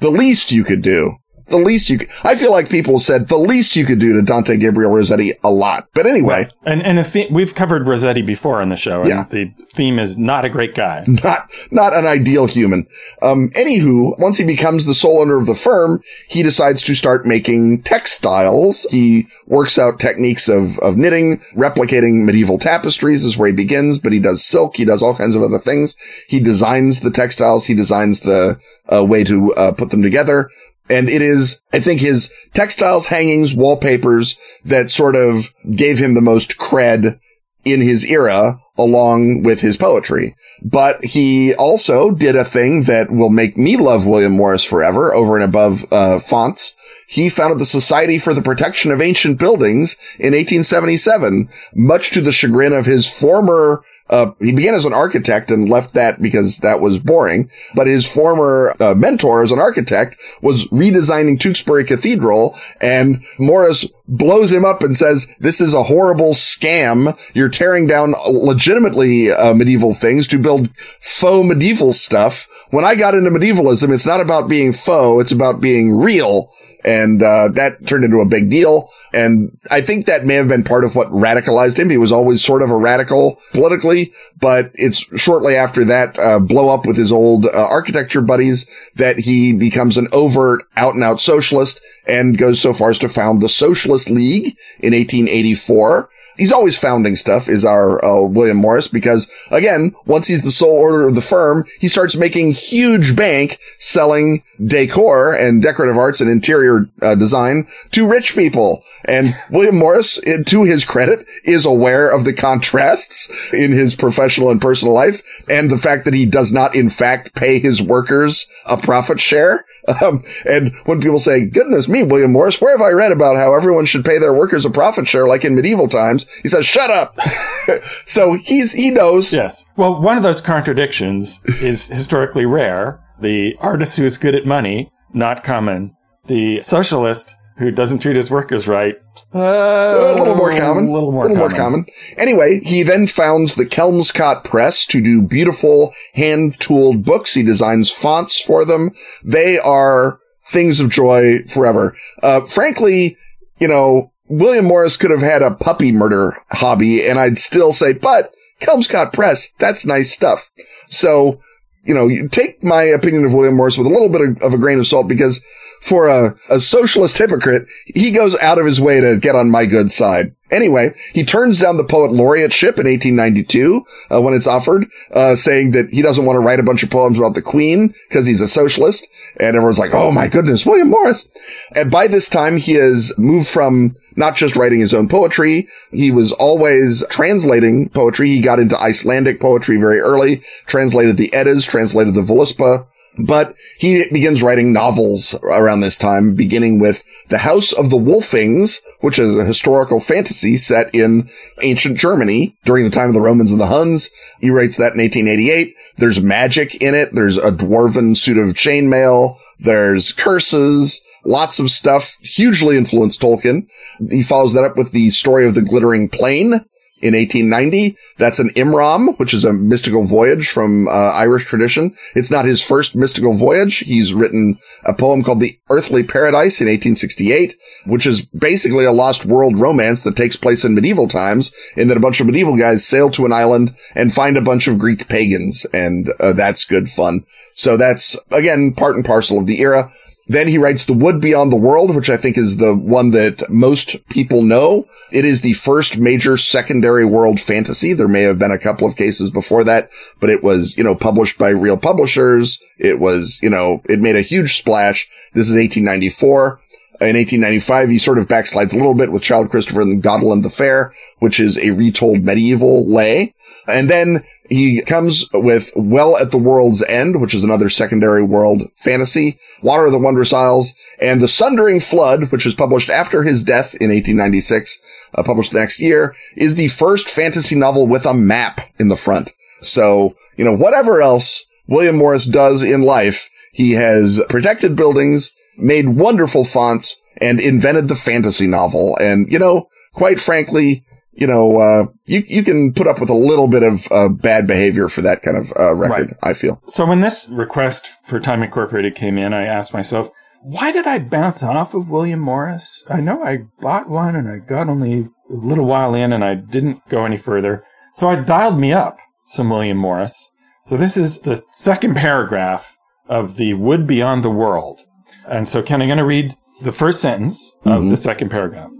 The 0.01 0.11
least 0.11 0.51
you 0.51 0.63
could 0.63 0.81
do. 0.81 1.15
The 1.47 1.57
least 1.57 1.89
you 1.89 1.99
could, 1.99 2.09
I 2.23 2.35
feel 2.35 2.51
like 2.51 2.69
people 2.69 2.99
said 2.99 3.27
the 3.27 3.37
least 3.37 3.75
you 3.75 3.85
could 3.85 3.99
do 3.99 4.13
to 4.13 4.21
Dante 4.21 4.57
Gabriel 4.57 4.91
Rossetti 4.91 5.33
a 5.43 5.51
lot. 5.51 5.87
But 5.93 6.07
anyway, 6.07 6.47
And 6.65 6.81
and 6.83 6.97
the 6.97 7.27
we've 7.31 7.53
covered 7.53 7.85
Rossetti 7.87 8.21
before 8.21 8.61
on 8.61 8.69
the 8.69 8.77
show, 8.77 9.01
and 9.01 9.09
Yeah. 9.09 9.25
the 9.29 9.51
theme 9.73 9.99
is 9.99 10.17
not 10.17 10.45
a 10.45 10.49
great 10.49 10.73
guy. 10.75 11.03
not, 11.23 11.49
not 11.71 11.95
an 11.95 12.05
ideal 12.05 12.47
human. 12.47 12.87
Um, 13.21 13.49
anywho, 13.51 14.17
once 14.19 14.37
he 14.37 14.43
becomes 14.45 14.85
the 14.85 14.93
sole 14.93 15.21
owner 15.21 15.35
of 15.37 15.45
the 15.45 15.55
firm, 15.55 16.01
he 16.27 16.43
decides 16.43 16.81
to 16.83 16.95
start 16.95 17.25
making 17.25 17.83
textiles. 17.83 18.85
He 18.89 19.27
works 19.47 19.77
out 19.77 19.99
techniques 19.99 20.47
of, 20.47 20.79
of 20.79 20.97
knitting, 20.97 21.37
replicating 21.55 22.23
medieval 22.25 22.57
tapestries 22.57 23.25
is 23.25 23.37
where 23.37 23.47
he 23.47 23.53
begins, 23.53 23.99
but 23.99 24.13
he 24.13 24.19
does 24.19 24.43
silk. 24.43 24.77
He 24.77 24.85
does 24.85 25.01
all 25.03 25.15
kinds 25.15 25.35
of 25.35 25.43
other 25.43 25.59
things. 25.59 25.95
He 26.27 26.39
designs 26.39 27.01
the 27.01 27.11
textiles. 27.11 27.65
He 27.65 27.73
designs 27.73 28.21
the 28.21 28.59
uh, 28.91 29.03
way 29.03 29.23
to 29.25 29.53
uh, 29.55 29.71
put 29.73 29.89
them 29.91 30.01
together. 30.01 30.49
And 30.93 31.09
it 31.09 31.21
is, 31.21 31.59
I 31.73 31.79
think 31.79 32.01
his 32.01 32.31
textiles, 32.53 33.07
hangings, 33.07 33.53
wallpapers 33.53 34.37
that 34.63 34.91
sort 34.91 35.15
of 35.15 35.49
gave 35.75 35.97
him 35.97 36.13
the 36.13 36.21
most 36.21 36.57
cred 36.57 37.19
in 37.65 37.81
his 37.81 38.03
era 38.05 38.59
along 38.77 39.43
with 39.43 39.61
his 39.61 39.77
poetry. 39.77 40.35
But 40.61 41.03
he 41.03 41.53
also 41.55 42.11
did 42.11 42.35
a 42.35 42.45
thing 42.45 42.81
that 42.81 43.11
will 43.11 43.29
make 43.29 43.57
me 43.57 43.77
love 43.77 44.05
William 44.05 44.33
Morris 44.33 44.63
forever 44.63 45.13
over 45.13 45.35
and 45.35 45.43
above, 45.43 45.85
uh, 45.91 46.19
fonts. 46.19 46.75
He 47.07 47.29
founded 47.29 47.59
the 47.59 47.65
Society 47.65 48.17
for 48.17 48.33
the 48.33 48.41
Protection 48.41 48.91
of 48.91 49.01
Ancient 49.01 49.37
Buildings 49.37 49.95
in 50.19 50.33
1877, 50.33 51.49
much 51.75 52.11
to 52.11 52.21
the 52.21 52.31
chagrin 52.31 52.73
of 52.73 52.85
his 52.85 53.07
former 53.07 53.83
uh, 54.09 54.31
he 54.39 54.51
began 54.51 54.75
as 54.75 54.85
an 54.85 54.93
architect 54.93 55.49
and 55.49 55.69
left 55.69 55.93
that 55.93 56.21
because 56.21 56.57
that 56.59 56.81
was 56.81 56.99
boring. 56.99 57.49
But 57.75 57.87
his 57.87 58.07
former 58.07 58.75
uh, 58.79 58.93
mentor 58.95 59.43
as 59.43 59.51
an 59.51 59.59
architect 59.59 60.17
was 60.41 60.65
redesigning 60.65 61.39
Tewkesbury 61.39 61.85
Cathedral 61.85 62.57
and 62.81 63.23
Morris 63.39 63.85
blows 64.07 64.51
him 64.51 64.65
up 64.65 64.83
and 64.83 64.97
says, 64.97 65.27
this 65.39 65.61
is 65.61 65.73
a 65.73 65.83
horrible 65.83 66.33
scam. 66.33 67.17
You're 67.33 67.49
tearing 67.49 67.87
down 67.87 68.13
legitimately 68.27 69.31
uh, 69.31 69.53
medieval 69.53 69.93
things 69.93 70.27
to 70.27 70.39
build 70.39 70.69
faux 71.01 71.47
medieval 71.47 71.93
stuff. 71.93 72.47
When 72.71 72.85
I 72.85 72.95
got 72.95 73.15
into 73.15 73.31
medievalism, 73.31 73.93
it's 73.93 74.05
not 74.05 74.19
about 74.19 74.49
being 74.49 74.73
faux. 74.73 75.21
It's 75.21 75.31
about 75.31 75.61
being 75.61 75.91
real. 75.91 76.51
And, 76.85 77.23
uh, 77.23 77.49
that 77.49 77.85
turned 77.87 78.03
into 78.03 78.19
a 78.19 78.25
big 78.25 78.49
deal. 78.49 78.89
And 79.13 79.57
I 79.71 79.81
think 79.81 80.05
that 80.05 80.25
may 80.25 80.35
have 80.35 80.47
been 80.47 80.63
part 80.63 80.83
of 80.83 80.95
what 80.95 81.07
radicalized 81.09 81.77
him. 81.77 81.89
He 81.89 81.97
was 81.97 82.11
always 82.11 82.43
sort 82.43 82.61
of 82.61 82.69
a 82.69 82.77
radical 82.77 83.39
politically, 83.53 84.13
but 84.39 84.71
it's 84.73 84.99
shortly 85.19 85.55
after 85.55 85.83
that, 85.85 86.17
uh, 86.19 86.39
blow 86.39 86.69
up 86.69 86.85
with 86.85 86.97
his 86.97 87.11
old 87.11 87.45
uh, 87.45 87.49
architecture 87.53 88.21
buddies 88.21 88.65
that 88.95 89.17
he 89.19 89.53
becomes 89.53 89.97
an 89.97 90.07
overt 90.11 90.63
out 90.75 90.95
and 90.95 91.03
out 91.03 91.21
socialist 91.21 91.81
and 92.07 92.37
goes 92.37 92.59
so 92.59 92.73
far 92.73 92.89
as 92.89 92.99
to 92.99 93.09
found 93.09 93.41
the 93.41 93.49
Socialist 93.49 94.09
League 94.09 94.57
in 94.79 94.93
1884 94.93 96.09
he's 96.37 96.51
always 96.51 96.77
founding 96.77 97.15
stuff 97.15 97.47
is 97.47 97.65
our 97.65 98.03
uh, 98.03 98.21
William 98.21 98.57
Morris 98.57 98.87
because 98.87 99.29
again, 99.51 99.95
once 100.05 100.27
he's 100.27 100.41
the 100.41 100.51
sole 100.51 100.85
owner 100.85 101.07
of 101.07 101.15
the 101.15 101.21
firm, 101.21 101.65
he 101.79 101.87
starts 101.87 102.15
making 102.15 102.51
huge 102.51 103.15
bank 103.15 103.59
selling 103.79 104.43
decor 104.65 105.33
and 105.33 105.61
decorative 105.61 105.97
arts 105.97 106.21
and 106.21 106.29
interior 106.29 106.89
uh, 107.01 107.15
design 107.15 107.67
to 107.91 108.07
rich 108.07 108.35
people. 108.35 108.83
And 109.05 109.35
William 109.49 109.77
Morris, 109.77 110.19
to 110.45 110.63
his 110.63 110.85
credit, 110.85 111.27
is 111.43 111.65
aware 111.65 112.09
of 112.09 112.25
the 112.25 112.33
contrasts 112.33 113.31
in 113.53 113.71
his 113.71 113.95
professional 113.95 114.49
and 114.49 114.61
personal 114.61 114.93
life 114.93 115.21
and 115.49 115.69
the 115.69 115.77
fact 115.77 116.05
that 116.05 116.13
he 116.13 116.25
does 116.25 116.51
not 116.51 116.75
in 116.75 116.89
fact 116.89 117.35
pay 117.35 117.59
his 117.59 117.81
workers 117.81 118.47
a 118.65 118.77
profit 118.77 119.19
share. 119.19 119.65
Um, 120.01 120.23
and 120.45 120.73
when 120.85 121.01
people 121.01 121.19
say, 121.19 121.45
goodness 121.45 121.89
me, 121.89 122.03
William 122.03 122.31
Morris, 122.31 122.61
where 122.61 122.77
have 122.77 122.85
I 122.85 122.91
read 122.91 123.11
about 123.11 123.35
how 123.35 123.53
everyone 123.53 123.85
should 123.85 124.05
pay 124.05 124.17
their 124.17 124.33
workers 124.33 124.65
a 124.65 124.69
profit 124.69 125.07
share 125.07 125.27
like 125.27 125.43
in 125.43 125.55
medieval 125.55 125.87
times? 125.87 126.29
He 126.41 126.47
says, 126.47 126.65
shut 126.65 126.89
up. 126.89 127.17
so 128.05 128.33
he's, 128.33 128.71
he 128.71 128.91
knows. 128.91 129.33
Yes. 129.33 129.65
Well, 129.75 130.01
one 130.01 130.17
of 130.17 130.23
those 130.23 130.41
contradictions 130.41 131.39
is 131.61 131.87
historically 131.87 132.45
rare. 132.45 133.03
The 133.19 133.55
artist 133.59 133.97
who 133.97 134.05
is 134.05 134.17
good 134.17 134.35
at 134.35 134.45
money, 134.45 134.91
not 135.13 135.43
common. 135.43 135.95
The 136.27 136.61
socialist 136.61 137.35
who 137.57 137.71
doesn't 137.71 137.99
treat 137.99 138.15
his 138.15 138.31
workers 138.31 138.67
right. 138.67 138.95
Uh, 139.33 139.39
a 139.39 140.15
little 140.17 140.35
more 140.35 140.51
common. 140.57 140.87
A 140.87 140.91
little 140.91 141.11
more, 141.11 141.27
little 141.29 141.37
common. 141.37 141.49
more 141.49 141.57
common. 141.57 141.85
Anyway, 142.17 142.59
he 142.61 142.83
then 142.83 143.07
founds 143.07 143.55
the 143.55 143.65
Kelmscott 143.65 144.43
Press 144.43 144.85
to 144.87 145.01
do 145.01 145.21
beautiful 145.21 145.93
hand-tooled 146.15 147.05
books. 147.05 147.33
He 147.33 147.43
designs 147.43 147.89
fonts 147.89 148.41
for 148.41 148.65
them. 148.65 148.91
They 149.23 149.59
are 149.59 150.19
things 150.45 150.79
of 150.79 150.89
joy 150.89 151.39
forever. 151.47 151.95
Uh, 152.21 152.41
frankly, 152.41 153.17
you 153.59 153.67
know, 153.67 154.11
William 154.27 154.65
Morris 154.65 154.97
could 154.97 155.11
have 155.11 155.21
had 155.21 155.41
a 155.41 155.55
puppy 155.55 155.91
murder 155.91 156.35
hobby 156.51 157.07
and 157.07 157.19
I'd 157.19 157.37
still 157.37 157.71
say, 157.71 157.93
but 157.93 158.33
Kelmscott 158.61 159.13
Press, 159.13 159.49
that's 159.59 159.85
nice 159.85 160.11
stuff. 160.11 160.49
So, 160.87 161.39
you 161.85 161.93
know, 161.93 162.07
you 162.07 162.27
take 162.29 162.63
my 162.63 162.83
opinion 162.83 163.25
of 163.25 163.33
William 163.33 163.55
Morris 163.55 163.77
with 163.77 163.87
a 163.87 163.89
little 163.89 164.09
bit 164.09 164.21
of, 164.21 164.41
of 164.41 164.53
a 164.53 164.57
grain 164.57 164.79
of 164.79 164.87
salt 164.87 165.07
because 165.07 165.43
for 165.83 166.07
a, 166.07 166.33
a 166.49 166.61
socialist 166.61 167.17
hypocrite, 167.17 167.67
he 167.85 168.11
goes 168.11 168.39
out 168.39 168.57
of 168.57 168.65
his 168.65 168.79
way 168.79 169.01
to 169.01 169.19
get 169.19 169.35
on 169.35 169.51
my 169.51 169.65
good 169.65 169.91
side. 169.91 170.33
Anyway, 170.49 170.93
he 171.13 171.25
turns 171.25 171.59
down 171.59 171.75
the 171.75 171.83
poet 171.83 172.09
laureateship 172.09 172.79
in 172.79 172.85
1892 172.85 173.83
uh, 174.09 174.21
when 174.21 174.33
it's 174.33 174.47
offered, 174.47 174.85
uh, 175.11 175.35
saying 175.35 175.71
that 175.71 175.89
he 175.89 176.01
doesn't 176.01 176.23
want 176.23 176.37
to 176.37 176.39
write 176.39 176.59
a 176.59 176.63
bunch 176.63 176.83
of 176.83 176.89
poems 176.89 177.17
about 177.17 177.33
the 177.33 177.41
Queen 177.41 177.93
because 178.07 178.25
he's 178.25 178.39
a 178.39 178.47
socialist. 178.47 179.05
And 179.39 179.57
everyone's 179.57 179.79
like, 179.79 179.93
"Oh 179.93 180.11
my 180.11 180.27
goodness, 180.29 180.65
William 180.65 180.89
Morris!" 180.89 181.27
And 181.75 181.91
by 181.91 182.07
this 182.07 182.29
time, 182.29 182.57
he 182.57 182.73
has 182.75 183.11
moved 183.17 183.47
from 183.47 183.95
not 184.15 184.35
just 184.35 184.55
writing 184.55 184.79
his 184.79 184.93
own 184.93 185.09
poetry; 185.09 185.67
he 185.91 186.11
was 186.11 186.31
always 186.31 187.03
translating 187.09 187.89
poetry. 187.89 188.27
He 188.29 188.39
got 188.39 188.59
into 188.59 188.79
Icelandic 188.79 189.41
poetry 189.41 189.77
very 189.77 189.99
early, 189.99 190.43
translated 190.65 191.17
the 191.17 191.33
Eddas, 191.33 191.65
translated 191.65 192.13
the 192.13 192.21
Voluspa, 192.21 192.85
but 193.17 193.55
he 193.77 194.05
begins 194.11 194.41
writing 194.41 194.73
novels 194.73 195.35
around 195.43 195.81
this 195.81 195.97
time, 195.97 196.35
beginning 196.35 196.79
with 196.79 197.03
The 197.29 197.39
House 197.39 197.71
of 197.71 197.89
the 197.89 197.97
Wolfings, 197.97 198.81
which 199.01 199.19
is 199.19 199.37
a 199.37 199.45
historical 199.45 199.99
fantasy 199.99 200.57
set 200.57 200.93
in 200.93 201.29
ancient 201.61 201.97
Germany 201.97 202.57
during 202.65 202.83
the 202.83 202.89
time 202.89 203.09
of 203.09 203.13
the 203.13 203.21
Romans 203.21 203.51
and 203.51 203.61
the 203.61 203.67
Huns. 203.67 204.09
He 204.39 204.49
writes 204.49 204.77
that 204.77 204.93
in 204.93 205.01
1888. 205.01 205.75
There's 205.97 206.21
magic 206.21 206.81
in 206.81 206.95
it. 206.95 207.13
There's 207.13 207.37
a 207.37 207.51
dwarven 207.51 208.17
suit 208.17 208.37
of 208.37 208.55
chainmail. 208.55 209.37
There's 209.59 210.11
curses 210.11 211.03
lots 211.25 211.59
of 211.59 211.69
stuff, 211.69 212.17
hugely 212.21 212.77
influenced 212.77 213.21
Tolkien. 213.21 213.69
He 214.09 214.21
follows 214.21 214.53
that 214.53 214.63
up 214.63 214.77
with 214.77 214.91
the 214.91 215.09
story 215.09 215.45
of 215.47 215.55
the 215.55 215.61
glittering 215.61 216.09
plain, 216.09 216.65
in 217.03 217.13
1890. 217.13 217.97
That's 218.17 218.39
an 218.39 218.49
Immram, 218.55 219.19
which 219.19 219.33
is 219.33 219.43
a 219.43 219.51
mystical 219.51 220.07
voyage 220.07 220.49
from 220.49 220.87
uh, 220.87 221.11
Irish 221.11 221.45
tradition. 221.45 221.93
It's 222.15 222.31
not 222.31 222.45
his 222.45 222.61
first 222.61 222.95
mystical 222.95 223.33
voyage. 223.33 223.79
He's 223.79 224.13
written 224.13 224.57
a 224.85 224.93
poem 224.93 225.21
called 225.21 225.41
The 225.41 225.59
Earthly 225.69 226.03
Paradise 226.03 226.61
in 226.61 226.67
1868, 226.67 227.55
which 227.85 228.05
is 228.05 228.21
basically 228.21 228.85
a 228.85 228.93
lost 228.93 229.25
world 229.25 229.59
romance 229.59 230.01
that 230.03 230.15
takes 230.15 230.37
place 230.37 230.63
in 230.63 230.75
medieval 230.75 231.09
times 231.09 231.53
in 231.75 231.89
that 231.89 231.97
a 231.97 232.01
bunch 232.01 232.21
of 232.21 232.27
medieval 232.27 232.57
guys 232.57 232.87
sail 232.87 233.09
to 233.11 233.25
an 233.25 233.33
island 233.33 233.75
and 233.95 234.13
find 234.13 234.37
a 234.37 234.41
bunch 234.41 234.67
of 234.67 234.79
Greek 234.79 235.09
pagans. 235.09 235.65
And 235.73 236.09
uh, 236.21 236.31
that's 236.31 236.63
good 236.63 236.87
fun. 236.87 237.25
So 237.55 237.75
that's 237.75 238.15
again, 238.31 238.73
part 238.73 238.95
and 238.95 239.03
parcel 239.03 239.39
of 239.39 239.47
the 239.47 239.59
era. 239.59 239.91
Then 240.27 240.47
he 240.47 240.57
writes 240.57 240.85
The 240.85 240.93
Wood 240.93 241.19
Beyond 241.19 241.51
the 241.51 241.57
World, 241.57 241.93
which 241.93 242.09
I 242.09 242.17
think 242.17 242.37
is 242.37 242.57
the 242.57 242.73
one 242.75 243.11
that 243.11 243.43
most 243.49 243.97
people 244.09 244.41
know. 244.41 244.87
It 245.11 245.25
is 245.25 245.41
the 245.41 245.53
first 245.53 245.97
major 245.97 246.37
secondary 246.37 247.05
world 247.05 247.39
fantasy. 247.39 247.93
There 247.93 248.07
may 248.07 248.21
have 248.21 248.39
been 248.39 248.51
a 248.51 248.59
couple 248.59 248.87
of 248.87 248.95
cases 248.95 249.31
before 249.31 249.65
that, 249.65 249.89
but 250.21 250.29
it 250.29 250.41
was, 250.41 250.77
you 250.77 250.83
know, 250.83 250.95
published 250.95 251.37
by 251.37 251.49
real 251.49 251.77
publishers. 251.77 252.61
It 252.77 252.99
was, 252.99 253.39
you 253.43 253.49
know, 253.49 253.81
it 253.89 253.99
made 253.99 254.15
a 254.15 254.21
huge 254.21 254.57
splash. 254.57 255.09
This 255.33 255.49
is 255.49 255.57
1894 255.57 256.61
in 257.09 257.15
1895, 257.15 257.89
he 257.89 257.99
sort 257.99 258.17
of 258.17 258.27
backslides 258.27 258.73
a 258.73 258.77
little 258.77 258.93
bit 258.93 259.11
with 259.11 259.23
Child 259.23 259.49
Christopher 259.49 259.81
and 259.81 260.01
Goldilind 260.01 260.43
the 260.43 260.49
Fair, 260.49 260.93
which 261.19 261.39
is 261.39 261.57
a 261.57 261.71
retold 261.71 262.23
medieval 262.23 262.87
lay. 262.87 263.33
And 263.67 263.89
then 263.89 264.23
he 264.49 264.81
comes 264.81 265.25
with 265.33 265.71
Well 265.75 266.17
at 266.17 266.31
the 266.31 266.37
World's 266.37 266.83
End, 266.83 267.21
which 267.21 267.33
is 267.33 267.43
another 267.43 267.69
secondary 267.69 268.23
world 268.23 268.69
fantasy, 268.75 269.39
Water 269.61 269.85
of 269.85 269.91
the 269.91 269.99
Wondrous 269.99 270.33
Isles, 270.33 270.73
and 271.01 271.21
The 271.21 271.27
Sundering 271.27 271.79
Flood, 271.79 272.31
which 272.31 272.45
is 272.45 272.55
published 272.55 272.89
after 272.89 273.23
his 273.23 273.43
death 273.43 273.73
in 273.75 273.89
1896, 273.89 274.77
uh, 275.15 275.23
published 275.23 275.51
the 275.51 275.59
next 275.59 275.79
year, 275.79 276.15
is 276.35 276.55
the 276.55 276.67
first 276.69 277.09
fantasy 277.09 277.55
novel 277.55 277.87
with 277.87 278.05
a 278.05 278.13
map 278.13 278.61
in 278.79 278.89
the 278.89 278.97
front. 278.97 279.31
So, 279.61 280.15
you 280.37 280.45
know, 280.45 280.55
whatever 280.55 281.01
else 281.01 281.45
William 281.67 281.97
Morris 281.97 282.25
does 282.25 282.61
in 282.61 282.81
life, 282.81 283.29
he 283.53 283.71
has 283.71 284.21
protected 284.29 284.75
buildings, 284.75 285.31
made 285.57 285.89
wonderful 285.89 286.43
fonts, 286.43 287.01
and 287.21 287.39
invented 287.39 287.87
the 287.87 287.95
fantasy 287.95 288.47
novel. 288.47 288.97
And, 288.99 289.31
you 289.31 289.39
know, 289.39 289.69
quite 289.93 290.19
frankly, 290.19 290.83
you 291.13 291.27
know, 291.27 291.57
uh, 291.57 291.85
you, 292.05 292.23
you 292.27 292.43
can 292.43 292.73
put 292.73 292.87
up 292.87 292.99
with 292.99 293.09
a 293.09 293.15
little 293.15 293.47
bit 293.47 293.63
of 293.63 293.87
uh, 293.91 294.09
bad 294.09 294.47
behavior 294.47 294.89
for 294.89 295.01
that 295.01 295.21
kind 295.21 295.37
of 295.37 295.53
uh, 295.59 295.75
record, 295.75 296.09
right. 296.09 296.31
I 296.31 296.33
feel. 296.33 296.61
So 296.67 296.85
when 296.85 297.01
this 297.01 297.29
request 297.29 297.87
for 298.03 298.19
Time 298.19 298.41
Incorporated 298.41 298.95
came 298.95 299.17
in, 299.17 299.33
I 299.33 299.45
asked 299.45 299.73
myself, 299.73 300.09
why 300.41 300.71
did 300.71 300.87
I 300.87 300.99
bounce 300.99 301.43
off 301.43 301.73
of 301.73 301.89
William 301.89 302.19
Morris? 302.19 302.83
I 302.89 302.99
know 302.99 303.23
I 303.23 303.45
bought 303.61 303.89
one 303.89 304.15
and 304.15 304.27
I 304.27 304.37
got 304.39 304.67
only 304.67 305.01
a 305.01 305.33
little 305.33 305.65
while 305.65 305.93
in 305.93 306.11
and 306.11 306.23
I 306.23 306.33
didn't 306.35 306.81
go 306.89 307.05
any 307.05 307.17
further. 307.17 307.63
So 307.95 308.09
I 308.09 308.15
dialed 308.15 308.59
me 308.59 308.73
up 308.73 308.97
some 309.27 309.49
William 309.49 309.77
Morris. 309.77 310.31
So 310.65 310.77
this 310.77 310.97
is 310.97 311.19
the 311.19 311.43
second 311.53 311.95
paragraph 311.95 312.75
of 313.07 313.37
the 313.37 313.53
Wood 313.53 313.85
Beyond 313.85 314.23
the 314.23 314.29
World. 314.31 314.81
And 315.27 315.47
so, 315.47 315.61
Ken, 315.61 315.81
I'm 315.81 315.87
going 315.87 315.97
to 315.97 316.05
read 316.05 316.37
the 316.61 316.71
first 316.71 317.01
sentence 317.01 317.57
of 317.65 317.81
mm-hmm. 317.81 317.89
the 317.91 317.97
second 317.97 318.29
paragraph. 318.29 318.71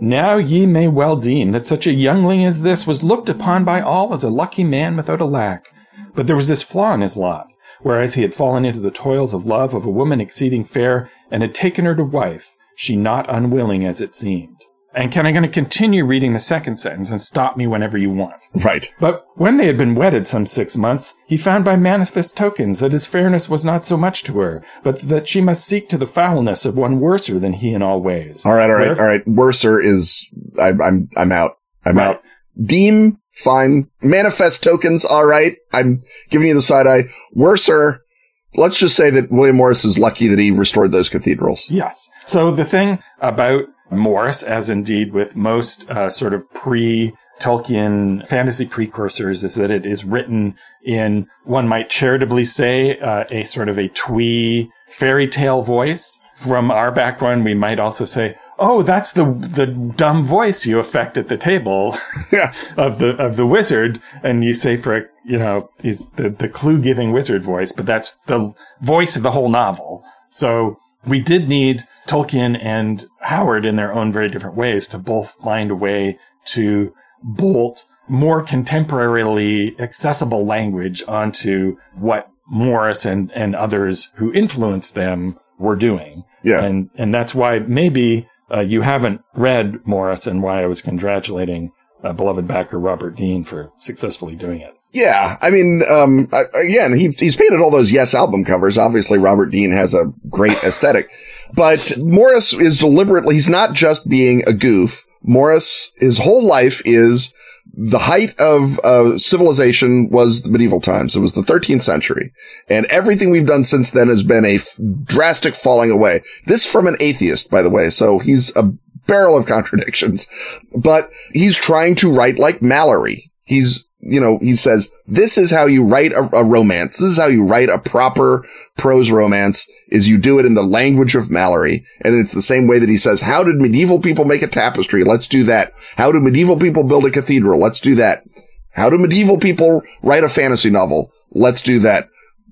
Now 0.00 0.36
ye 0.36 0.66
may 0.66 0.88
well 0.88 1.16
deem 1.16 1.52
that 1.52 1.66
such 1.66 1.86
a 1.86 1.92
youngling 1.92 2.44
as 2.44 2.62
this 2.62 2.86
was 2.86 3.02
looked 3.02 3.28
upon 3.28 3.64
by 3.64 3.80
all 3.80 4.14
as 4.14 4.24
a 4.24 4.30
lucky 4.30 4.64
man 4.64 4.96
without 4.96 5.20
a 5.20 5.26
lack. 5.26 5.66
But 6.14 6.26
there 6.26 6.36
was 6.36 6.48
this 6.48 6.62
flaw 6.62 6.94
in 6.94 7.02
his 7.02 7.16
lot, 7.16 7.48
whereas 7.80 8.14
he 8.14 8.22
had 8.22 8.34
fallen 8.34 8.64
into 8.64 8.80
the 8.80 8.90
toils 8.90 9.34
of 9.34 9.46
love 9.46 9.74
of 9.74 9.84
a 9.84 9.90
woman 9.90 10.20
exceeding 10.20 10.64
fair, 10.64 11.10
and 11.30 11.42
had 11.42 11.54
taken 11.54 11.84
her 11.84 11.94
to 11.94 12.02
wife, 12.02 12.56
she 12.74 12.96
not 12.96 13.32
unwilling 13.32 13.84
as 13.84 14.00
it 14.00 14.14
seemed. 14.14 14.59
And 14.92 15.12
can 15.12 15.24
I'm 15.24 15.32
going 15.32 15.44
to 15.44 15.48
continue 15.48 16.04
reading 16.04 16.32
the 16.32 16.40
second 16.40 16.78
sentence 16.78 17.10
and 17.10 17.20
stop 17.20 17.56
me 17.56 17.66
whenever 17.66 17.96
you 17.96 18.10
want. 18.10 18.42
Right. 18.54 18.92
But 18.98 19.24
when 19.36 19.56
they 19.56 19.66
had 19.66 19.78
been 19.78 19.94
wedded 19.94 20.26
some 20.26 20.46
six 20.46 20.76
months, 20.76 21.14
he 21.26 21.36
found 21.36 21.64
by 21.64 21.76
manifest 21.76 22.36
tokens 22.36 22.80
that 22.80 22.92
his 22.92 23.06
fairness 23.06 23.48
was 23.48 23.64
not 23.64 23.84
so 23.84 23.96
much 23.96 24.24
to 24.24 24.40
her, 24.40 24.64
but 24.82 25.00
that 25.00 25.28
she 25.28 25.40
must 25.40 25.64
seek 25.64 25.88
to 25.90 25.98
the 25.98 26.08
foulness 26.08 26.64
of 26.64 26.76
one 26.76 26.98
worser 26.98 27.38
than 27.38 27.52
he 27.52 27.72
in 27.72 27.82
all 27.82 28.02
ways. 28.02 28.44
All 28.44 28.54
right, 28.54 28.68
all 28.68 28.76
right, 28.76 28.98
all 28.98 29.06
right. 29.06 29.26
Worser 29.28 29.80
is 29.80 30.28
I, 30.60 30.70
I'm 30.70 31.08
I'm 31.16 31.30
out. 31.30 31.58
I'm 31.84 31.96
right. 31.96 32.16
out. 32.16 32.22
Deem 32.60 33.18
fine. 33.32 33.88
Manifest 34.02 34.62
tokens, 34.62 35.04
all 35.04 35.24
right. 35.24 35.56
I'm 35.72 36.02
giving 36.30 36.48
you 36.48 36.54
the 36.54 36.62
side 36.62 36.86
eye. 36.86 37.04
Worser, 37.32 38.02
let's 38.54 38.76
just 38.76 38.96
say 38.96 39.10
that 39.10 39.30
William 39.30 39.56
Morris 39.56 39.84
is 39.84 39.98
lucky 39.98 40.26
that 40.28 40.38
he 40.38 40.50
restored 40.50 40.92
those 40.92 41.08
cathedrals. 41.08 41.70
Yes. 41.70 42.08
So 42.26 42.50
the 42.50 42.64
thing 42.64 43.02
about 43.20 43.64
Morris, 43.90 44.42
as 44.42 44.70
indeed 44.70 45.12
with 45.12 45.36
most 45.36 45.88
uh, 45.90 46.10
sort 46.10 46.34
of 46.34 46.48
pre 46.52 47.12
Tolkien 47.40 48.26
fantasy 48.28 48.66
precursors, 48.66 49.42
is 49.42 49.54
that 49.54 49.70
it 49.70 49.86
is 49.86 50.04
written 50.04 50.54
in, 50.84 51.26
one 51.44 51.66
might 51.66 51.88
charitably 51.88 52.44
say, 52.44 52.98
uh, 52.98 53.24
a 53.30 53.44
sort 53.44 53.68
of 53.68 53.78
a 53.78 53.88
twee 53.88 54.70
fairy 54.88 55.26
tale 55.28 55.62
voice. 55.62 56.20
From 56.34 56.70
our 56.70 56.90
background, 56.90 57.44
we 57.44 57.54
might 57.54 57.78
also 57.78 58.04
say, 58.06 58.36
oh, 58.60 58.82
that's 58.82 59.12
the 59.12 59.24
the 59.24 59.66
dumb 59.66 60.24
voice 60.24 60.66
you 60.66 60.78
affect 60.78 61.16
at 61.18 61.28
the 61.28 61.36
table 61.36 61.98
Yeah. 62.32 62.52
of 62.76 62.98
the 62.98 63.16
of 63.16 63.36
the 63.36 63.46
wizard, 63.46 64.00
and 64.22 64.44
you 64.44 64.54
say 64.54 64.76
for 64.76 65.10
you 65.24 65.38
know 65.38 65.70
he's 65.82 66.10
the 66.10 66.28
the 66.28 66.48
clue 66.48 66.78
giving 66.80 67.10
wizard 67.10 67.42
voice, 67.42 67.72
but 67.72 67.86
that's 67.86 68.16
the 68.26 68.52
voice 68.80 69.16
of 69.16 69.22
the 69.22 69.32
whole 69.32 69.48
novel. 69.48 70.04
So 70.28 70.78
we 71.04 71.20
did 71.20 71.48
need 71.48 71.84
Tolkien 72.10 72.58
and 72.60 73.06
Howard 73.20 73.64
in 73.64 73.76
their 73.76 73.92
own 73.92 74.12
very 74.12 74.28
different 74.28 74.56
ways 74.56 74.88
to 74.88 74.98
both 74.98 75.36
find 75.42 75.70
a 75.70 75.76
way 75.76 76.18
to 76.46 76.92
bolt 77.22 77.84
more 78.08 78.44
contemporarily 78.44 79.78
accessible 79.78 80.44
language 80.44 81.02
onto 81.06 81.76
what 81.94 82.28
Morris 82.48 83.04
and, 83.04 83.30
and 83.32 83.54
others 83.54 84.10
who 84.16 84.32
influenced 84.32 84.94
them 84.94 85.38
were 85.58 85.76
doing. 85.76 86.24
Yeah. 86.42 86.64
And, 86.64 86.90
and 86.96 87.14
that's 87.14 87.34
why 87.34 87.60
maybe 87.60 88.28
uh, 88.52 88.60
you 88.60 88.82
haven't 88.82 89.20
read 89.34 89.86
Morris 89.86 90.26
and 90.26 90.42
why 90.42 90.62
I 90.62 90.66
was 90.66 90.82
congratulating 90.82 91.70
uh, 92.02 92.12
beloved 92.12 92.48
backer 92.48 92.78
Robert 92.78 93.14
Dean 93.14 93.44
for 93.44 93.70
successfully 93.78 94.34
doing 94.34 94.60
it. 94.60 94.74
Yeah, 94.92 95.38
I 95.40 95.50
mean, 95.50 95.82
um, 95.88 96.28
again, 96.54 96.96
he, 96.96 97.10
he's 97.10 97.36
painted 97.36 97.60
all 97.60 97.70
those 97.70 97.92
Yes 97.92 98.12
album 98.12 98.44
covers. 98.44 98.76
Obviously, 98.76 99.18
Robert 99.18 99.50
Dean 99.50 99.70
has 99.70 99.94
a 99.94 100.12
great 100.28 100.58
aesthetic, 100.64 101.08
but 101.54 101.96
Morris 101.98 102.52
is 102.52 102.78
deliberately, 102.78 103.34
he's 103.34 103.48
not 103.48 103.74
just 103.74 104.08
being 104.08 104.42
a 104.46 104.52
goof. 104.52 105.04
Morris, 105.22 105.92
his 105.98 106.18
whole 106.18 106.44
life 106.44 106.80
is 106.84 107.32
the 107.72 107.98
height 107.98 108.38
of 108.38 108.78
uh, 108.80 109.16
civilization 109.18 110.08
was 110.10 110.42
the 110.42 110.50
medieval 110.50 110.80
times. 110.80 111.14
It 111.14 111.20
was 111.20 111.32
the 111.32 111.42
13th 111.42 111.82
century. 111.82 112.32
And 112.68 112.86
everything 112.86 113.30
we've 113.30 113.46
done 113.46 113.64
since 113.64 113.90
then 113.90 114.08
has 114.08 114.22
been 114.22 114.44
a 114.44 114.56
f- 114.56 114.78
drastic 115.04 115.54
falling 115.54 115.90
away. 115.90 116.22
This 116.46 116.66
from 116.66 116.86
an 116.86 116.96
atheist, 117.00 117.50
by 117.50 117.62
the 117.62 117.70
way. 117.70 117.90
So 117.90 118.18
he's 118.18 118.54
a 118.56 118.72
barrel 119.06 119.36
of 119.36 119.46
contradictions, 119.46 120.28
but 120.76 121.10
he's 121.32 121.56
trying 121.56 121.94
to 121.96 122.12
write 122.12 122.38
like 122.38 122.60
Malory. 122.60 123.30
He's, 123.44 123.84
you 124.00 124.20
know, 124.20 124.38
he 124.38 124.54
says, 124.54 124.90
this 125.06 125.36
is 125.36 125.50
how 125.50 125.66
you 125.66 125.84
write 125.84 126.12
a, 126.12 126.28
a 126.34 126.44
romance. 126.44 126.96
This 126.96 127.10
is 127.10 127.18
how 127.18 127.26
you 127.26 127.46
write 127.46 127.68
a 127.68 127.78
proper 127.78 128.46
prose 128.78 129.10
romance 129.10 129.68
is 129.88 130.08
you 130.08 130.16
do 130.16 130.38
it 130.38 130.46
in 130.46 130.54
the 130.54 130.62
language 130.62 131.14
of 131.14 131.28
Malory. 131.28 131.84
And 132.00 132.14
it's 132.14 132.32
the 132.32 132.42
same 132.42 132.66
way 132.66 132.78
that 132.78 132.88
he 132.88 132.96
says, 132.96 133.20
how 133.20 133.44
did 133.44 133.56
medieval 133.56 134.00
people 134.00 134.24
make 134.24 134.42
a 134.42 134.46
tapestry? 134.46 135.04
Let's 135.04 135.26
do 135.26 135.44
that. 135.44 135.72
How 135.96 136.10
do 136.12 136.20
medieval 136.20 136.58
people 136.58 136.84
build 136.84 137.04
a 137.04 137.10
cathedral? 137.10 137.60
Let's 137.60 137.80
do 137.80 137.94
that. 137.96 138.22
How 138.72 138.88
do 138.88 138.96
medieval 138.96 139.38
people 139.38 139.82
write 140.02 140.24
a 140.24 140.28
fantasy 140.28 140.70
novel? 140.70 141.10
Let's 141.32 141.60
do 141.60 141.78
that. 141.80 142.08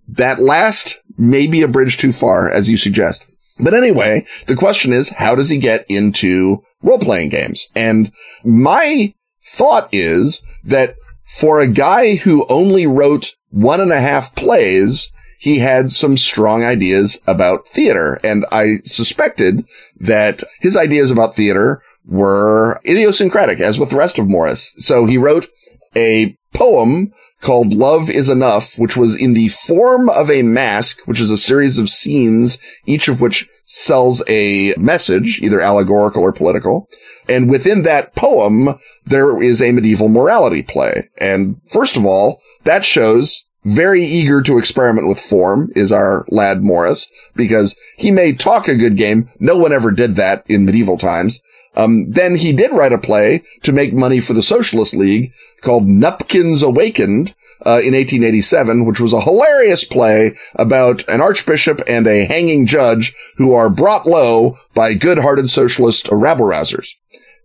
That 0.09 0.39
last 0.39 1.01
may 1.17 1.47
be 1.47 1.63
a 1.63 1.69
bridge 1.69 1.97
too 1.97 2.13
far, 2.13 2.51
as 2.51 2.69
you 2.69 2.77
suggest. 2.77 3.25
But 3.61 3.75
anyway, 3.75 4.27
the 4.47 4.55
question 4.55 4.93
is, 4.93 5.09
how 5.09 5.35
does 5.35 5.49
he 5.49 5.59
get 5.59 5.85
into 5.89 6.63
role-playing 6.83 7.31
games? 7.31 7.69
And 7.75 8.13
my 8.45 9.15
thought 9.45 9.89
is 9.93 10.43
that 10.65 10.95
for 11.29 11.61
a 11.61 11.69
guy 11.69 12.17
who 12.17 12.47
only 12.49 12.87
wrote 12.87 13.35
one 13.51 13.81
and 13.81 13.93
a 13.93 14.01
half 14.01 14.35
plays, 14.35 15.13
he 15.39 15.59
had 15.59 15.91
some 15.91 16.17
strong 16.17 16.65
ideas 16.65 17.19
about 17.27 17.69
theater. 17.69 18.19
And 18.25 18.45
I 18.51 18.79
suspected 18.85 19.65
that 20.01 20.43
his 20.61 20.77
ideas 20.77 21.11
about 21.11 21.35
theater 21.35 21.83
were 22.05 22.81
idiosyncratic, 22.87 23.61
as 23.61 23.79
with 23.79 23.91
the 23.91 23.97
rest 23.97 24.19
of 24.19 24.29
Morris. 24.29 24.75
So 24.79 25.07
he 25.07 25.19
wrote 25.19 25.49
a 25.97 26.37
poem 26.55 27.13
called 27.41 27.73
Love 27.73 28.11
is 28.11 28.29
Enough, 28.29 28.79
which 28.79 28.97
was 28.97 29.21
in 29.21 29.35
the 29.35 29.49
form 29.49 30.09
of 30.09 30.31
a 30.31 30.43
masque, 30.43 31.07
which 31.07 31.21
is 31.21 31.31
a 31.31 31.37
series 31.37 31.79
of 31.79 31.89
scenes, 31.89 32.59
each 32.87 33.07
of 33.07 33.21
which 33.21 33.49
sells 33.65 34.23
a 34.29 34.75
message, 34.79 35.41
either 35.41 35.61
allegorical 35.61 36.23
or 36.23 36.33
political. 36.33 36.89
And 37.29 37.51
within 37.51 37.83
that 37.83 38.15
poem, 38.15 38.79
there 39.05 39.41
is 39.43 39.61
a 39.61 39.73
medieval 39.73 40.09
morality 40.09 40.63
play. 40.63 41.09
And 41.21 41.61
first 41.71 41.97
of 41.97 42.05
all, 42.05 42.41
that 42.65 42.85
shows 42.85 43.45
very 43.65 44.03
eager 44.03 44.41
to 44.43 44.57
experiment 44.57 45.09
with 45.09 45.21
form 45.21 45.71
is 45.75 45.93
our 45.93 46.25
lad 46.29 46.63
Morris, 46.63 47.13
because 47.35 47.77
he 47.97 48.11
may 48.11 48.33
talk 48.33 48.69
a 48.69 48.77
good 48.77 48.97
game. 48.97 49.29
No 49.39 49.57
one 49.57 49.73
ever 49.73 49.91
did 49.91 50.17
that 50.17 50.45
in 50.49 50.65
medieval 50.65 50.97
times. 50.97 51.41
Um, 51.77 52.11
then 52.11 52.37
he 52.37 52.53
did 52.53 52.73
write 52.73 52.93
a 52.93 52.99
play 52.99 53.43
to 53.63 53.73
make 53.73 53.93
money 53.93 54.21
for 54.21 54.33
the 54.33 54.43
Socialist 54.43 54.95
League 54.95 55.33
called 55.61 55.87
Nupkins 55.87 56.63
Awakened 56.63 57.35
uh, 57.67 57.81
in 57.85 57.95
1887, 57.95 58.85
which 58.85 59.01
was 59.01 59.13
a 59.13 59.21
hilarious 59.21 59.85
play 59.85 60.35
about 60.55 61.09
an 61.09 61.21
archbishop 61.21 61.83
and 61.87 62.07
a 62.07 62.25
hanging 62.25 62.67
judge 62.67 63.15
who 63.37 63.53
are 63.53 63.69
brought 63.69 64.07
low 64.07 64.57
by 64.75 64.95
good-hearted 64.95 65.51
socialist 65.51 66.09
rabble-rousers. 66.11 66.95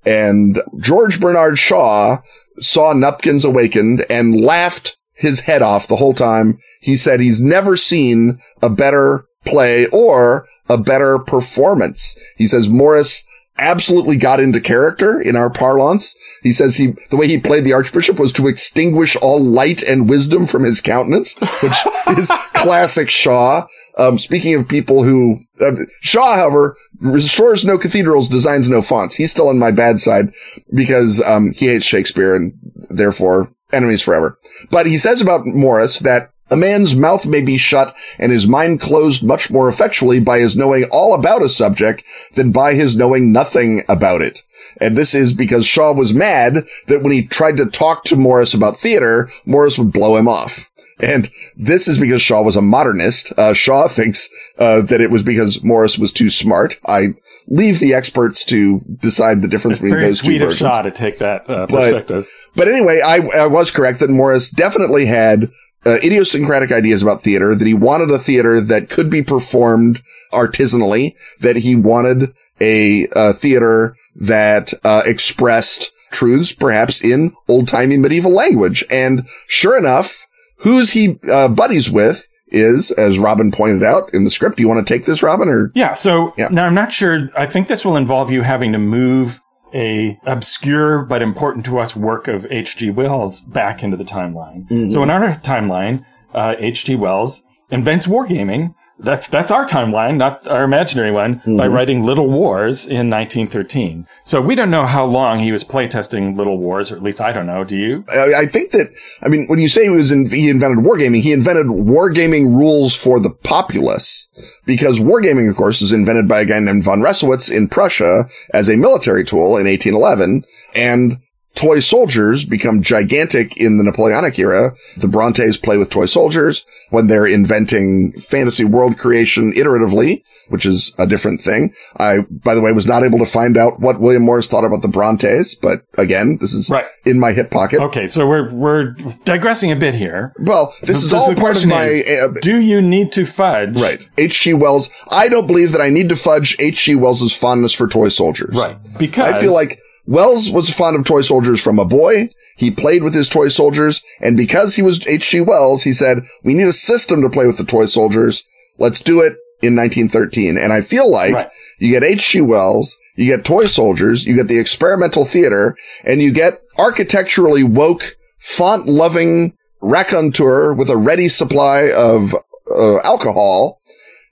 And 0.05 0.61
George 0.79 1.19
Bernard 1.19 1.57
Shaw 1.57 2.21
saw 2.59 2.93
Nupkins 2.93 3.45
Awakened 3.45 4.05
and 4.09 4.39
laughed 4.39 4.97
his 5.13 5.41
head 5.41 5.61
off 5.61 5.87
the 5.87 5.95
whole 5.95 6.13
time. 6.13 6.57
He 6.81 6.95
said 6.95 7.19
he's 7.19 7.41
never 7.41 7.77
seen 7.77 8.39
a 8.61 8.69
better 8.69 9.25
play 9.45 9.87
or 9.87 10.47
a 10.69 10.77
better 10.77 11.19
performance. 11.19 12.17
He 12.37 12.47
says 12.47 12.67
Morris 12.67 13.23
absolutely 13.57 14.17
got 14.17 14.39
into 14.39 14.59
character 14.59 15.21
in 15.21 15.35
our 15.35 15.49
parlance. 15.49 16.15
He 16.41 16.51
says 16.51 16.75
he, 16.75 16.95
the 17.09 17.17
way 17.17 17.27
he 17.27 17.37
played 17.37 17.63
the 17.63 17.73
Archbishop 17.73 18.19
was 18.19 18.31
to 18.33 18.47
extinguish 18.47 19.15
all 19.15 19.39
light 19.39 19.83
and 19.83 20.09
wisdom 20.09 20.47
from 20.47 20.63
his 20.63 20.81
countenance, 20.81 21.35
which 21.61 21.77
is 22.17 22.31
classic 22.53 23.09
Shaw. 23.09 23.67
Um, 23.97 24.17
speaking 24.17 24.55
of 24.55 24.67
people 24.67 25.03
who, 25.03 25.41
uh, 25.61 25.75
Shaw, 26.01 26.35
however, 26.35 26.75
restores 26.99 27.63
no 27.63 27.77
cathedrals, 27.77 28.27
designs 28.27 28.67
no 28.67 28.81
fonts. 28.81 29.15
He's 29.15 29.31
still 29.31 29.49
on 29.49 29.59
my 29.59 29.71
bad 29.71 29.99
side 29.99 30.33
because, 30.73 31.21
um, 31.21 31.51
he 31.51 31.67
hates 31.67 31.85
Shakespeare 31.85 32.35
and 32.35 32.53
therefore 32.89 33.53
enemies 33.71 34.01
forever. 34.01 34.39
But 34.71 34.87
he 34.87 34.97
says 34.97 35.21
about 35.21 35.45
Morris 35.45 35.99
that 35.99 36.32
a 36.53 36.55
man's 36.55 36.95
mouth 36.95 37.25
may 37.25 37.41
be 37.41 37.57
shut 37.57 37.95
and 38.19 38.31
his 38.31 38.45
mind 38.45 38.79
closed 38.79 39.23
much 39.23 39.49
more 39.49 39.67
effectually 39.67 40.19
by 40.19 40.39
his 40.39 40.55
knowing 40.55 40.83
all 40.91 41.15
about 41.15 41.41
a 41.41 41.49
subject 41.49 42.03
than 42.35 42.51
by 42.51 42.75
his 42.75 42.95
knowing 42.95 43.31
nothing 43.31 43.81
about 43.89 44.21
it. 44.21 44.43
And 44.79 44.95
this 44.95 45.15
is 45.15 45.33
because 45.33 45.65
Shaw 45.65 45.93
was 45.93 46.13
mad 46.13 46.65
that 46.87 47.01
when 47.01 47.11
he 47.11 47.25
tried 47.25 47.57
to 47.57 47.65
talk 47.65 48.03
to 48.05 48.15
Morris 48.15 48.53
about 48.53 48.77
theater, 48.77 49.29
Morris 49.45 49.77
would 49.79 49.91
blow 49.91 50.15
him 50.15 50.27
off. 50.27 50.69
And 50.99 51.29
this 51.57 51.87
is 51.87 51.97
because 51.97 52.21
Shaw 52.21 52.43
was 52.43 52.55
a 52.55 52.61
modernist. 52.61 53.33
Uh, 53.35 53.53
Shaw 53.53 53.87
thinks 53.87 54.29
uh, 54.59 54.81
that 54.81 55.01
it 55.01 55.09
was 55.09 55.23
because 55.23 55.63
Morris 55.63 55.97
was 55.97 56.11
too 56.11 56.29
smart. 56.29 56.79
I 56.87 57.15
leave 57.47 57.79
the 57.79 57.95
experts 57.95 58.45
to 58.45 58.79
decide 59.01 59.41
the 59.41 59.47
difference 59.47 59.79
between 59.79 59.99
those 59.99 60.19
two 60.19 60.25
sweet 60.25 60.41
of. 60.43 60.53
Shaw 60.55 60.83
to 60.83 60.91
take 60.91 61.17
that 61.17 61.49
uh, 61.49 61.65
But- 61.65 61.91
perspective. 61.91 62.31
But 62.55 62.67
anyway, 62.67 63.01
I, 63.01 63.15
I 63.35 63.47
was 63.47 63.71
correct 63.71 63.99
that 63.99 64.11
Morris 64.11 64.51
definitely 64.51 65.07
had 65.07 65.49
uh, 65.85 65.97
idiosyncratic 66.03 66.71
ideas 66.71 67.01
about 67.01 67.23
theater, 67.23 67.55
that 67.55 67.67
he 67.67 67.73
wanted 67.73 68.09
a 68.11 68.19
theater 68.19 68.61
that 68.61 68.89
could 68.89 69.09
be 69.09 69.21
performed 69.21 70.01
artisanally, 70.31 71.15
that 71.39 71.57
he 71.57 71.75
wanted 71.75 72.33
a, 72.61 73.07
uh 73.15 73.33
theater 73.33 73.95
that 74.15 74.73
uh, 74.83 75.01
expressed 75.05 75.91
truths 76.11 76.53
perhaps 76.53 77.03
in 77.03 77.35
old 77.47 77.67
timey 77.67 77.97
medieval 77.97 78.31
language. 78.31 78.83
And 78.91 79.27
sure 79.47 79.77
enough, 79.77 80.27
who's 80.57 80.91
he 80.91 81.19
uh, 81.29 81.47
buddies 81.47 81.89
with 81.89 82.27
is, 82.49 82.91
as 82.91 83.17
Robin 83.17 83.51
pointed 83.51 83.81
out 83.83 84.13
in 84.13 84.23
the 84.23 84.29
script. 84.29 84.57
Do 84.57 84.61
you 84.63 84.69
want 84.69 84.85
to 84.85 84.93
take 84.93 85.05
this, 85.05 85.23
Robin, 85.23 85.49
or 85.49 85.71
Yeah. 85.73 85.95
So 85.95 86.33
Yeah. 86.37 86.49
now 86.51 86.65
I'm 86.67 86.75
not 86.75 86.93
sure. 86.93 87.29
I 87.35 87.47
think 87.47 87.67
this 87.67 87.83
will 87.83 87.97
involve 87.97 88.29
you 88.31 88.43
having 88.43 88.71
to 88.73 88.77
move 88.77 89.41
a 89.73 90.19
obscure 90.25 90.99
but 91.03 91.21
important 91.21 91.65
to 91.65 91.79
us 91.79 91.95
work 91.95 92.27
of 92.27 92.45
H.G. 92.51 92.91
Wells 92.91 93.39
back 93.41 93.83
into 93.83 93.97
the 93.97 94.03
timeline. 94.03 94.67
So 94.91 95.01
in 95.03 95.09
our 95.09 95.35
timeline, 95.37 96.05
uh, 96.33 96.55
H.G. 96.59 96.95
Wells 96.95 97.43
invents 97.71 98.05
wargaming. 98.07 98.75
That's 99.03 99.27
that's 99.27 99.51
our 99.51 99.65
timeline, 99.65 100.17
not 100.17 100.47
our 100.47 100.63
imaginary 100.63 101.11
one, 101.11 101.35
by 101.35 101.41
mm-hmm. 101.41 101.73
writing 101.73 102.03
Little 102.03 102.29
Wars 102.29 102.85
in 102.85 103.09
1913. 103.09 104.07
So 104.23 104.41
we 104.41 104.55
don't 104.55 104.71
know 104.71 104.85
how 104.85 105.05
long 105.05 105.39
he 105.39 105.51
was 105.51 105.63
playtesting 105.63 106.37
Little 106.37 106.57
Wars, 106.57 106.91
or 106.91 106.95
at 106.95 107.03
least 107.03 107.19
I 107.19 107.33
don't 107.33 107.45
know. 107.45 107.63
Do 107.63 107.75
you? 107.75 108.05
I 108.09 108.33
I 108.33 108.45
think 108.45 108.71
that, 108.71 108.93
I 109.21 109.27
mean, 109.27 109.47
when 109.47 109.59
you 109.59 109.67
say 109.67 109.83
he 109.83 109.89
was 109.89 110.11
in, 110.11 110.27
he 110.27 110.49
invented 110.49 110.83
wargaming, 110.85 111.21
he 111.21 111.33
invented 111.33 111.67
wargaming 111.67 112.55
rules 112.55 112.95
for 112.95 113.19
the 113.19 113.29
populace. 113.29 114.27
Because 114.65 114.99
wargaming, 114.99 115.49
of 115.49 115.55
course, 115.55 115.81
was 115.81 115.91
invented 115.91 116.27
by 116.27 116.41
a 116.41 116.45
guy 116.45 116.59
named 116.59 116.83
von 116.83 117.01
Reisswitz 117.01 117.51
in 117.51 117.67
Prussia 117.67 118.25
as 118.53 118.69
a 118.69 118.77
military 118.77 119.23
tool 119.23 119.57
in 119.57 119.67
1811. 119.67 120.45
And 120.73 121.17
toy 121.55 121.79
soldiers 121.79 122.43
become 122.45 122.81
gigantic 122.81 123.55
in 123.57 123.77
the 123.77 123.83
Napoleonic 123.83 124.39
era. 124.39 124.71
The 124.97 125.07
Brontes 125.07 125.57
play 125.57 125.77
with 125.77 125.89
toy 125.89 126.05
soldiers 126.07 126.65
when 126.89 127.07
they're 127.07 127.27
inventing 127.27 128.13
fantasy 128.13 128.65
world 128.65 128.97
creation 128.97 129.53
iteratively, 129.53 130.23
which 130.49 130.65
is 130.65 130.93
a 130.97 131.05
different 131.05 131.41
thing. 131.41 131.73
I, 131.97 132.19
by 132.29 132.55
the 132.55 132.61
way, 132.61 132.71
was 132.71 132.87
not 132.87 133.03
able 133.03 133.19
to 133.19 133.25
find 133.25 133.57
out 133.57 133.79
what 133.79 133.99
William 133.99 134.23
Morris 134.23 134.47
thought 134.47 134.65
about 134.65 134.81
the 134.81 134.87
Brontes, 134.87 135.53
but 135.55 135.81
again, 135.97 136.37
this 136.41 136.53
is 136.53 136.69
Right. 136.69 136.85
in 137.05 137.19
my 137.19 137.33
hip 137.33 137.51
pocket. 137.51 137.81
Okay, 137.81 138.07
so 138.07 138.25
we're 138.27 138.51
we're 138.51 138.95
digressing 139.25 139.71
a 139.71 139.75
bit 139.75 139.93
here. 139.93 140.33
Well, 140.39 140.73
this 140.81 141.03
is 141.03 141.13
all 141.13 141.33
part 141.35 141.57
of 141.57 141.65
my, 141.67 141.85
is, 141.85 142.23
uh, 142.23 142.33
do 142.41 142.59
you 142.59 142.81
need 142.81 143.11
to 143.13 143.25
fudge? 143.25 143.79
right. 143.79 144.07
H.G. 144.17 144.53
Wells. 144.55 144.89
I 145.09 145.29
don't 145.29 145.45
believe 145.47 145.71
that 145.73 145.81
I 145.81 145.89
need 145.89 146.09
to 146.09 146.15
fudge 146.15 146.55
H.G. 146.59 146.95
Wells's 146.95 147.35
fondness 147.35 147.73
for 147.73 147.87
toy 147.87 148.09
soldiers. 148.09 148.55
Right. 148.55 148.77
Because 148.97 149.33
I 149.33 149.39
feel 149.39 149.53
like 149.53 149.79
Wells 150.05 150.49
was 150.49 150.69
fond 150.69 150.95
of 150.95 151.05
toy 151.05 151.21
soldiers 151.21 151.61
from 151.61 151.79
a 151.79 151.85
boy. 151.85 152.29
He 152.57 152.69
played 152.71 153.03
with 153.03 153.13
his 153.15 153.29
toy 153.29 153.49
soldiers, 153.49 154.03
and 154.21 154.37
because 154.37 154.75
he 154.75 154.81
was 154.81 155.05
H.G. 155.07 155.41
Wells, 155.41 155.83
he 155.83 155.93
said, 155.93 156.23
we 156.43 156.53
need 156.53 156.67
a 156.67 156.73
system 156.73 157.21
to 157.21 157.29
play 157.29 157.47
with 157.47 157.57
the 157.57 157.63
toy 157.63 157.87
soldiers. 157.87 158.43
Let's 158.77 158.99
do 158.99 159.21
it 159.21 159.37
in 159.61 159.75
1913. 159.75 160.57
And 160.57 160.71
I 160.73 160.81
feel 160.81 161.09
like 161.09 161.33
Right. 161.33 161.49
you 161.79 161.89
get 161.91 162.03
H.G. 162.03 162.41
Wells, 162.41 162.95
you 163.15 163.25
get 163.35 163.45
toy 163.45 163.65
soldiers, 163.67 164.25
you 164.25 164.35
get 164.35 164.47
the 164.47 164.59
experimental 164.59 165.25
theater, 165.25 165.75
and 166.03 166.21
you 166.21 166.31
get 166.31 166.61
architecturally 166.77 167.63
woke, 167.63 168.17
font 168.39 168.85
loving 168.87 169.53
raconteur 169.81 170.73
with 170.73 170.89
a 170.89 170.97
ready 170.97 171.29
supply 171.29 171.91
of 171.91 172.35
uh, 172.69 172.97
alcohol 172.99 173.81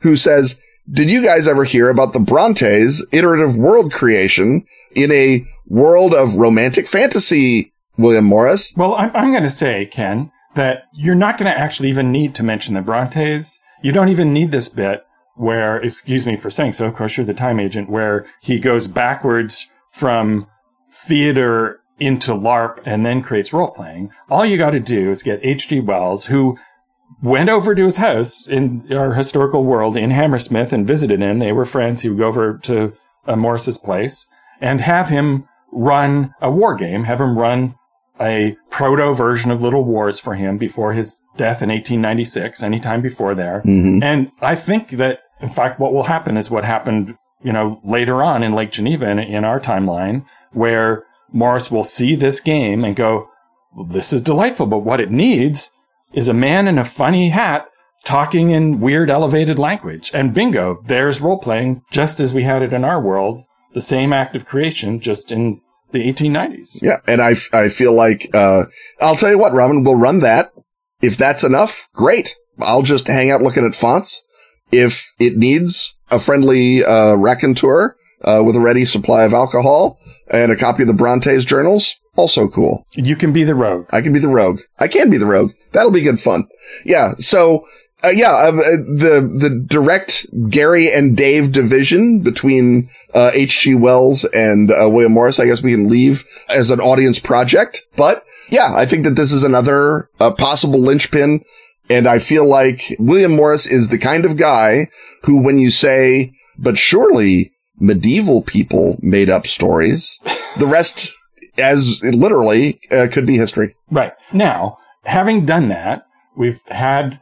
who 0.02 0.16
says, 0.16 0.60
did 0.92 1.10
you 1.10 1.24
guys 1.24 1.48
ever 1.48 1.64
hear 1.64 1.90
about 1.90 2.14
the 2.14 2.20
Brontes 2.20 3.06
iterative 3.12 3.56
world 3.56 3.94
creation 3.94 4.66
in 4.96 5.12
a 5.12 5.46
world 5.68 6.14
of 6.14 6.36
romantic 6.36 6.88
fantasy, 6.88 7.74
William 7.98 8.26
Morris? 8.26 8.74
Well, 8.76 8.96
I'm, 8.96 9.12
I'm 9.16 9.32
going 9.32 9.44
to 9.44 9.50
say, 9.50 9.86
Ken, 9.86 10.32
that 10.56 10.84
you're 10.94 11.16
not 11.16 11.38
going 11.38 11.52
to 11.52 11.58
actually 11.58 11.90
even 11.90 12.12
need 12.12 12.36
to 12.36 12.44
mention 12.44 12.74
the 12.74 12.82
Brontes. 12.82 13.60
You 13.82 13.92
don't 13.92 14.10
even 14.10 14.34
need 14.34 14.52
this 14.52 14.70
bit 14.70 15.04
where, 15.36 15.78
excuse 15.78 16.26
me 16.26 16.36
for 16.36 16.50
saying 16.50 16.74
so, 16.74 16.88
of 16.88 16.96
course, 16.96 17.16
you're 17.16 17.26
the 17.26 17.34
time 17.34 17.60
agent, 17.60 17.90
where 17.90 18.26
he 18.42 18.60
goes 18.60 18.88
backwards 18.88 19.68
from 19.92 20.48
theater 20.92 21.80
into 22.00 22.32
LARP 22.32 22.82
and 22.86 23.06
then 23.06 23.22
creates 23.22 23.54
role 23.54 23.72
playing. 23.72 24.12
All 24.30 24.46
you 24.46 24.58
got 24.58 24.72
to 24.72 24.80
do 24.80 25.12
is 25.12 25.24
get 25.24 25.40
H.G. 25.44 25.80
Wells, 25.82 26.26
who 26.26 26.58
went 27.22 27.50
over 27.50 27.76
to 27.76 27.86
his 27.86 27.98
house 27.98 28.48
in 28.48 28.92
our 28.92 29.14
historical 29.14 29.64
world 29.64 29.96
in 29.96 30.12
Hammersmith 30.12 30.74
and 30.74 30.88
visited 30.88 31.22
him. 31.22 31.40
They 31.40 31.52
were 31.52 31.66
friends. 31.66 32.02
He 32.02 32.10
would 32.10 32.18
go 32.18 32.28
over 32.28 32.58
to 32.64 32.94
uh, 33.28 33.36
Morris's 33.36 33.78
place 33.78 34.28
and 34.60 34.82
have 34.82 35.10
him 35.10 35.48
run 35.72 36.34
a 36.42 36.52
war 36.52 36.76
game, 36.76 37.04
have 37.04 37.22
him 37.22 37.38
run 37.38 37.76
a 38.20 38.56
proto 38.70 39.14
version 39.14 39.52
of 39.52 39.62
Little 39.62 39.84
Wars 39.84 40.20
for 40.20 40.36
him 40.36 40.58
before 40.58 40.94
his 40.94 41.18
death 41.38 41.62
in 41.62 41.70
1896, 41.70 42.62
anytime 42.62 43.02
before 43.02 43.34
there. 43.34 43.62
Mm-hmm. 43.66 44.04
And 44.04 44.32
I 44.42 44.56
think 44.56 44.92
that, 44.92 45.20
in 45.40 45.50
fact, 45.50 45.80
what 45.80 45.94
will 45.94 46.04
happen 46.04 46.38
is 46.38 46.52
what 46.52 46.64
happened, 46.64 47.16
you 47.44 47.52
know, 47.52 47.80
later 47.84 48.22
on 48.22 48.44
in 48.44 48.54
Lake 48.54 48.72
Geneva 48.72 49.10
in, 49.10 49.18
in 49.18 49.44
our 49.44 49.60
timeline, 49.60 50.26
where 50.52 51.06
Morris 51.32 51.72
will 51.72 51.84
see 51.84 52.16
this 52.16 52.40
game 52.40 52.84
and 52.84 52.96
go, 52.96 53.30
well, 53.76 53.88
this 53.88 54.14
is 54.14 54.22
delightful, 54.22 54.68
but 54.68 54.80
what 54.80 55.02
it 55.02 55.10
needs 55.10 55.72
is 56.14 56.28
a 56.28 56.34
man 56.34 56.68
in 56.68 56.78
a 56.78 56.84
funny 56.84 57.30
hat 57.30 57.68
talking 58.04 58.52
in 58.52 58.80
weird 58.80 59.10
elevated 59.10 59.60
language. 59.60 60.12
And 60.14 60.34
bingo, 60.34 60.82
there's 60.86 61.22
role 61.22 61.40
playing 61.40 61.84
just 61.92 62.20
as 62.20 62.34
we 62.34 62.44
had 62.44 62.62
it 62.62 62.74
in 62.74 62.84
our 62.84 63.02
world, 63.02 63.42
the 63.74 63.82
same 63.82 64.12
act 64.12 64.36
of 64.36 64.46
creation, 64.46 65.00
just 65.00 65.32
in 65.32 65.62
the 65.92 66.00
1890s. 66.12 66.82
Yeah. 66.82 66.98
And 67.08 67.22
I, 67.22 67.36
I 67.54 67.70
feel 67.70 67.94
like, 67.94 68.30
uh, 68.34 68.66
I'll 69.00 69.16
tell 69.16 69.30
you 69.30 69.38
what, 69.38 69.54
Robin, 69.54 69.84
we'll 69.84 69.96
run 69.96 70.20
that. 70.22 70.52
If 71.02 71.18
that's 71.18 71.44
enough, 71.44 71.88
great. 71.94 72.36
I'll 72.60 72.84
just 72.84 73.08
hang 73.08 73.32
out 73.32 73.42
looking 73.42 73.66
at 73.66 73.76
fonts. 73.76 74.22
If 74.72 75.12
it 75.20 75.38
needs 75.38 75.98
a 76.10 76.20
friendly, 76.20 76.84
uh, 76.84 77.16
raconteur, 77.16 77.96
uh, 78.24 78.42
with 78.46 78.56
a 78.56 78.60
ready 78.60 78.86
supply 78.86 79.24
of 79.24 79.34
alcohol 79.34 80.00
and 80.30 80.52
a 80.52 80.56
copy 80.56 80.84
of 80.84 80.88
the 80.88 80.94
Brontes 80.94 81.46
journals, 81.46 81.96
also 82.16 82.48
cool. 82.48 82.86
You 82.96 83.16
can 83.16 83.32
be 83.32 83.44
the 83.44 83.56
rogue. 83.56 83.88
I 83.92 84.02
can 84.02 84.14
be 84.14 84.20
the 84.20 84.28
rogue. 84.28 84.62
I 84.80 84.88
can 84.88 85.10
be 85.10 85.18
the 85.18 85.26
rogue. 85.26 85.52
That'll 85.72 85.92
be 85.92 86.02
good 86.02 86.20
fun. 86.20 86.48
Yeah. 86.86 87.14
So, 87.20 87.66
uh, 88.04 88.10
yeah, 88.10 88.32
uh, 88.32 88.52
the 88.52 89.30
the 89.32 89.64
direct 89.68 90.26
Gary 90.50 90.92
and 90.92 91.16
Dave 91.16 91.52
division 91.52 92.20
between 92.20 92.90
uh, 93.14 93.32
H.G. 93.34 93.76
Wells 93.76 94.26
and 94.26 94.72
uh, 94.72 94.90
William 94.90 95.12
Morris, 95.12 95.40
I 95.40 95.46
guess 95.46 95.62
we 95.62 95.72
can 95.72 95.88
leave 95.88 96.24
as 96.50 96.70
an 96.70 96.80
audience 96.80 97.20
project. 97.20 97.86
But 97.96 98.26
yeah, 98.50 98.74
I 98.74 98.86
think 98.86 99.04
that 99.06 99.16
this 99.16 99.32
is 99.32 99.44
another 99.44 100.10
uh, 100.20 100.32
possible 100.32 100.80
linchpin. 100.80 101.44
And 101.90 102.08
I 102.08 102.20
feel 102.20 102.48
like 102.48 102.96
William 103.00 103.36
Morris 103.36 103.66
is 103.66 103.90
the 103.90 103.98
kind 103.98 104.24
of 104.26 104.38
guy 104.38 104.88
who, 105.24 105.42
when 105.42 105.60
you 105.60 105.70
say, 105.70 106.32
but 106.58 106.78
surely 106.78 107.54
medieval 107.80 108.42
people 108.44 108.98
made 109.02 109.30
up 109.30 109.46
stories, 109.46 110.20
the 110.58 110.68
rest 110.68 111.12
as 111.58 112.00
literally 112.04 112.80
uh, 112.92 113.08
could 113.12 113.26
be 113.26 113.38
history. 113.38 113.76
Right. 113.90 114.14
Now, 114.32 114.78
having 115.04 115.46
done 115.46 115.70
that, 115.70 116.06
we've 116.36 116.60
had 116.68 117.20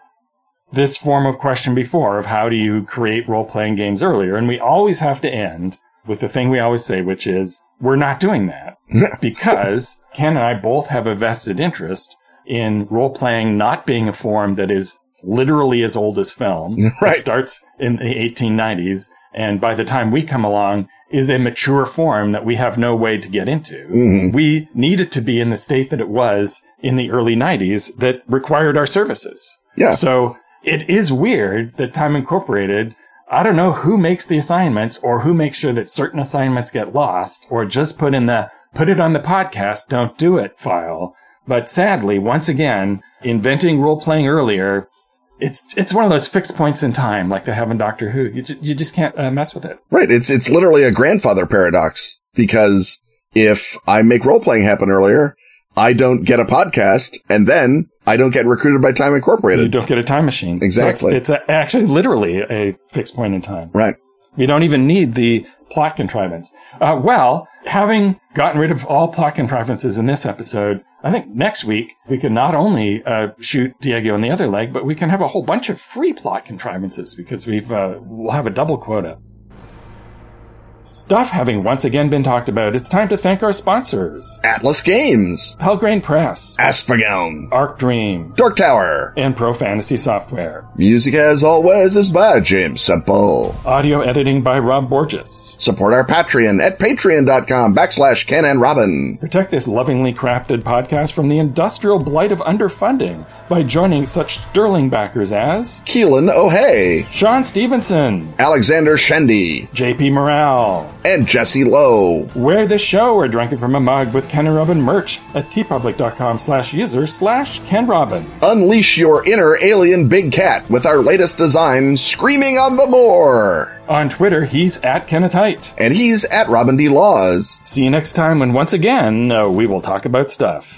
this 0.72 0.96
form 0.96 1.26
of 1.26 1.38
question 1.40 1.74
before 1.74 2.20
of 2.20 2.26
how 2.28 2.50
do 2.50 2.56
you 2.56 2.84
create 2.84 3.28
role 3.28 3.46
playing 3.46 3.76
games 3.76 4.04
earlier? 4.04 4.36
And 4.36 4.48
we 4.48 4.60
always 4.60 5.00
have 5.00 5.20
to 5.22 5.30
end 5.30 5.78
with 6.06 6.20
the 6.20 6.30
thing 6.30 6.50
we 6.50 6.60
always 6.60 6.86
say, 6.86 7.02
which 7.02 7.26
is 7.26 7.60
we're 7.82 7.96
not 7.96 8.20
doing 8.20 8.48
that 8.48 8.78
because 9.22 10.02
Ken 10.14 10.36
and 10.36 10.46
I 10.46 10.54
both 10.54 10.88
have 10.88 11.08
a 11.08 11.16
vested 11.16 11.60
interest 11.60 12.16
in 12.46 12.88
role 12.88 13.12
playing 13.12 13.58
not 13.58 13.86
being 13.86 14.08
a 14.08 14.14
form 14.14 14.56
that 14.56 14.72
is 14.72 14.98
literally 15.24 15.84
as 15.84 15.96
old 15.96 16.18
as 16.20 16.32
film. 16.32 16.92
Right. 17.02 17.18
It 17.18 17.20
starts 17.20 17.64
in 17.80 17.98
the 17.98 18.04
1890s. 18.04 19.10
And 19.34 19.62
by 19.62 19.76
the 19.76 19.86
time 19.86 20.12
we 20.12 20.24
come 20.24 20.44
along, 20.44 20.88
is 21.10 21.30
a 21.30 21.38
mature 21.40 21.86
form 21.86 22.32
that 22.32 22.46
we 22.46 22.56
have 22.56 22.78
no 22.78 22.96
way 22.96 23.18
to 23.18 23.28
get 23.28 23.48
into. 23.50 23.88
Mhm. 23.88 24.34
We 24.34 24.68
need 24.74 25.00
it 25.00 25.12
to 25.14 25.22
be 25.22 25.40
in 25.40 25.50
the 25.50 25.58
state 25.58 25.90
that 25.90 26.00
it 26.00 26.10
was 26.10 26.62
in 26.82 26.96
the 26.96 27.12
early 27.12 27.36
90s 27.36 27.92
that 27.98 28.22
required 28.28 28.78
our 28.78 28.86
services. 28.86 29.58
Yeah. 29.76 29.92
So 29.92 30.38
it 30.64 30.90
is 30.90 31.12
weird 31.12 31.78
that 31.78 31.94
Time 31.94 32.16
Incorporated, 32.16 32.96
I 33.32 33.44
don't 33.44 33.56
know 33.56 33.72
who 33.72 33.98
makes 33.98 34.26
the 34.26 34.38
assignments 34.38 34.98
or 35.04 35.22
who 35.22 35.34
makes 35.34 35.58
sure 35.58 35.74
that 35.74 35.90
certain 35.90 36.20
assignments 36.20 36.72
get 36.72 36.94
lost 36.94 37.46
or 37.50 37.66
just 37.66 37.98
put 37.98 38.14
in 38.14 38.26
the 38.26 38.50
put 38.76 38.90
it 38.90 39.00
on 39.00 39.14
the 39.14 39.20
podcast, 39.20 39.88
don't 39.90 40.18
do 40.18 40.38
it 40.38 40.54
file. 40.60 41.16
But 41.48 41.70
sadly, 41.70 42.20
once 42.20 42.48
again, 42.48 43.02
inventing 43.24 43.82
role 43.82 44.00
playing 44.00 44.28
earlier, 44.28 44.88
it's 45.40 45.76
it's 45.78 45.94
one 45.94 46.04
of 46.04 46.10
those 46.10 46.28
fixed 46.28 46.56
points 46.56 46.84
in 46.84 46.94
time 46.94 47.30
like 47.30 47.46
they 47.46 47.54
have 47.54 47.72
in 47.72 47.78
Doctor 47.78 48.12
Who. 48.12 48.24
You, 48.24 48.42
ju- 48.42 48.58
you 48.62 48.76
just 48.76 48.94
can't 48.94 49.18
uh, 49.18 49.32
mess 49.32 49.54
with 49.56 49.66
it. 49.66 49.80
Right. 49.92 50.10
It's 50.12 50.30
it's 50.30 50.50
literally 50.50 50.84
a 50.84 50.92
grandfather 50.92 51.46
paradox 51.46 52.20
because 52.36 53.00
if 53.34 53.78
I 53.88 54.02
make 54.02 54.26
role 54.26 54.40
playing 54.42 54.64
happen 54.64 54.90
earlier, 54.90 55.36
I 55.78 55.94
don't 55.94 56.24
get 56.24 56.40
a 56.40 56.46
podcast, 56.46 57.18
and 57.30 57.48
then 57.48 57.88
I 58.08 58.18
don't 58.18 58.32
get 58.32 58.46
recruited 58.46 58.82
by 58.82 58.92
Time 58.92 59.14
Incorporated. 59.16 59.66
You 59.66 59.72
don't 59.72 59.88
get 59.88 59.98
a 60.00 60.04
time 60.04 60.26
machine. 60.26 60.60
So 60.60 60.66
Exactly. 60.66 61.16
it's, 61.16 61.30
it's 61.30 61.40
a, 61.48 61.52
actually 61.52 61.86
literally 61.86 62.40
a 62.42 62.76
fixed 62.92 63.16
point 63.16 63.36
in 63.36 63.42
time. 63.42 63.70
Right. 63.74 63.96
We 64.36 64.46
don't 64.46 64.64
even 64.64 64.88
need 64.88 65.14
the 65.14 65.46
plot 65.70 65.96
contrivance. 65.96 66.52
Uh, 66.80 67.00
well, 67.02 67.48
having 67.66 68.20
gotten 68.34 68.60
rid 68.60 68.72
of 68.72 68.86
all 68.86 69.08
plot 69.08 69.36
contrivances 69.36 69.98
in 69.98 70.06
this 70.06 70.26
episode, 70.26 70.84
I 71.04 71.12
think 71.12 71.28
next 71.28 71.64
week 71.64 71.94
we 72.08 72.18
can 72.18 72.34
not 72.34 72.56
only 72.56 73.04
uh, 73.04 73.30
shoot 73.40 73.74
Diego 73.80 74.16
in 74.16 74.22
the 74.22 74.32
other 74.32 74.48
leg, 74.48 74.74
but 74.74 74.86
we 74.86 74.96
can 74.96 75.10
have 75.10 75.22
a 75.22 75.28
whole 75.28 75.44
bunch 75.44 75.70
of 75.70 75.80
free 75.80 76.14
plot 76.14 76.46
contrivances 76.46 77.16
because 77.16 77.48
we've 77.48 77.72
uh, 77.72 78.00
we'll 78.02 78.32
have 78.32 78.48
a 78.48 78.52
double 78.52 78.78
quota. 78.78 79.20
Stuff 80.92 81.30
having 81.30 81.64
once 81.64 81.86
again 81.86 82.10
been 82.10 82.24
talked 82.24 82.50
about, 82.50 82.76
it's 82.76 82.90
time 82.90 83.08
to 83.10 83.16
thank 83.18 83.44
our 83.44 83.52
sponsors: 83.52 84.40
Atlas 84.44 84.82
Games, 84.82 85.56
Pelgrane 85.60 86.02
Press, 86.02 86.56
Askfageln, 86.58 87.48
Arc 87.52 87.78
Dream, 87.78 88.34
Dark 88.36 88.56
Tower. 88.56 89.14
and 89.16 89.36
Pro 89.38 89.54
Fantasy 89.54 89.98
Software. 89.98 90.66
Music, 90.76 91.14
as 91.14 91.44
always, 91.44 91.96
is 91.96 92.10
by 92.10 92.40
James 92.40 92.82
Semple. 92.82 93.56
Audio 93.66 94.02
editing 94.02 94.42
by 94.42 94.58
Rob 94.58 94.90
Borges. 94.90 95.56
Support 95.60 95.94
our 95.94 96.06
Patreon 96.08 96.60
at 96.60 96.80
patreon.com 96.80 97.76
backslash 97.76 98.26
Ken 98.26 98.44
and 98.46 98.60
Robin. 98.60 99.18
Protect 99.20 99.52
this 99.52 99.68
lovingly 99.68 100.14
crafted 100.14 100.64
podcast 100.64 101.12
from 101.12 101.30
the 101.30 101.38
industrial 101.38 102.00
blight 102.00 102.32
of 102.32 102.40
underfunding 102.40 103.30
by 103.48 103.62
joining 103.62 104.08
such 104.08 104.40
sterling 104.40 104.90
backers 104.90 105.32
as 105.32 105.82
Keelan 105.82 106.34
O'Hay, 106.34 107.06
Sean 107.12 107.44
Stevenson, 107.44 108.34
Alexander 108.40 108.96
Shendy, 108.98 109.70
JP 109.70 110.14
Morale, 110.14 110.79
Hall. 110.80 111.00
And 111.06 111.28
Jesse 111.28 111.64
Lowe. 111.64 112.28
Wear 112.36 112.66
this 112.66 112.82
show 112.82 113.16
or 113.16 113.28
drink 113.28 113.52
it 113.52 113.60
from 113.60 113.76
a 113.76 113.80
mug 113.80 114.14
with 114.14 114.30
Ken 114.30 114.48
and 114.48 114.56
Robin 114.56 114.82
merch 114.82 115.20
at 115.34 115.50
teepublic.com 115.50 116.40
slash 116.40 116.74
user 116.74 117.08
slash 117.08 117.60
Ken 117.62 117.88
Robin. 117.88 118.30
Unleash 118.42 118.98
your 118.98 119.28
inner 119.28 119.58
alien 119.62 120.08
big 120.08 120.32
cat 120.32 120.70
with 120.70 120.86
our 120.86 120.98
latest 120.98 121.38
design, 121.38 121.98
Screaming 121.98 122.58
on 122.58 122.78
the 122.78 122.88
Moor. 122.88 123.76
On 123.88 124.10
Twitter, 124.10 124.46
he's 124.46 124.78
at 124.82 125.08
Kenneth 125.08 125.34
Hite. 125.34 125.74
And 125.78 125.94
he's 125.94 126.24
at 126.26 126.48
Robin 126.48 126.78
D. 126.78 126.90
Laws. 126.90 127.60
See 127.64 127.84
you 127.84 127.90
next 127.90 128.14
time 128.14 128.40
when 128.40 128.54
once 128.54 128.74
again 128.74 129.32
uh, 129.32 129.48
we 129.50 129.66
will 129.66 129.82
talk 129.82 130.06
about 130.06 130.30
stuff. 130.30 130.72